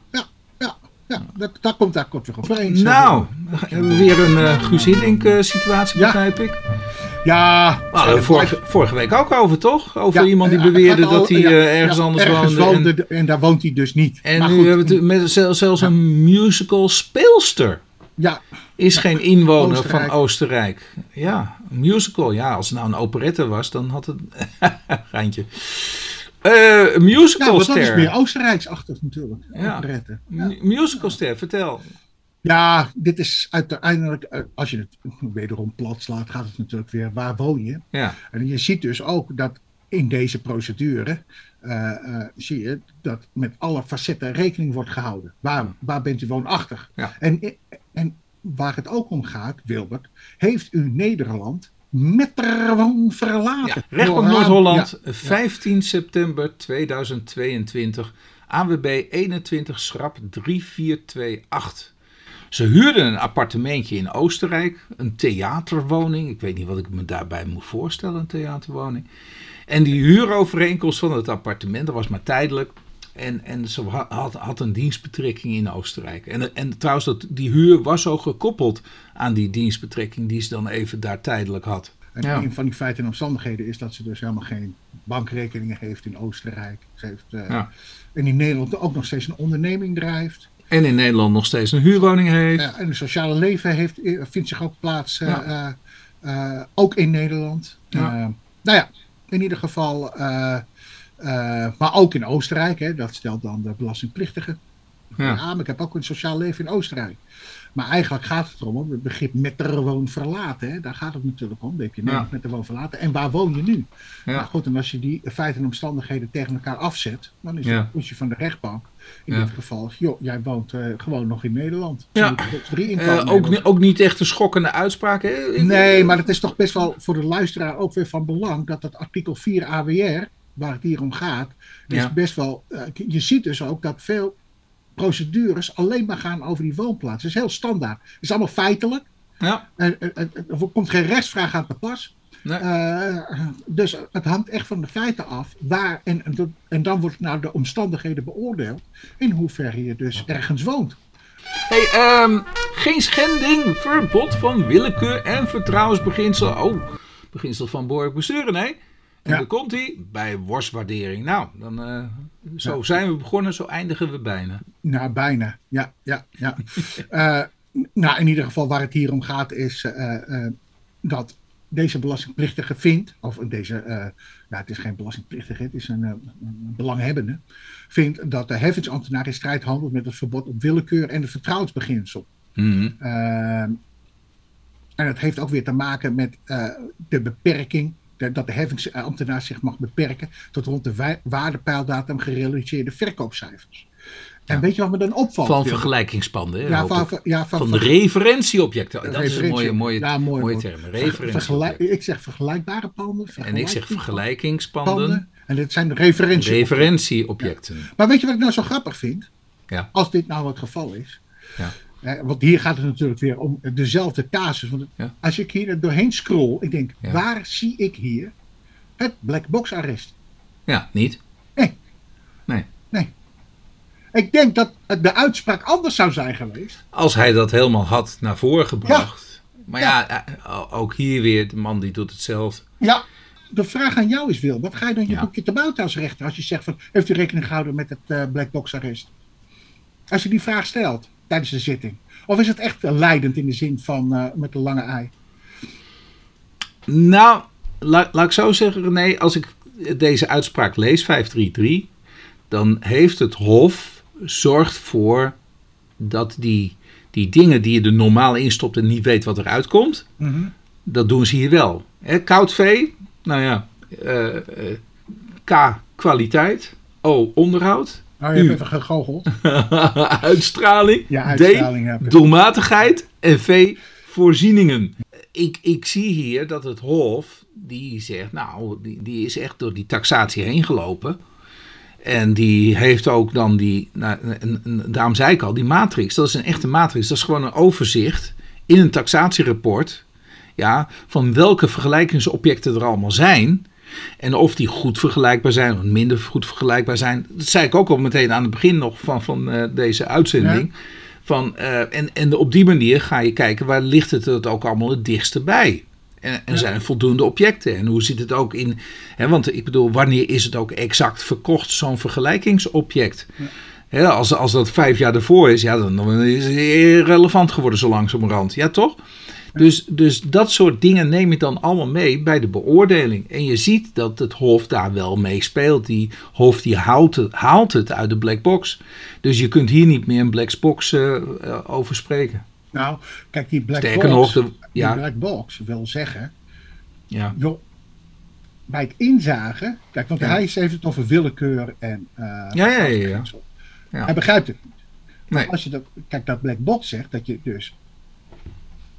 Ja. 1.08 1.22
Dat 1.60 1.76
komt 1.76 1.94
daar 1.94 2.04
kort 2.04 2.26
weer 2.26 2.36
overeen. 2.38 2.82
Nou, 2.82 3.24
dan 3.50 3.58
hebben 3.68 3.88
we 3.88 3.96
weer 3.96 4.18
een 4.20 4.38
eh 4.38 4.62
Guus 4.62 4.84
Hiddink 4.84 5.24
eh, 5.24 5.36
situatie, 5.40 5.98
Ja. 6.00 6.04
begrijp 6.06 6.38
ik. 6.40 6.58
Ja. 7.24 7.80
We 7.92 8.22
vorige, 8.22 8.58
vorige 8.62 8.94
week 8.94 9.12
ook 9.12 9.32
over, 9.32 9.58
toch? 9.58 9.98
Over 9.98 10.20
Ja, 10.22 10.26
iemand 10.26 10.50
die 10.50 10.58
eh, 10.58 10.64
beweerde 10.64 11.04
al- 11.04 11.10
dat 11.10 11.28
hij 11.28 11.38
ja, 11.40 11.48
eh, 11.48 11.80
ergens 11.80 11.96
ja, 11.98 12.02
anders 12.02 12.24
ergens 12.24 12.54
woonde. 12.54 12.94
En, 13.08 13.16
en, 13.16 13.26
daar 13.26 13.40
woont 13.40 13.62
hij 13.62 13.72
dus 13.72 13.94
niet. 13.94 14.20
en 14.22 14.38
Maar 14.38 14.48
nu 14.48 14.56
goed, 14.56 14.66
hebben 14.66 14.86
we 14.86 14.94
het 14.94 15.02
met 15.02 15.30
zel- 15.30 15.54
zelfs 15.54 15.80
een 15.80 16.22
musical 16.24 16.88
speelster. 16.88 17.80
Ja, 18.14 18.40
Is 18.76 18.96
geen 18.96 19.20
inwoner 19.20 19.76
Oostenrijk. 19.76 20.10
van 20.10 20.20
Oostenrijk. 20.20 20.94
Ja, 21.12 21.56
een 21.70 21.80
musical. 21.80 22.32
Ja, 22.32 22.54
als 22.54 22.68
het 22.70 22.78
nou 22.78 22.90
een 22.92 22.98
operette 22.98 23.46
was, 23.48 23.70
dan 23.70 23.88
had 23.88 24.06
het... 24.06 24.16
Geintje. 25.12 25.44
Eh, 26.52 26.94
een 26.94 27.06
Ja, 27.06 27.16
want 27.18 27.36
dat 27.36 27.46
is 27.48 27.56
musicalster. 27.66 27.96
meer 27.96 28.12
Oostenrijksachtig 28.12 29.02
natuurlijk. 29.02 29.44
Ja. 29.52 29.80
M- 30.28 30.56
musicalster, 30.68 31.36
vertel. 31.38 31.80
Ja, 32.40 32.90
dit 32.94 33.18
is 33.18 33.46
uiteindelijk, 33.50 34.22
eh, 34.22 34.40
als 34.54 34.70
je 34.70 34.78
het 34.78 34.96
wederom 35.34 35.74
plat 35.74 36.02
slaat, 36.02 36.30
gaat 36.30 36.44
het 36.44 36.58
natuurlijk 36.58 36.90
weer 36.90 37.12
waar 37.12 37.36
woon 37.36 37.64
je. 37.64 37.80
Ja, 37.90 38.14
En 38.30 38.46
je 38.46 38.58
ziet 38.58 38.82
dus 38.82 39.02
ook 39.02 39.36
dat 39.36 39.58
in 39.88 40.08
deze 40.08 40.40
procedure, 40.40 41.22
eh, 41.60 42.24
zie 42.36 42.58
je 42.60 42.80
dat 43.02 43.28
met 43.32 43.54
alle 43.58 43.82
facetten 43.82 44.32
rekening 44.32 44.74
wordt 44.74 44.90
gehouden. 44.90 45.34
Waar, 45.40 45.66
waar 45.78 46.02
bent 46.02 46.22
u 46.22 46.26
woonachtig? 46.26 46.90
Ja. 46.94 47.12
En, 47.18 47.40
en 47.92 48.16
waar 48.40 48.76
het 48.76 48.88
ook 48.88 49.10
om 49.10 49.24
gaat, 49.24 49.60
Wilbert, 49.64 50.08
heeft 50.38 50.72
u 50.72 50.90
Nederland 50.90 51.72
met 51.88 52.32
woon 52.76 53.12
verlaten? 53.12 53.84
ja. 53.90 54.04
Door- 54.04 54.22
Noord-Holland, 54.24 55.00
Ja. 55.04 55.12
15 55.12 55.82
september 55.82 56.56
2022. 56.56 58.12
ANWB 58.46 59.02
21 59.10 59.80
schrap 59.80 60.18
3428. 60.30 61.96
Ze 62.48 62.64
huurden 62.64 63.06
een 63.06 63.18
appartementje 63.18 63.96
in 63.96 64.10
Oostenrijk, 64.12 64.86
een 64.96 65.16
theaterwoning. 65.16 66.28
Ik 66.30 66.40
weet 66.40 66.54
niet 66.58 66.66
wat 66.66 66.78
ik 66.78 66.90
me 66.90 67.04
daarbij 67.04 67.44
moet 67.44 67.64
voorstellen, 67.64 68.20
een 68.20 68.26
theaterwoning. 68.26 69.06
En 69.66 69.82
die 69.82 70.00
huurovereenkomst 70.02 70.98
van 70.98 71.12
het 71.12 71.28
appartement, 71.28 71.86
dat 71.86 71.94
was 71.94 72.08
maar 72.08 72.22
tijdelijk. 72.22 72.70
En, 73.18 73.44
en 73.44 73.68
ze 73.68 73.88
ha- 73.88 74.06
had, 74.08 74.34
had 74.34 74.60
een 74.60 74.72
dienstbetrekking 74.72 75.54
in 75.54 75.70
Oostenrijk. 75.70 76.26
En, 76.26 76.54
en 76.54 76.78
trouwens, 76.78 77.04
dat, 77.06 77.26
die 77.28 77.50
huur 77.50 77.82
was 77.82 78.06
ook 78.06 78.22
gekoppeld 78.22 78.80
aan 79.14 79.34
die 79.34 79.50
dienstbetrekking 79.50 80.28
die 80.28 80.40
ze 80.40 80.48
dan 80.48 80.68
even 80.68 81.00
daar 81.00 81.20
tijdelijk 81.20 81.64
had. 81.64 81.92
En 82.12 82.22
Ja. 82.22 82.36
een 82.42 82.52
van 82.52 82.64
die 82.64 82.74
feiten 82.74 83.02
en 83.02 83.08
omstandigheden 83.08 83.66
is 83.66 83.78
dat 83.78 83.94
ze 83.94 84.02
dus 84.02 84.20
helemaal 84.20 84.42
geen 84.42 84.74
bankrekeningen 85.04 85.76
heeft 85.80 86.06
in 86.06 86.18
Oostenrijk. 86.18 86.82
Ze 86.94 87.06
heeft, 87.06 87.24
eh, 87.30 87.48
Ja. 87.48 87.70
En 88.12 88.26
in 88.26 88.36
Nederland 88.36 88.76
ook 88.76 88.94
nog 88.94 89.04
steeds 89.04 89.28
een 89.28 89.36
onderneming 89.36 89.94
drijft. 89.94 90.48
En 90.68 90.84
in 90.84 90.94
Nederland 90.94 91.32
nog 91.32 91.46
steeds 91.46 91.72
een 91.72 91.80
huurwoning 91.80 92.28
heeft. 92.28 92.62
Ja, 92.62 92.76
en 92.78 92.86
het 92.86 92.96
sociale 92.96 93.34
leven 93.34 93.74
heeft, 93.74 94.02
eh, 94.02 94.20
vindt 94.30 94.48
zich 94.48 94.62
ook 94.62 94.74
plaats, 94.80 95.20
eh, 95.20 95.28
Ja. 96.22 96.66
ook 96.74 96.94
in 96.94 97.10
Nederland. 97.10 97.78
Ja. 97.88 98.32
Nou 98.62 98.78
ja, 98.78 98.90
in 99.28 99.42
ieder 99.42 99.58
geval, 99.58 100.12
maar 101.78 101.94
ook 101.94 102.14
in 102.14 102.24
Oostenrijk, 102.26 102.78
hè, 102.78 102.94
dat 102.94 103.14
stelt 103.14 103.42
dan 103.42 103.62
de 103.62 103.72
belastingplichtige. 103.78 104.56
Ja. 105.16 105.24
Ja. 105.34 105.34
maar 105.34 105.60
ik 105.60 105.66
heb 105.66 105.80
ook 105.80 105.94
een 105.94 106.04
sociaal 106.04 106.38
leven 106.38 106.64
in 106.64 106.70
Oostenrijk. 106.70 107.16
Maar 107.72 107.88
eigenlijk 107.88 108.24
gaat 108.24 108.50
het 108.50 108.60
erom, 108.60 108.76
om 108.76 108.90
het 108.90 109.02
begrip 109.02 109.34
met 109.34 109.58
de 109.58 109.80
woon 109.80 110.08
verlaten. 110.08 110.70
Hè, 110.72 110.80
daar 110.80 110.94
gaat 110.94 111.14
het 111.14 111.24
natuurlijk 111.24 111.62
om. 111.62 111.70
Dan 111.76 111.80
heb 111.86 111.94
je 111.94 112.02
Ja. 112.04 112.28
Met 112.30 112.42
de 112.42 112.48
woon 112.48 112.64
verlaten. 112.64 112.98
En 112.98 113.12
waar 113.12 113.30
woon 113.30 113.54
je 113.56 113.62
nu? 113.62 113.84
Ja. 114.24 114.32
Nou 114.32 114.46
goed, 114.46 114.66
en 114.66 114.76
als 114.76 114.90
je 114.90 114.98
die 114.98 115.20
feiten 115.24 115.60
en 115.60 115.66
omstandigheden 115.66 116.30
tegen 116.30 116.52
elkaar 116.54 116.76
afzet, 116.76 117.30
dan 117.40 117.58
is 117.58 117.66
het 117.66 117.86
functie 117.92 118.16
van 118.16 118.28
de 118.28 118.34
rechtbank. 118.38 118.84
In 119.24 119.34
dit 119.34 119.50
geval, 119.50 119.90
joh, 119.98 120.20
jij 120.20 120.42
woont 120.42 120.72
eh, 120.72 120.86
gewoon 120.96 121.26
nog 121.26 121.44
in 121.44 121.52
Nederland. 121.52 122.08
Ja. 122.12 122.34
Drie 122.70 123.00
Eh, 123.00 123.32
ook, 123.32 123.48
ni- 123.48 123.60
ook 123.62 123.78
niet 123.78 124.00
echt 124.00 124.20
een 124.20 124.26
schokkende 124.26 124.72
uitspraak. 124.72 125.22
Hè? 125.22 125.28
Ik- 125.54 125.62
Nee, 125.62 126.04
maar 126.04 126.16
het 126.16 126.28
is 126.28 126.40
toch 126.40 126.56
best 126.56 126.74
wel 126.74 126.94
voor 126.98 127.14
de 127.14 127.24
luisteraar 127.24 127.76
ook 127.76 127.94
weer 127.94 128.06
van 128.06 128.24
belang 128.24 128.66
dat 128.66 128.80
dat 128.80 128.96
artikel 128.96 129.34
4 129.34 129.64
AWR, 129.64 130.28
waar 130.58 130.72
het 130.72 130.82
hier 130.82 131.00
om 131.02 131.12
gaat, 131.12 131.50
is 131.88 131.96
Ja. 131.96 132.12
best 132.12 132.34
wel. 132.34 132.64
eh, 132.68 132.80
je 133.08 133.20
ziet 133.20 133.44
dus 133.44 133.62
ook 133.62 133.82
dat 133.82 134.02
veel 134.02 134.36
procedures 134.94 135.74
alleen 135.76 136.04
maar 136.04 136.16
gaan 136.16 136.42
over 136.42 136.62
die 136.64 136.74
woonplaats. 136.74 137.22
Het 137.22 137.32
is 137.32 137.38
heel 137.38 137.48
standaard. 137.48 137.98
Het 138.02 138.16
is 138.20 138.30
allemaal 138.30 138.48
feitelijk. 138.48 139.04
Ja, 139.38 139.68
er 139.76 140.28
komt 140.72 140.90
geen 140.90 141.06
rechtsvraag 141.06 141.54
aan 141.54 141.66
te 141.66 141.74
pas. 141.74 142.16
nee. 142.42 142.58
Eh, 142.58 143.46
dus 143.66 143.96
het 144.12 144.24
hangt 144.24 144.48
echt 144.48 144.66
van 144.66 144.80
de 144.80 144.86
feiten 144.86 145.26
af. 145.26 145.54
Waar, 145.58 146.00
en, 146.04 146.24
en, 146.24 146.34
dat- 146.34 146.48
en 146.68 146.82
dan 146.82 147.00
wordt 147.00 147.20
naar 147.20 147.40
de 147.40 147.52
omstandigheden 147.52 148.24
beoordeeld. 148.24 148.80
In 149.16 149.30
hoeverre 149.30 149.84
je 149.84 149.96
dus 149.96 150.22
ergens 150.26 150.62
woont. 150.62 150.96
Hey, 151.42 151.88
ehm, 151.92 152.38
geen 152.74 153.00
schending, 153.00 153.76
verbod 153.76 154.34
van 154.34 154.66
willekeur 154.66 155.24
en 155.24 155.48
vertrouwensbeginsel. 155.48 156.64
Oh, 156.64 156.82
beginsel 157.30 157.66
van 157.66 157.86
behoorlijk 157.86 158.14
besturen, 158.14 158.52
nee. 158.52 158.76
En 159.28 159.38
Ja. 159.38 159.44
komt 159.44 159.70
hij 159.70 159.96
bij 160.12 160.36
worstwaardering. 160.36 161.24
Nou, 161.24 161.48
dan, 161.58 161.82
eh, 161.82 162.04
zo 162.56 162.76
Ja. 162.76 162.82
zijn 162.82 163.08
we 163.08 163.16
begonnen, 163.16 163.54
zo 163.54 163.64
eindigen 163.64 164.10
we 164.10 164.18
bijna. 164.20 164.60
Nou, 164.80 165.12
bijna. 165.12 165.58
Ja, 165.68 165.92
ja, 166.02 166.26
ja. 166.30 166.56
Eh, 167.08 167.42
nou, 167.92 168.20
in 168.20 168.26
ieder 168.26 168.44
geval 168.44 168.68
waar 168.68 168.80
het 168.80 168.92
hier 168.92 169.12
om 169.12 169.22
gaat 169.22 169.52
is 169.52 169.84
eh, 169.84 170.46
dat 171.00 171.38
deze 171.68 171.98
belastingplichtige 171.98 172.74
vindt, 172.74 173.14
of 173.20 173.36
deze, 173.36 173.82
nou 174.48 174.62
het 174.62 174.70
is 174.70 174.78
geen 174.78 174.96
belastingplichtige, 174.96 175.62
het 175.62 175.74
is 175.74 175.88
een, 175.88 176.30
belanghebbende, 176.76 177.38
vindt 177.88 178.30
dat 178.30 178.48
de 178.48 178.56
heffingsambtenaar 178.56 179.26
in 179.26 179.34
strijd 179.34 179.62
handelt 179.62 179.92
met 179.92 180.04
het 180.04 180.14
verbod 180.14 180.46
op 180.46 180.62
willekeur 180.62 181.08
en 181.08 181.22
het 181.22 181.30
vertrouwensbeginsel. 181.30 182.26
Mhm. 182.54 182.90
Ehm, 182.98 183.70
en 184.94 185.06
het 185.06 185.18
heeft 185.18 185.38
ook 185.38 185.48
weer 185.48 185.64
te 185.64 185.72
maken 185.72 186.14
met 186.14 186.38
de 187.08 187.20
beperking, 187.20 187.92
de- 188.18 188.32
dat 188.32 188.46
de 188.46 188.52
heffingsambtenaar 188.52 189.42
zich 189.42 189.60
mag 189.62 189.78
beperken 189.78 190.30
tot 190.50 190.66
rond 190.66 190.84
de 190.84 190.94
wa- 190.94 191.20
waardepeildatum 191.22 192.18
gerealiseerde 192.18 192.90
verkoopcijfers. 192.90 193.86
En 194.44 194.54
Ja. 194.54 194.60
weet 194.60 194.74
je 194.74 194.82
wat 194.82 194.90
me 194.90 194.98
dan 194.98 195.14
opvalt? 195.14 195.48
Van 195.48 195.66
vergelijkingspanden. 195.66 196.60
Hè, 196.62 196.68
ja, 196.68 196.86
van, 196.86 197.20
ja, 197.22 197.46
van, 197.46 197.58
van 197.68 197.78
referentieobjecten. 197.78 199.02
Dat 199.02 199.10
is 199.10 199.16
een 199.16 199.22
referentie- 199.22 199.50
mooie, 199.54 199.72
mooie, 199.72 199.98
ja, 199.98 200.18
mooi, 200.18 200.40
mooie 200.40 200.42
mooi. 200.54 200.58
term. 200.58 200.80
Referentieobjecten. 200.90 201.92
ik 201.92 202.02
zeg 202.02 202.20
vergelijkbare 202.22 202.88
panden. 202.88 203.26
En 203.36 203.56
ik 203.56 203.68
zeg 203.68 203.86
vergelijkingspanden. 203.86 205.28
En 205.46 205.56
dit 205.56 205.72
zijn 205.72 205.88
de 205.88 205.94
referentie. 205.94 206.50
Referentieobjecten. 206.52 207.76
Maar 207.96 208.08
weet 208.08 208.20
je 208.20 208.26
wat 208.26 208.34
ik 208.34 208.40
nou 208.40 208.52
zo 208.52 208.62
grappig 208.62 208.96
vind? 208.96 209.28
Ja. 209.66 209.88
Als 209.92 210.10
dit 210.10 210.26
nou 210.26 210.46
het 210.46 210.58
geval 210.58 210.92
is. 210.92 211.20
Ja. 211.56 211.72
Hè, 212.00 212.24
want 212.24 212.42
hier 212.42 212.60
gaat 212.60 212.76
het 212.76 212.86
natuurlijk 212.86 213.20
weer 213.20 213.38
om 213.38 213.58
dezelfde 213.74 214.28
casus. 214.30 214.70
Want 214.70 214.84
Ja. 214.94 215.14
als 215.20 215.38
ik 215.38 215.52
hier 215.52 215.80
doorheen 215.80 216.12
scroll, 216.12 216.56
ik 216.60 216.70
denk, 216.70 216.90
Ja. 217.00 217.10
waar 217.12 217.46
zie 217.46 217.76
ik 217.76 217.96
hier 217.96 218.32
het 218.96 219.14
black 219.20 219.46
box 219.46 219.72
arrest? 219.72 220.14
Ja, 220.64 220.88
niet? 220.92 221.20
Nee. 221.54 221.76
Nee. 222.44 222.64
Nee. 222.88 223.08
Ik 224.12 224.32
denk 224.32 224.54
dat 224.54 224.72
de 225.00 225.14
uitspraak 225.14 225.62
anders 225.62 225.94
zou 225.94 226.12
zijn 226.12 226.34
geweest. 226.34 226.84
Als 226.90 227.14
hij 227.14 227.32
dat 227.32 227.50
helemaal 227.50 227.86
had 227.86 228.16
naar 228.20 228.36
voren 228.36 228.66
gebracht. 228.66 229.42
Maar 229.64 229.80
ja, 229.80 230.24
eh, 230.26 230.64
ook 230.72 230.94
hier 230.94 231.22
weer, 231.22 231.48
de 231.48 231.56
man 231.56 231.80
die 231.80 231.90
doet 231.90 232.10
hetzelfde. 232.10 232.62
Ja. 232.78 233.04
De 233.50 233.64
vraag 233.64 233.96
aan 233.96 234.08
jou 234.08 234.30
is, 234.30 234.40
Wil, 234.40 234.60
wat 234.60 234.74
ga 234.74 234.88
je 234.88 234.94
dan 234.94 235.06
je 235.06 235.12
Ja. 235.12 235.20
boekje 235.20 235.42
te 235.42 235.52
buiten 235.52 235.82
als 235.82 235.96
rechter 235.96 236.26
als 236.26 236.36
je 236.36 236.42
zegt 236.42 236.64
van, 236.64 236.78
heeft 236.92 237.08
u 237.08 237.12
rekening 237.12 237.46
gehouden 237.46 237.74
met 237.74 237.88
het 237.88 237.98
eh, 238.06 238.24
black 238.32 238.50
box 238.50 238.74
arrest? 238.74 239.08
Als 240.08 240.22
je 240.22 240.28
die 240.28 240.42
vraag 240.42 240.66
stelt 240.66 241.08
tijdens 241.28 241.50
de 241.50 241.58
zitting. 241.58 241.94
Of 242.26 242.40
is 242.40 242.46
het 242.46 242.58
echt 242.58 242.76
leidend 242.82 243.36
in 243.36 243.46
de 243.46 243.52
zin 243.52 243.78
van 243.78 244.14
eh, 244.14 244.24
met 244.34 244.52
de 244.52 244.58
lange 244.58 244.80
ei? 244.80 245.08
Nou, 246.84 247.42
la- 247.78 248.08
laat 248.12 248.24
ik 248.24 248.32
zo 248.32 248.52
zeggen, 248.52 248.82
René, 248.82 249.18
als 249.18 249.36
ik 249.36 249.48
deze 249.96 250.28
uitspraak 250.28 250.76
lees, 250.76 251.04
533, 251.04 251.88
dan 252.48 252.76
heeft 252.80 253.18
het 253.18 253.34
Hof 253.34 254.02
zorgt 254.24 254.76
voor 254.78 255.34
dat 255.96 256.36
die, 256.38 256.76
die 257.10 257.28
dingen 257.28 257.62
die 257.62 257.80
je 257.80 257.86
er 257.86 257.92
normaal 257.92 258.34
instopt 258.34 258.76
en 258.76 258.86
niet 258.86 259.04
weet 259.04 259.24
wat 259.24 259.38
eruit 259.38 259.66
komt, 259.66 260.06
Mhm. 260.16 260.42
dat 260.82 261.08
doen 261.08 261.26
ze 261.26 261.36
hier 261.36 261.50
wel. 261.50 261.84
Koud 262.24 262.54
vee, 262.54 262.94
nou 263.22 263.40
ja, 263.42 263.68
eh, 264.02 264.36
eh, 264.36 264.42
K, 265.44 265.80
kwaliteit, 265.94 266.74
O, 267.00 267.32
onderhoud, 267.34 268.02
Nou, 268.18 268.34
je 268.34 268.40
hebt 268.40 268.54
even 268.54 268.66
gegoocheld. 268.66 269.28
uitstraling, 270.20 271.04
Ja, 271.08 271.22
uitstraling 271.22 271.98
D, 271.98 272.10
doelmatigheid 272.10 273.06
en 273.20 273.40
V, 273.40 273.76
voorzieningen. 274.06 274.94
Ik, 275.32 275.58
ik 275.62 275.84
zie 275.84 276.12
hier 276.12 276.46
dat 276.46 276.64
het 276.64 276.78
Hof, 276.78 277.44
die 277.54 278.00
zegt, 278.00 278.32
nou, 278.32 278.78
die, 278.82 279.02
die 279.02 279.26
is 279.26 279.38
echt 279.38 279.58
door 279.58 279.74
die 279.74 279.86
taxatie 279.86 280.42
heen 280.42 280.64
gelopen. 280.64 281.18
En 282.02 282.34
die 282.34 282.76
heeft 282.76 283.08
ook 283.08 283.32
dan 283.32 283.56
die, 283.56 283.90
nou, 283.92 284.18
daarom 284.86 285.14
zei 285.14 285.32
ik 285.32 285.42
al, 285.42 285.54
die 285.54 285.64
matrix, 285.64 286.14
dat 286.14 286.26
is 286.26 286.34
een 286.34 286.44
echte 286.44 286.68
matrix. 286.68 287.08
Dat 287.08 287.16
is 287.16 287.22
gewoon 287.22 287.44
een 287.44 287.52
overzicht 287.52 288.34
in 288.66 288.78
een 288.78 288.90
taxatierapport, 288.90 290.04
ja, 290.54 290.88
van 291.06 291.34
welke 291.34 291.68
vergelijkingsobjecten 291.68 292.74
er 292.74 292.84
allemaal 292.84 293.12
zijn. 293.12 293.66
En 294.18 294.34
of 294.34 294.54
die 294.54 294.66
goed 294.66 294.98
vergelijkbaar 294.98 295.52
zijn 295.52 295.72
of 295.72 295.82
minder 295.82 296.18
goed 296.18 296.46
vergelijkbaar 296.46 296.96
zijn. 296.96 297.26
Dat 297.28 297.46
zei 297.46 297.66
ik 297.66 297.74
ook 297.74 297.88
al 297.88 297.96
meteen 297.96 298.32
aan 298.32 298.42
het 298.42 298.50
begin 298.50 298.78
nog 298.78 299.00
van, 299.00 299.22
van 299.22 299.50
eh, 299.50 299.64
deze 299.70 300.06
uitzending. 300.06 300.72
Van, 301.22 301.56
eh, 301.56 301.96
en, 301.96 302.10
en 302.12 302.36
op 302.36 302.52
die 302.52 302.64
manier 302.64 303.00
ga 303.00 303.18
je 303.18 303.32
kijken 303.32 303.66
waar 303.66 303.80
ligt 303.80 304.10
het 304.10 304.24
het 304.24 304.46
ook 304.46 304.64
allemaal 304.64 304.90
het 304.90 305.04
dichtste 305.04 305.40
bij. 305.40 305.84
En, 306.20 306.42
en 306.44 306.58
zijn 306.58 306.74
er 306.74 306.82
voldoende 306.82 307.24
objecten? 307.24 307.76
En 307.76 307.86
hoe 307.86 308.02
zit 308.02 308.18
het 308.18 308.32
ook 308.32 308.54
in... 308.54 308.78
Hè, 309.16 309.28
want 309.28 309.54
ik 309.54 309.64
bedoel, 309.64 309.90
wanneer 309.90 310.30
is 310.30 310.44
het 310.44 310.56
ook 310.56 310.70
exact 310.70 311.24
verkocht, 311.24 311.70
zo'n 311.70 311.98
vergelijkingsobject? 311.98 313.26
Hè, 313.88 314.08
als, 314.08 314.34
als 314.34 314.52
dat 314.52 314.70
vijf 314.70 314.98
jaar 314.98 315.14
ervoor 315.14 315.50
is, 315.50 315.62
ja, 315.62 315.76
dan, 315.76 315.96
dan 315.96 316.22
is 316.22 316.44
het 316.44 316.54
irrelevant 316.54 317.52
geworden 317.52 317.78
zo 317.78 317.88
langzamerhand. 317.88 318.54
Ja, 318.54 318.68
toch? 318.68 318.96
Dus, 319.52 319.84
dus 319.88 320.20
dat 320.20 320.50
soort 320.50 320.80
dingen 320.80 321.08
neem 321.08 321.30
je 321.30 321.38
dan 321.38 321.60
allemaal 321.62 321.86
mee 321.88 322.22
bij 322.22 322.40
de 322.40 322.48
beoordeling. 322.48 323.30
En 323.30 323.44
je 323.44 323.56
ziet 323.56 323.90
dat 323.94 324.18
het 324.18 324.32
Hof 324.32 324.66
daar 324.66 324.92
wel 324.92 325.16
mee 325.16 325.42
speelt. 325.42 325.86
Die 325.86 326.10
Hof 326.32 326.62
die 326.62 326.76
haalt 326.76 327.16
het, 327.16 327.32
haalt 327.32 327.72
het 327.72 327.92
uit 327.92 328.10
de 328.10 328.18
black 328.18 328.42
box. 328.42 328.80
Dus 329.20 329.38
je 329.38 329.48
kunt 329.48 329.70
hier 329.70 329.86
niet 329.86 330.06
meer 330.06 330.20
een 330.20 330.30
black 330.30 330.60
box 330.60 330.92
eh, 330.92 331.14
eh, 331.16 331.60
over 331.66 331.94
spreken. 331.96 332.44
Nou, 332.70 332.98
kijk, 333.30 333.48
die 333.50 333.60
black 333.60 333.78
Sterker 333.78 334.08
box, 334.10 334.34
nog, 334.34 334.44
de- 334.44 334.52
die 334.72 334.92
black 334.92 335.18
box 335.18 335.60
wil 335.64 335.86
zeggen, 335.86 336.32
Ja, 337.06 337.34
joh, 337.38 337.58
bij 338.64 338.80
het 338.82 338.94
inzagen, 338.96 339.78
kijk, 339.90 340.08
want 340.08 340.20
Ja. 340.20 340.26
hij 340.26 340.40
heeft 340.40 340.56
het 340.72 340.84
over 340.84 341.06
willekeur 341.06 341.74
en 341.78 342.06
eh, 342.14 342.24
Ja, 342.26 342.50
ja, 342.52 342.84
ja, 342.84 343.08
ja. 343.08 343.22
Ja. 343.90 344.04
Hij 344.04 344.14
begrijpt 344.14 344.46
het 344.46 344.56
niet. 344.64 344.72
Nee. 345.28 345.46
Als 345.48 345.64
je 345.64 345.70
dat, 345.70 345.82
kijk, 346.08 346.26
dat 346.26 346.40
black 346.40 346.58
box 346.58 346.88
zegt 346.88 347.10
dat 347.10 347.26
je 347.26 347.38
dus 347.42 347.74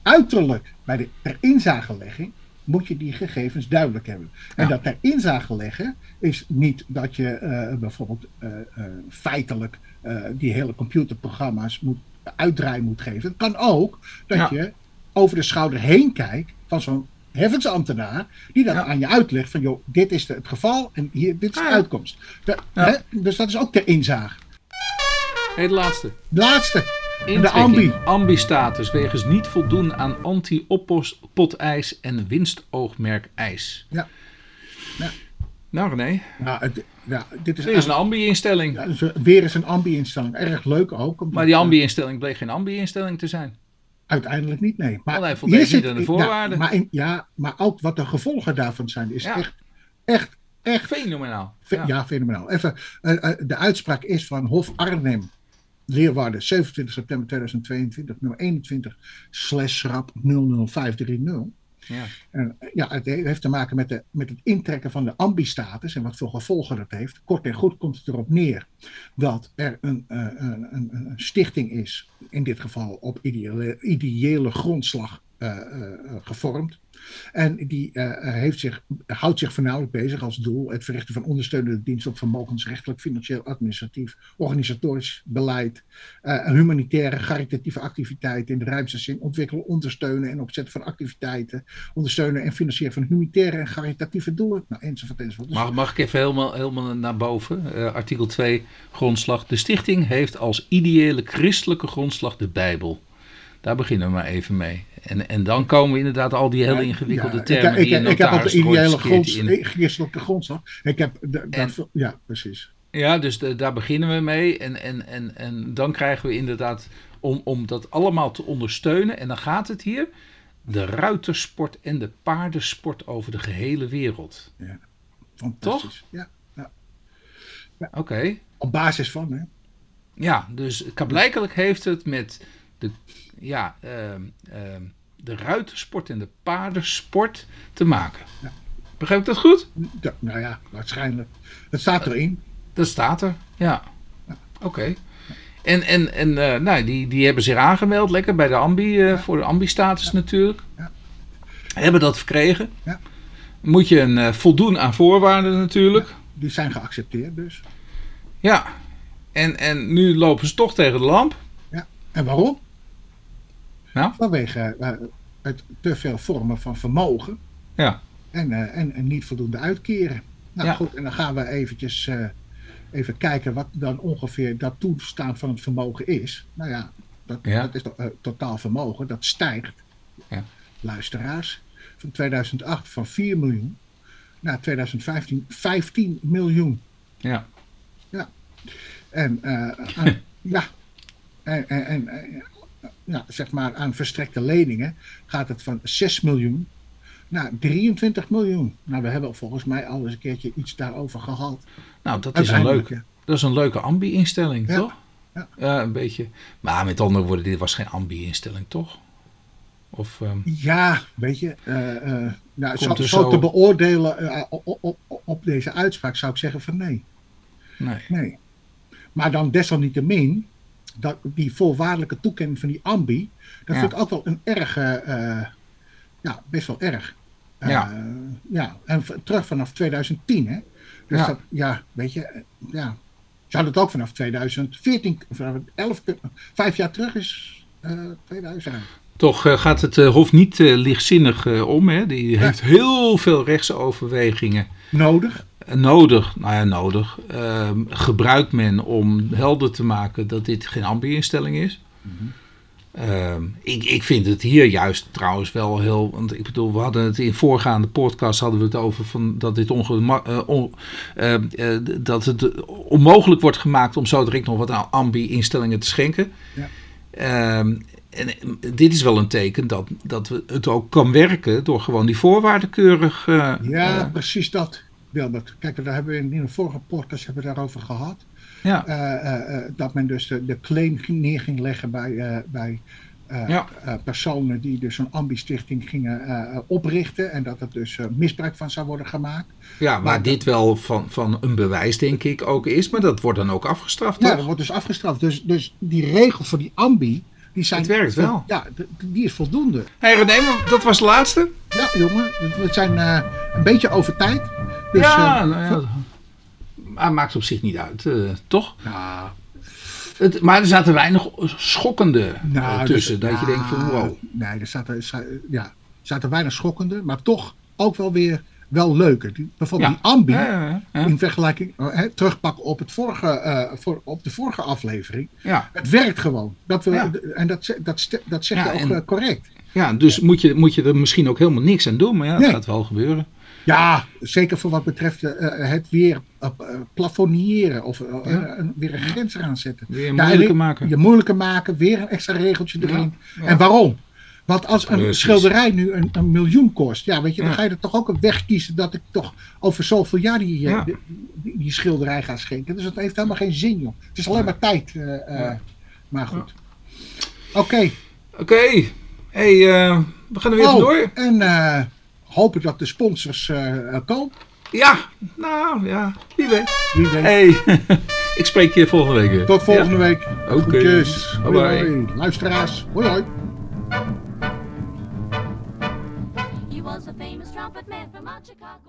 uiterlijk 0.10 0.74
bij 0.84 0.98
de 0.98 1.08
ter 1.22 1.38
inzagelegging 1.40 2.32
moet 2.64 2.88
je 2.88 2.98
die 2.98 3.14
gegevens 3.14 3.68
duidelijk 3.68 4.08
hebben. 4.08 4.30
En 4.56 4.64
Ja. 4.64 4.70
dat 4.70 4.84
ter 4.84 4.98
inzageleggen 5.02 5.96
is 6.20 6.46
niet 6.48 6.84
dat 6.88 7.16
je 7.16 7.30
eh, 7.30 7.76
bijvoorbeeld 7.78 8.26
eh, 8.40 8.50
eh, 8.52 8.84
feitelijk 9.10 9.80
die 10.32 10.54
hele 10.54 10.76
computerprogramma's 10.76 11.80
moet 11.80 11.98
uitdraaien 12.36 12.84
moet 12.84 13.02
geven. 13.02 13.30
Het 13.30 13.38
kan 13.38 13.56
ook 13.56 14.00
dat 14.28 14.38
Ja. 14.38 14.50
je 14.52 14.72
over 15.14 15.36
de 15.36 15.42
schouder 15.42 15.80
heen 15.80 16.14
kijkt 16.14 16.52
van 16.68 16.82
zo'n 16.82 17.08
heffensambtenaar 17.32 18.28
die 18.54 18.64
dat 18.64 18.76
Ja. 18.76 18.86
aan 18.86 19.00
je 19.00 19.08
uitlegt 19.08 19.52
van 19.52 19.62
joh, 19.62 19.82
dit 19.86 20.12
is 20.12 20.26
de- 20.26 20.34
het 20.34 20.48
geval 20.48 20.90
en 20.94 21.10
hier, 21.14 21.40
dit 21.40 21.50
is 21.50 21.56
de 21.56 21.62
Ah, 21.62 21.68
ja. 21.70 21.74
uitkomst. 21.74 22.18
Hè? 22.74 22.94
Dus 23.10 23.36
dat 23.36 23.48
is 23.48 23.58
ook 23.58 23.72
ter 23.72 23.88
inzage. 23.88 24.40
hey, 25.56 25.68
de 25.68 25.74
laatste. 25.74 26.12
De 26.30 26.40
laatste. 26.42 26.99
Intrekking, 27.26 27.64
ambi. 27.64 27.92
ambi-status 28.06 28.92
wegens 28.92 29.26
niet 29.26 29.48
voldoen 29.48 29.94
aan 29.96 30.24
anti-oppot-eis 30.24 32.00
en 32.00 32.28
winstoogmerk-eis. 32.28 33.88
Ja. 33.90 34.08
Ja. 34.98 35.10
Nou 35.70 35.96
René, 35.96 36.22
Nou, 36.40 36.60
het, 36.60 36.84
ja, 37.04 37.26
dit 37.44 37.58
is, 37.58 37.66
dit 37.66 37.76
is 37.76 37.86
een 37.86 37.92
ambi-instelling. 37.92 38.74
ja, 38.76 38.86
dus 38.86 39.04
weer 39.24 39.44
eens 39.44 39.54
een 39.54 39.66
ambi-instelling. 39.66 40.36
Erg 40.36 40.64
leuk 40.66 40.92
ook. 40.92 41.32
Maar 41.32 41.46
die 41.46 41.56
ambi-instelling 41.56 42.20
bleek 42.20 42.38
geen 42.38 42.50
ambi-instelling 42.50 43.20
te 43.20 43.28
zijn. 43.28 43.56
Uiteindelijk 44.06 44.62
niet, 44.62 44.78
nee. 44.78 45.02
Maar 45.04 45.22
hij 45.22 45.38
voldeed 45.38 45.72
niet 45.74 45.86
aan 45.88 45.96
de 45.96 46.04
voorwaarden. 46.04 46.58
Ja 46.58 46.64
maar, 46.64 46.74
in- 46.74 46.88
ja, 46.92 47.28
maar 47.36 47.54
ook 47.58 47.82
wat 47.82 47.96
de 47.96 48.06
gevolgen 48.06 48.56
daarvan 48.56 48.90
zijn, 48.90 49.14
is 49.14 49.24
Ja. 49.24 49.38
echt, 49.38 49.54
echt, 50.06 50.38
echt 50.62 50.86
Fenomenaal. 50.86 51.56
Fe- 51.62 51.84
Ja, 51.88 52.06
fenomenaal. 52.06 52.52
Even, 52.52 52.76
eh, 53.02 53.24
eh, 53.30 53.38
de 53.40 53.56
uitspraak 53.56 54.04
is 54.04 54.28
van 54.28 54.46
Hof 54.46 54.72
Arnhem, 54.76 55.30
Leerwaarde, 55.90 56.42
27 56.42 56.94
september 56.94 57.28
2022, 57.28 58.16
nummer 58.22 58.40
21, 58.40 58.98
slash 59.30 59.84
rap 59.84 60.12
00530. 60.24 61.52
Ja. 61.88 62.06
En, 62.32 62.56
eh, 62.60 62.70
ja, 62.74 62.88
het 62.88 63.06
he- 63.06 63.24
heeft 63.24 63.42
te 63.42 63.50
maken 63.50 63.76
met, 63.76 63.90
de, 63.90 64.04
met 64.12 64.30
het 64.30 64.40
intrekken 64.44 64.92
van 64.92 65.06
de 65.06 65.14
ambi-status 65.16 65.96
en 65.96 66.02
wat 66.04 66.18
voor 66.18 66.30
gevolgen 66.30 66.76
dat 66.76 66.92
heeft. 66.92 67.22
Kort 67.24 67.46
en 67.46 67.54
goed 67.54 67.78
komt 67.78 67.98
het 67.98 68.08
erop 68.08 68.30
neer 68.30 68.68
dat 69.16 69.52
er 69.56 69.78
een, 69.82 70.06
eh, 70.08 70.28
een, 70.36 70.68
een, 70.72 70.90
een 70.94 71.14
stichting 71.16 71.72
is, 71.72 72.10
in 72.30 72.44
dit 72.44 72.60
geval 72.60 72.90
op 72.94 73.20
ideële, 73.22 73.82
ideële 73.82 74.52
grondslag 74.52 75.24
eh, 75.38 75.58
gevormd. 76.22 76.80
En 77.32 77.68
die 77.68 77.92
eh, 77.92 78.34
heeft 78.34 78.60
zich, 78.60 78.84
houdt 79.06 79.40
zich 79.40 79.54
voornamelijk 79.54 79.92
bezig 79.92 80.22
als 80.22 80.36
doel 80.36 80.72
het 80.72 80.84
verrichten 80.84 81.14
van 81.14 81.24
ondersteunende 81.24 81.84
diensten 81.84 82.12
op 82.12 82.18
vermogensrechtelijk, 82.18 83.00
financieel, 83.00 83.44
administratief, 83.44 84.18
organisatorisch 84.38 85.24
beleid, 85.26 85.84
eh, 86.22 86.46
humanitaire, 86.46 87.18
caritatieve 87.18 87.80
activiteiten 87.80 88.54
in 88.54 88.60
de 88.60 88.66
ruimste 88.66 88.98
zin 88.98 89.20
ontwikkelen, 89.20 89.66
ondersteunen 89.66 90.30
en 90.30 90.42
opzetten 90.42 90.74
van 90.74 90.84
activiteiten, 90.84 91.66
ondersteunen 91.94 92.44
en 92.44 92.52
financieren 92.52 92.94
van 92.94 93.04
humanitaire 93.04 93.58
en 93.58 93.66
caritatieve 93.66 94.34
doelen, 94.34 94.66
nou, 94.68 94.82
enzovoort, 94.86 95.20
enzovoort. 95.20 95.50
Mag, 95.50 95.74
mag 95.74 95.92
ik 95.92 95.98
even 95.98 96.20
helemaal, 96.20 96.54
helemaal 96.54 96.96
naar 96.96 97.18
boven? 97.18 97.74
Eh, 97.74 97.94
artikel 97.94 98.26
2, 98.26 98.66
grondslag. 98.92 99.46
De 99.46 99.56
stichting 99.56 100.08
heeft 100.08 100.38
als 100.38 100.66
ideële 100.70 101.22
christelijke 101.26 101.88
grondslag 101.88 102.38
de 102.38 102.48
Bijbel. 102.48 103.02
Daar 103.62 103.76
beginnen 103.76 104.08
we 104.08 104.14
maar 104.14 104.26
even 104.26 104.58
mee. 104.58 104.86
En, 105.04 105.28
en 105.30 105.44
dan 105.44 105.66
komen 105.66 105.92
we 105.92 105.98
inderdaad 105.98 106.34
al 106.34 106.50
die 106.50 106.64
hele 106.64 106.84
ingewikkelde 106.84 107.38
Ja, 107.38 107.44
termen 107.44 107.72
ik, 107.72 107.78
ik, 107.80 107.84
die 107.88 107.96
ik, 108.00 108.08
ik 108.08 108.18
heb 108.18 108.30
notaris 108.30 108.52
de 108.52 108.58
eens 108.58 108.94
grond, 108.94 109.28
in. 109.28 109.66
christelijke 109.66 110.20
grondslag. 110.20 110.62
Ik 110.84 110.98
heb, 110.98 111.18
de, 111.22 111.48
En- 111.50 111.72
dat, 111.76 111.88
ja, 111.92 112.20
precies. 112.26 112.72
Ja, 112.92 113.18
dus 113.18 113.40
de- 113.40 113.56
daar 113.56 113.74
beginnen 113.74 114.16
we 114.16 114.22
mee. 114.22 114.58
En, 114.58 114.82
en, 114.82 115.08
en, 115.08 115.36
en 115.36 115.74
dan 115.74 115.92
krijgen 115.92 116.30
we 116.30 116.36
inderdaad, 116.36 116.88
om, 117.20 117.42
om 117.44 117.68
dat 117.68 117.92
allemaal 117.92 118.32
te 118.32 118.44
ondersteunen, 118.44 119.18
en 119.20 119.28
dan 119.28 119.38
gaat 119.38 119.68
het 119.68 119.82
hier, 119.82 120.08
de 120.62 120.86
ruitersport 120.86 121.80
en 121.82 122.00
de 122.00 122.10
paardensport 122.24 123.08
over 123.08 123.32
de 123.32 123.40
gehele 123.40 123.88
wereld. 123.88 124.54
Fantastisch. 125.36 126.04
Ja, 126.12 126.30
Oké. 127.92 128.38
op 128.58 128.72
basis 128.72 129.12
van, 129.12 129.32
hè. 129.32 129.40
Ja, 130.16 130.48
dus 130.52 130.86
blijkelijk 131.08 131.54
heeft 131.54 131.84
het 131.84 132.06
met 132.06 132.46
de, 132.80 132.92
ja, 133.40 133.76
ehm, 133.80 134.22
ehm, 134.52 134.82
de 135.16 135.36
ruitersport 135.36 136.10
en 136.10 136.20
de 136.20 136.28
paardensport 136.44 137.48
te 137.74 137.86
maken. 137.86 138.26
Ja. 138.42 138.52
Begrijp 138.98 139.20
ik 139.20 139.26
dat 139.26 139.38
goed? 139.38 139.68
Ja, 140.02 140.14
nou 140.20 140.40
ja, 140.40 140.60
waarschijnlijk. 140.70 141.30
Het 141.70 141.82
staat 141.82 142.06
erin. 142.06 142.42
Dat 142.74 142.88
staat 142.88 143.22
er, 143.22 143.36
ja. 143.56 143.84
Oké. 144.62 144.94
En, 145.62 145.84
en, 145.84 146.14
en 146.14 146.54
eh, 146.54 146.60
nou, 146.60 146.84
die, 146.84 147.08
die 147.08 147.26
hebben 147.26 147.44
zich 147.44 147.56
aangemeld, 147.56 148.10
lekker 148.10 148.36
bij 148.36 148.48
de 148.48 148.56
ambi, 148.56 149.02
eh, 149.02 149.20
voor 149.20 149.38
de 149.38 149.44
ambi-status 149.44 150.12
natuurlijk. 150.12 150.62
Ja. 150.78 150.92
Hebben 151.74 152.02
dat 152.02 152.18
verkregen. 152.18 152.70
Ja. 152.84 153.00
Moet 153.62 153.88
je 153.88 154.00
een, 154.00 154.18
eh, 154.18 154.34
voldoen 154.34 154.80
aan 154.80 154.94
voorwaarden 154.94 155.58
natuurlijk. 155.58 156.14
Die 156.34 156.50
zijn 156.50 156.72
geaccepteerd 156.72 157.36
dus. 157.36 157.62
Ja. 158.40 158.66
En, 159.32 159.58
en 159.58 159.94
nu 159.94 160.18
lopen 160.18 160.48
ze 160.48 160.54
toch 160.54 160.74
tegen 160.74 161.00
de 161.00 161.06
lamp. 161.06 161.36
Ja. 161.72 161.88
En 162.12 162.26
waarom? 162.26 162.60
Vanwege 164.18 164.76
eh, 164.80 164.92
het 165.42 165.64
te 165.82 165.96
veel 165.96 166.18
vormen 166.18 166.58
van 166.58 166.78
vermogen. 166.78 167.38
Ja. 167.76 168.02
En, 168.32 168.52
eh, 168.52 168.78
en, 168.78 168.94
en 168.94 169.08
niet 169.08 169.26
voldoende 169.26 169.58
uitkeren. 169.58 170.22
Nou 170.54 170.68
Ja. 170.68 170.74
goed, 170.76 170.96
en 170.96 171.04
dan 171.04 171.14
gaan 171.14 171.36
we 171.36 171.48
eventjes 171.48 172.08
eh, 172.08 172.26
even 172.92 173.18
kijken 173.18 173.54
wat 173.54 173.68
dan 173.72 174.00
ongeveer 174.00 174.58
dat 174.58 174.76
toestaan 174.78 175.38
van 175.38 175.50
het 175.50 175.62
vermogen 175.62 176.08
is. 176.08 176.46
Nou 176.54 176.70
ja, 176.70 176.92
dat, 177.26 177.40
Ja. 177.42 177.62
dat 177.62 177.76
is 177.76 177.82
totaal 178.22 178.58
vermogen, 178.58 179.08
dat 179.08 179.26
stijgt. 179.26 179.74
Ja. 180.28 180.44
Luisteraars, 180.80 181.62
van 181.98 182.12
2008 182.12 182.90
van 182.90 183.06
4 183.06 183.38
miljoen 183.38 183.78
naar 184.40 184.60
2015 184.60 185.46
15 185.50 186.20
miljoen. 186.22 186.82
Ja. 187.18 187.46
En 189.10 189.40
aan, 189.44 190.18
ja, 190.42 190.64
en, 191.44 191.70
en, 191.70 192.08
en 192.08 192.44
ja, 193.10 193.26
zeg 193.28 193.52
maar 193.52 193.76
aan 193.76 193.94
verstrekte 193.94 194.42
leningen 194.42 194.96
gaat 195.26 195.48
het 195.48 195.64
van 195.64 195.80
6 195.84 196.22
miljoen 196.22 196.68
naar 197.28 197.52
23 197.60 198.30
miljoen. 198.30 198.76
Nou, 198.84 199.02
we 199.04 199.10
hebben 199.10 199.36
volgens 199.36 199.64
mij 199.64 199.88
al 199.88 200.04
eens 200.04 200.14
een 200.14 200.20
keertje 200.20 200.52
iets 200.56 200.76
daarover 200.76 201.20
gehad. 201.20 201.64
Nou, 202.04 202.22
dat 202.22 202.40
is 202.40 202.48
een, 202.48 202.54
Uiteindelijk, 202.56 202.90
leuk, 202.90 203.02
dat 203.26 203.36
is 203.36 203.42
een 203.42 203.54
leuke 203.54 203.80
ambi-instelling, 203.80 204.68
Ja. 204.68 204.76
toch? 204.76 204.94
Ja. 205.58 205.82
een 205.82 205.92
beetje. 205.92 206.28
Maar 206.60 206.86
met 206.86 207.00
andere 207.00 207.26
woorden, 207.26 207.46
dit 207.46 207.60
was 207.60 207.74
geen 207.74 207.88
ambi-instelling, 207.88 208.66
toch? 208.68 208.98
Of, 209.90 210.22
ehm, 210.22 210.38
Ja, 210.44 211.02
weet 211.16 211.40
je, 211.40 211.56
eh, 211.64 211.96
eh, 212.26 212.34
nou, 212.54 212.78
zo, 212.78 212.96
zo 212.96 213.04
zo- 213.04 213.30
te 213.30 213.40
beoordelen 213.40 214.18
eh, 214.18 214.44
op, 214.50 214.62
op, 214.66 214.98
op, 215.08 215.22
op 215.24 215.44
deze 215.46 215.72
uitspraak 215.74 216.16
zou 216.16 216.32
ik 216.32 216.38
zeggen 216.38 216.62
van 216.62 216.78
nee. 216.78 217.04
nee. 217.78 217.98
nee. 218.08 218.38
Maar 219.14 219.32
dan 219.32 219.52
desalniettemin, 219.52 220.48
dat, 221.00 221.18
die 221.24 221.54
voorwaardelijke 221.54 222.20
toekenning 222.20 222.60
van 222.60 222.70
die 222.70 222.80
ambi, 222.84 223.30
dat 223.66 223.76
Ja. 223.76 223.82
vind 223.82 223.92
ik 223.94 224.00
ook 224.00 224.10
wel 224.10 224.22
een 224.24 224.40
erg, 224.44 224.78
eh, 224.78 225.42
ja, 226.22 226.44
best 226.50 226.68
wel 226.68 226.82
erg. 226.82 227.16
Eh, 227.58 227.70
Ja. 227.70 228.04
ja, 228.52 228.78
en 228.86 229.04
terug 229.24 229.46
vanaf 229.46 229.72
2010, 229.72 230.48
hè. 230.48 230.60
Dus 231.08 231.20
Ja. 231.20 231.26
dat, 231.28 231.40
ja, 231.50 231.82
weet 231.92 232.14
je, 232.14 232.22
eh, 232.26 232.42
ja. 232.72 232.96
Zou 233.48 233.66
dat 233.66 233.78
ook 233.78 233.90
vanaf 233.90 234.12
2014, 234.12 235.20
vanaf 235.32 235.56
11, 235.76 236.04
kunnen- 236.04 236.22
vijf 236.54 236.78
jaar 236.78 236.92
terug 236.92 237.16
is 237.16 237.64
eh 237.80 237.92
2000. 238.28 238.76
Toch 239.18 239.42
gaat 239.62 239.82
het 239.82 239.96
Hof 239.96 240.32
niet 240.32 240.58
lichtzinnig 240.60 241.46
om. 241.66 241.90
Hè? 241.90 242.06
Die 242.06 242.38
heeft 242.38 242.62
heel 242.62 243.18
veel 243.18 243.46
rechtsoverwegingen 243.46 244.68
Nodig. 244.90 245.46
Nodig. 245.76 246.36
Nou 246.40 246.54
ja, 246.54 246.64
nodig. 246.64 247.18
Ehm, 247.28 247.80
gebruikt 247.90 248.52
men 248.52 248.80
om 248.84 249.28
helder 249.34 249.72
te 249.72 249.84
maken 249.86 250.28
dat 250.28 250.46
dit 250.46 250.68
geen 250.68 250.84
ambi-instelling 250.84 251.56
is. 251.56 251.80
Ehm, 252.92 253.44
ik, 253.62 253.84
ik 253.84 254.04
vind 254.04 254.26
het 254.26 254.42
hier 254.42 254.66
juist 254.66 255.08
trouwens 255.12 255.52
wel 255.52 255.80
heel. 255.80 256.10
Want 256.14 256.38
ik 256.38 256.44
bedoel, 256.44 256.74
we 256.74 256.80
hadden 256.80 257.04
het 257.04 257.20
in 257.20 257.34
voorgaande 257.34 257.88
podcast 257.88 258.40
hadden 258.40 258.60
we 258.60 258.66
het 258.66 258.76
over 258.76 259.06
van 259.06 259.36
dat 259.38 259.56
dit 259.56 259.72
ongema- 259.72 260.24
eh, 260.26 260.40
on- 260.46 260.74
eh, 261.16 261.36
dat 262.00 262.26
het 262.26 262.66
onmogelijk 262.66 263.42
wordt 263.42 263.58
gemaakt 263.58 263.98
om 263.98 264.06
zo 264.06 264.24
direct 264.24 264.46
nog 264.46 264.58
wat 264.58 264.72
aan 264.72 264.88
ambi-instellingen 264.92 265.80
te 265.80 265.88
schenken. 265.88 266.32
Ja. 266.56 266.70
Ehm, 267.12 267.76
en 268.10 268.28
eh, 268.28 268.72
dit 268.74 268.94
is 268.94 269.02
wel 269.02 269.18
een 269.18 269.28
teken 269.28 269.68
dat, 269.68 269.90
dat 270.04 270.28
we 270.28 270.44
het 270.48 270.68
ook 270.68 270.92
kan 270.92 271.12
werken 271.12 271.64
door 271.64 271.82
gewoon 271.82 272.06
die 272.06 272.18
voorwaarden 272.18 272.70
keurig. 272.70 273.24
Ja, 273.62 274.10
precies 274.14 274.52
dat, 274.52 274.82
Wilbert. 275.10 275.56
Kijk, 275.60 275.84
daar 275.84 275.94
hebben 275.94 276.14
we 276.14 276.20
in, 276.20 276.34
in 276.34 276.42
een 276.42 276.50
vorige 276.50 276.80
podcast 276.88 277.26
hebben 277.26 277.44
we 277.44 277.50
daarover 277.54 277.80
gehad. 277.82 278.26
ja. 278.64 278.86
Eh, 278.86 279.14
eh, 279.14 279.56
eh, 279.56 279.72
dat 279.76 279.94
men 279.94 280.08
dus 280.08 280.28
de, 280.28 280.46
de 280.46 280.60
claim 280.60 281.00
neer 281.08 281.42
ging 281.42 281.60
leggen 281.60 281.92
bij, 281.92 282.44
bij 282.48 282.80
Ja. 283.48 283.68
personen 284.04 284.60
die 284.62 284.80
dus 284.80 284.96
zo'n 284.96 285.08
ambi-stichting 285.12 285.90
gingen 285.90 286.64
oprichten. 286.68 287.32
En 287.32 287.44
dat 287.44 287.62
er 287.62 287.68
dus 287.72 288.00
misbruik 288.16 288.56
van 288.56 288.72
zou 288.72 288.86
worden 288.88 289.06
gemaakt. 289.08 289.48
ja, 289.80 289.94
waar 289.94 290.02
maar- 290.02 290.22
dit 290.22 290.44
wel 290.44 290.76
van, 290.76 291.06
van 291.10 291.38
een 291.42 291.56
bewijs, 291.56 291.98
denk 291.98 292.24
ik, 292.24 292.48
ook 292.48 292.68
is. 292.68 292.90
Maar 292.90 293.02
dat 293.02 293.22
wordt 293.22 293.38
dan 293.38 293.52
ook 293.52 293.66
afgestraft. 293.66 294.22
Ja, 294.22 294.28
toch? 294.28 294.36
dat 294.36 294.46
wordt 294.46 294.60
dus 294.60 294.72
afgestraft. 294.72 295.20
Dus, 295.20 295.44
dus 295.44 295.76
die 295.80 296.12
regel 296.12 296.44
voor 296.46 296.58
die 296.58 296.72
ambi, 296.74 297.24
die 297.54 297.64
zijn... 297.64 297.80
Het 297.82 297.90
werkt 297.90 298.14
wel. 298.14 298.44
Ja, 298.48 298.66
die 299.04 299.24
is 299.24 299.34
voldoende. 299.34 299.84
Hey 300.00 300.16
René, 300.16 300.38
dat 300.70 300.84
was 300.84 300.98
de 301.00 301.06
laatste. 301.06 301.50
Ja, 301.70 301.90
jongen, 301.98 302.24
we 302.40 302.68
zijn 302.72 302.98
een 303.54 303.64
beetje 303.64 303.90
over 303.90 304.16
tijd. 304.16 304.42
Dus, 304.92 305.02
ja, 305.02 305.42
eh, 305.42 305.48
nou 305.48 305.82
ja. 305.82 305.88
Maar 306.76 307.14
maakt 307.14 307.36
op 307.36 307.44
zich 307.44 307.62
niet 307.62 307.78
uit, 307.78 308.06
eh, 308.06 308.14
toch? 308.48 308.76
nou, 308.84 309.28
Het, 310.18 310.42
maar 310.42 310.60
er 310.60 310.66
zaten 310.68 310.94
weinig 310.94 311.28
schokkende 311.46 312.34
Nou, 312.42 312.80
eh, 312.80 312.86
tussen. 312.86 313.20
dus- 313.20 313.30
dat 313.30 313.40
je 313.40 313.46
denkt 313.46 313.66
van 313.68 313.78
nou, 313.78 313.92
wow. 313.92 314.16
Nee, 314.32 314.60
er 314.60 314.68
zaten, 314.68 315.04
ja, 315.50 315.74
zaten 316.02 316.30
weinig 316.30 316.54
schokkende, 316.54 317.02
maar 317.04 317.22
toch 317.22 317.56
ook 317.76 317.96
wel 317.96 318.12
weer 318.12 318.42
wel 318.68 318.96
leuke. 318.98 319.32
Die, 319.32 319.50
bijvoorbeeld 319.58 319.92
Ja. 319.92 319.98
die 320.02 320.12
ambi, 320.12 320.32
Ja, 320.32 320.42
ja, 320.46 320.82
ja. 320.94 321.06
in 321.06 321.18
vergelijking, 321.18 321.74
eh, 321.78 321.88
hè, 321.92 322.10
terugpakken 322.10 322.64
op, 322.64 322.80
het 322.80 322.92
vorige, 322.92 323.72
voor, 323.80 324.02
op 324.04 324.24
de 324.24 324.30
vorige 324.30 324.62
aflevering. 324.62 325.30
Ja, 325.44 325.70
Het 325.74 325.90
werkt 325.90 326.20
gewoon. 326.20 326.56
Dat 326.66 326.84
we, 326.84 326.92
Ja. 326.92 327.12
En 327.36 327.48
dat, 327.48 327.76
dat, 327.80 328.10
dat 328.26 328.46
zeg 328.46 328.58
Ja, 328.58 328.72
je 328.74 328.84
ook 328.84 328.90
en- 328.90 329.06
correct. 329.06 329.48
ja, 329.72 329.94
dus 329.94 330.20
moet 330.20 330.42
je, 330.42 330.54
moet 330.54 330.74
je 330.76 330.84
er 330.84 330.96
misschien 330.96 331.30
ook 331.30 331.38
helemaal 331.40 331.64
niks 331.64 331.88
aan 331.88 331.98
doen. 331.98 332.18
Maar 332.18 332.28
ja, 332.28 332.38
Nee. 332.38 332.50
gaat 332.50 332.66
wel 332.66 332.84
gebeuren. 332.84 333.26
Ja, 333.76 334.06
zeker 334.20 334.58
voor 334.58 334.72
wat 334.72 334.84
betreft 334.84 335.24
eh, 335.24 335.70
het 335.70 335.88
weer 335.90 336.22
uh, 336.44 337.86
of 337.86 338.00
eh, 338.02 338.08
Ja. 338.26 338.46
eh, 338.46 338.58
een- 338.58 338.74
weer 338.76 338.94
een 338.94 339.00
grens 339.00 339.36
eraan 339.36 339.58
zetten. 339.58 339.86
Weer 339.90 340.06
Ja, 340.06 340.12
moeilijker 340.24 340.50
en- 340.50 340.56
maken. 340.56 340.90
Je 340.90 340.98
moeilijker 340.98 341.36
maken, 341.36 341.78
weer 341.78 342.02
een 342.02 342.10
extra 342.10 342.38
regeltje 342.38 342.80
erin. 342.82 343.14
Ja. 343.42 343.44
En 343.48 343.58
waarom? 343.58 343.98
Want 344.46 344.68
als 344.68 344.90
een 344.90 344.98
Precies. 344.98 345.20
schilderij 345.20 345.72
nu 345.72 345.92
een, 345.92 346.10
een 346.12 346.32
miljoen 346.32 346.74
kost, 346.74 347.06
ja, 347.06 347.22
weet 347.22 347.36
je, 347.36 347.42
dan 347.44 347.54
ga 347.54 347.64
je 347.64 347.70
er 347.70 347.80
toch 347.80 347.96
ook 347.96 348.10
een 348.10 348.18
weg 348.20 348.46
kiezen 348.46 348.76
dat 348.76 348.94
ik 348.94 349.02
toch 349.12 349.34
over 349.60 349.84
zoveel 349.84 350.20
jaar 350.20 350.40
die, 350.40 350.68
eh, 350.70 350.82
die, 351.34 351.72
schilderij 351.72 352.24
ga 352.24 352.38
schenken. 352.38 352.76
Dus 352.76 352.84
dat 352.84 352.96
heeft 352.96 353.16
helemaal 353.16 353.38
geen 353.38 353.54
zin, 353.54 353.80
joh. 353.80 353.94
Het 354.08 354.18
is 354.18 354.30
alleen 354.30 354.46
maar 354.46 354.60
tijd. 354.60 354.92
eh, 354.96 355.46
eh. 355.50 355.56
Maar 356.10 356.28
goed. 356.28 356.54
Oké. 357.54 357.90
Oké, 358.40 358.84
hey, 359.30 359.52
eh, 359.52 360.00
we 360.28 360.40
gaan 360.40 360.52
er 360.52 360.58
weer 360.58 360.66
Oh, 360.68 360.72
vandoor. 360.72 361.12
en 361.14 361.42
eh, 361.42 361.82
hopen 362.40 362.62
dat 362.62 362.80
de 362.80 362.86
sponsors 362.86 363.50
eh, 363.50 363.96
eh, 363.96 364.02
komen. 364.06 364.32
Ja, 364.72 364.98
nou 365.36 365.88
ja, 365.88 366.14
wie 366.36 366.48
weet. 366.48 366.92
Wie 366.94 367.08
weet. 367.08 367.22
Hey, 367.24 367.48
ik 368.42 368.46
spreek 368.46 368.74
je 368.74 368.88
volgende 368.88 369.20
week 369.22 369.30
weer. 369.32 369.46
Tot 369.46 369.64
volgende 369.64 369.92
Ja. 369.92 369.98
week. 369.98 370.28
Oké. 370.52 370.62
Groetjes. 370.62 371.40
Bye 371.44 371.52
Hoi, 371.58 371.68
bye. 371.80 371.90
hoi. 371.90 372.06
Luisteraars. 372.16 372.86
Hoi 372.94 373.08
hoi. 373.08 373.24
He 376.70 376.82
was 376.82 377.08
a 377.08 377.14
famous 377.18 377.52
trumpet 377.52 377.88
man 377.88 378.08
from 378.14 378.28
Chicago. 378.44 378.89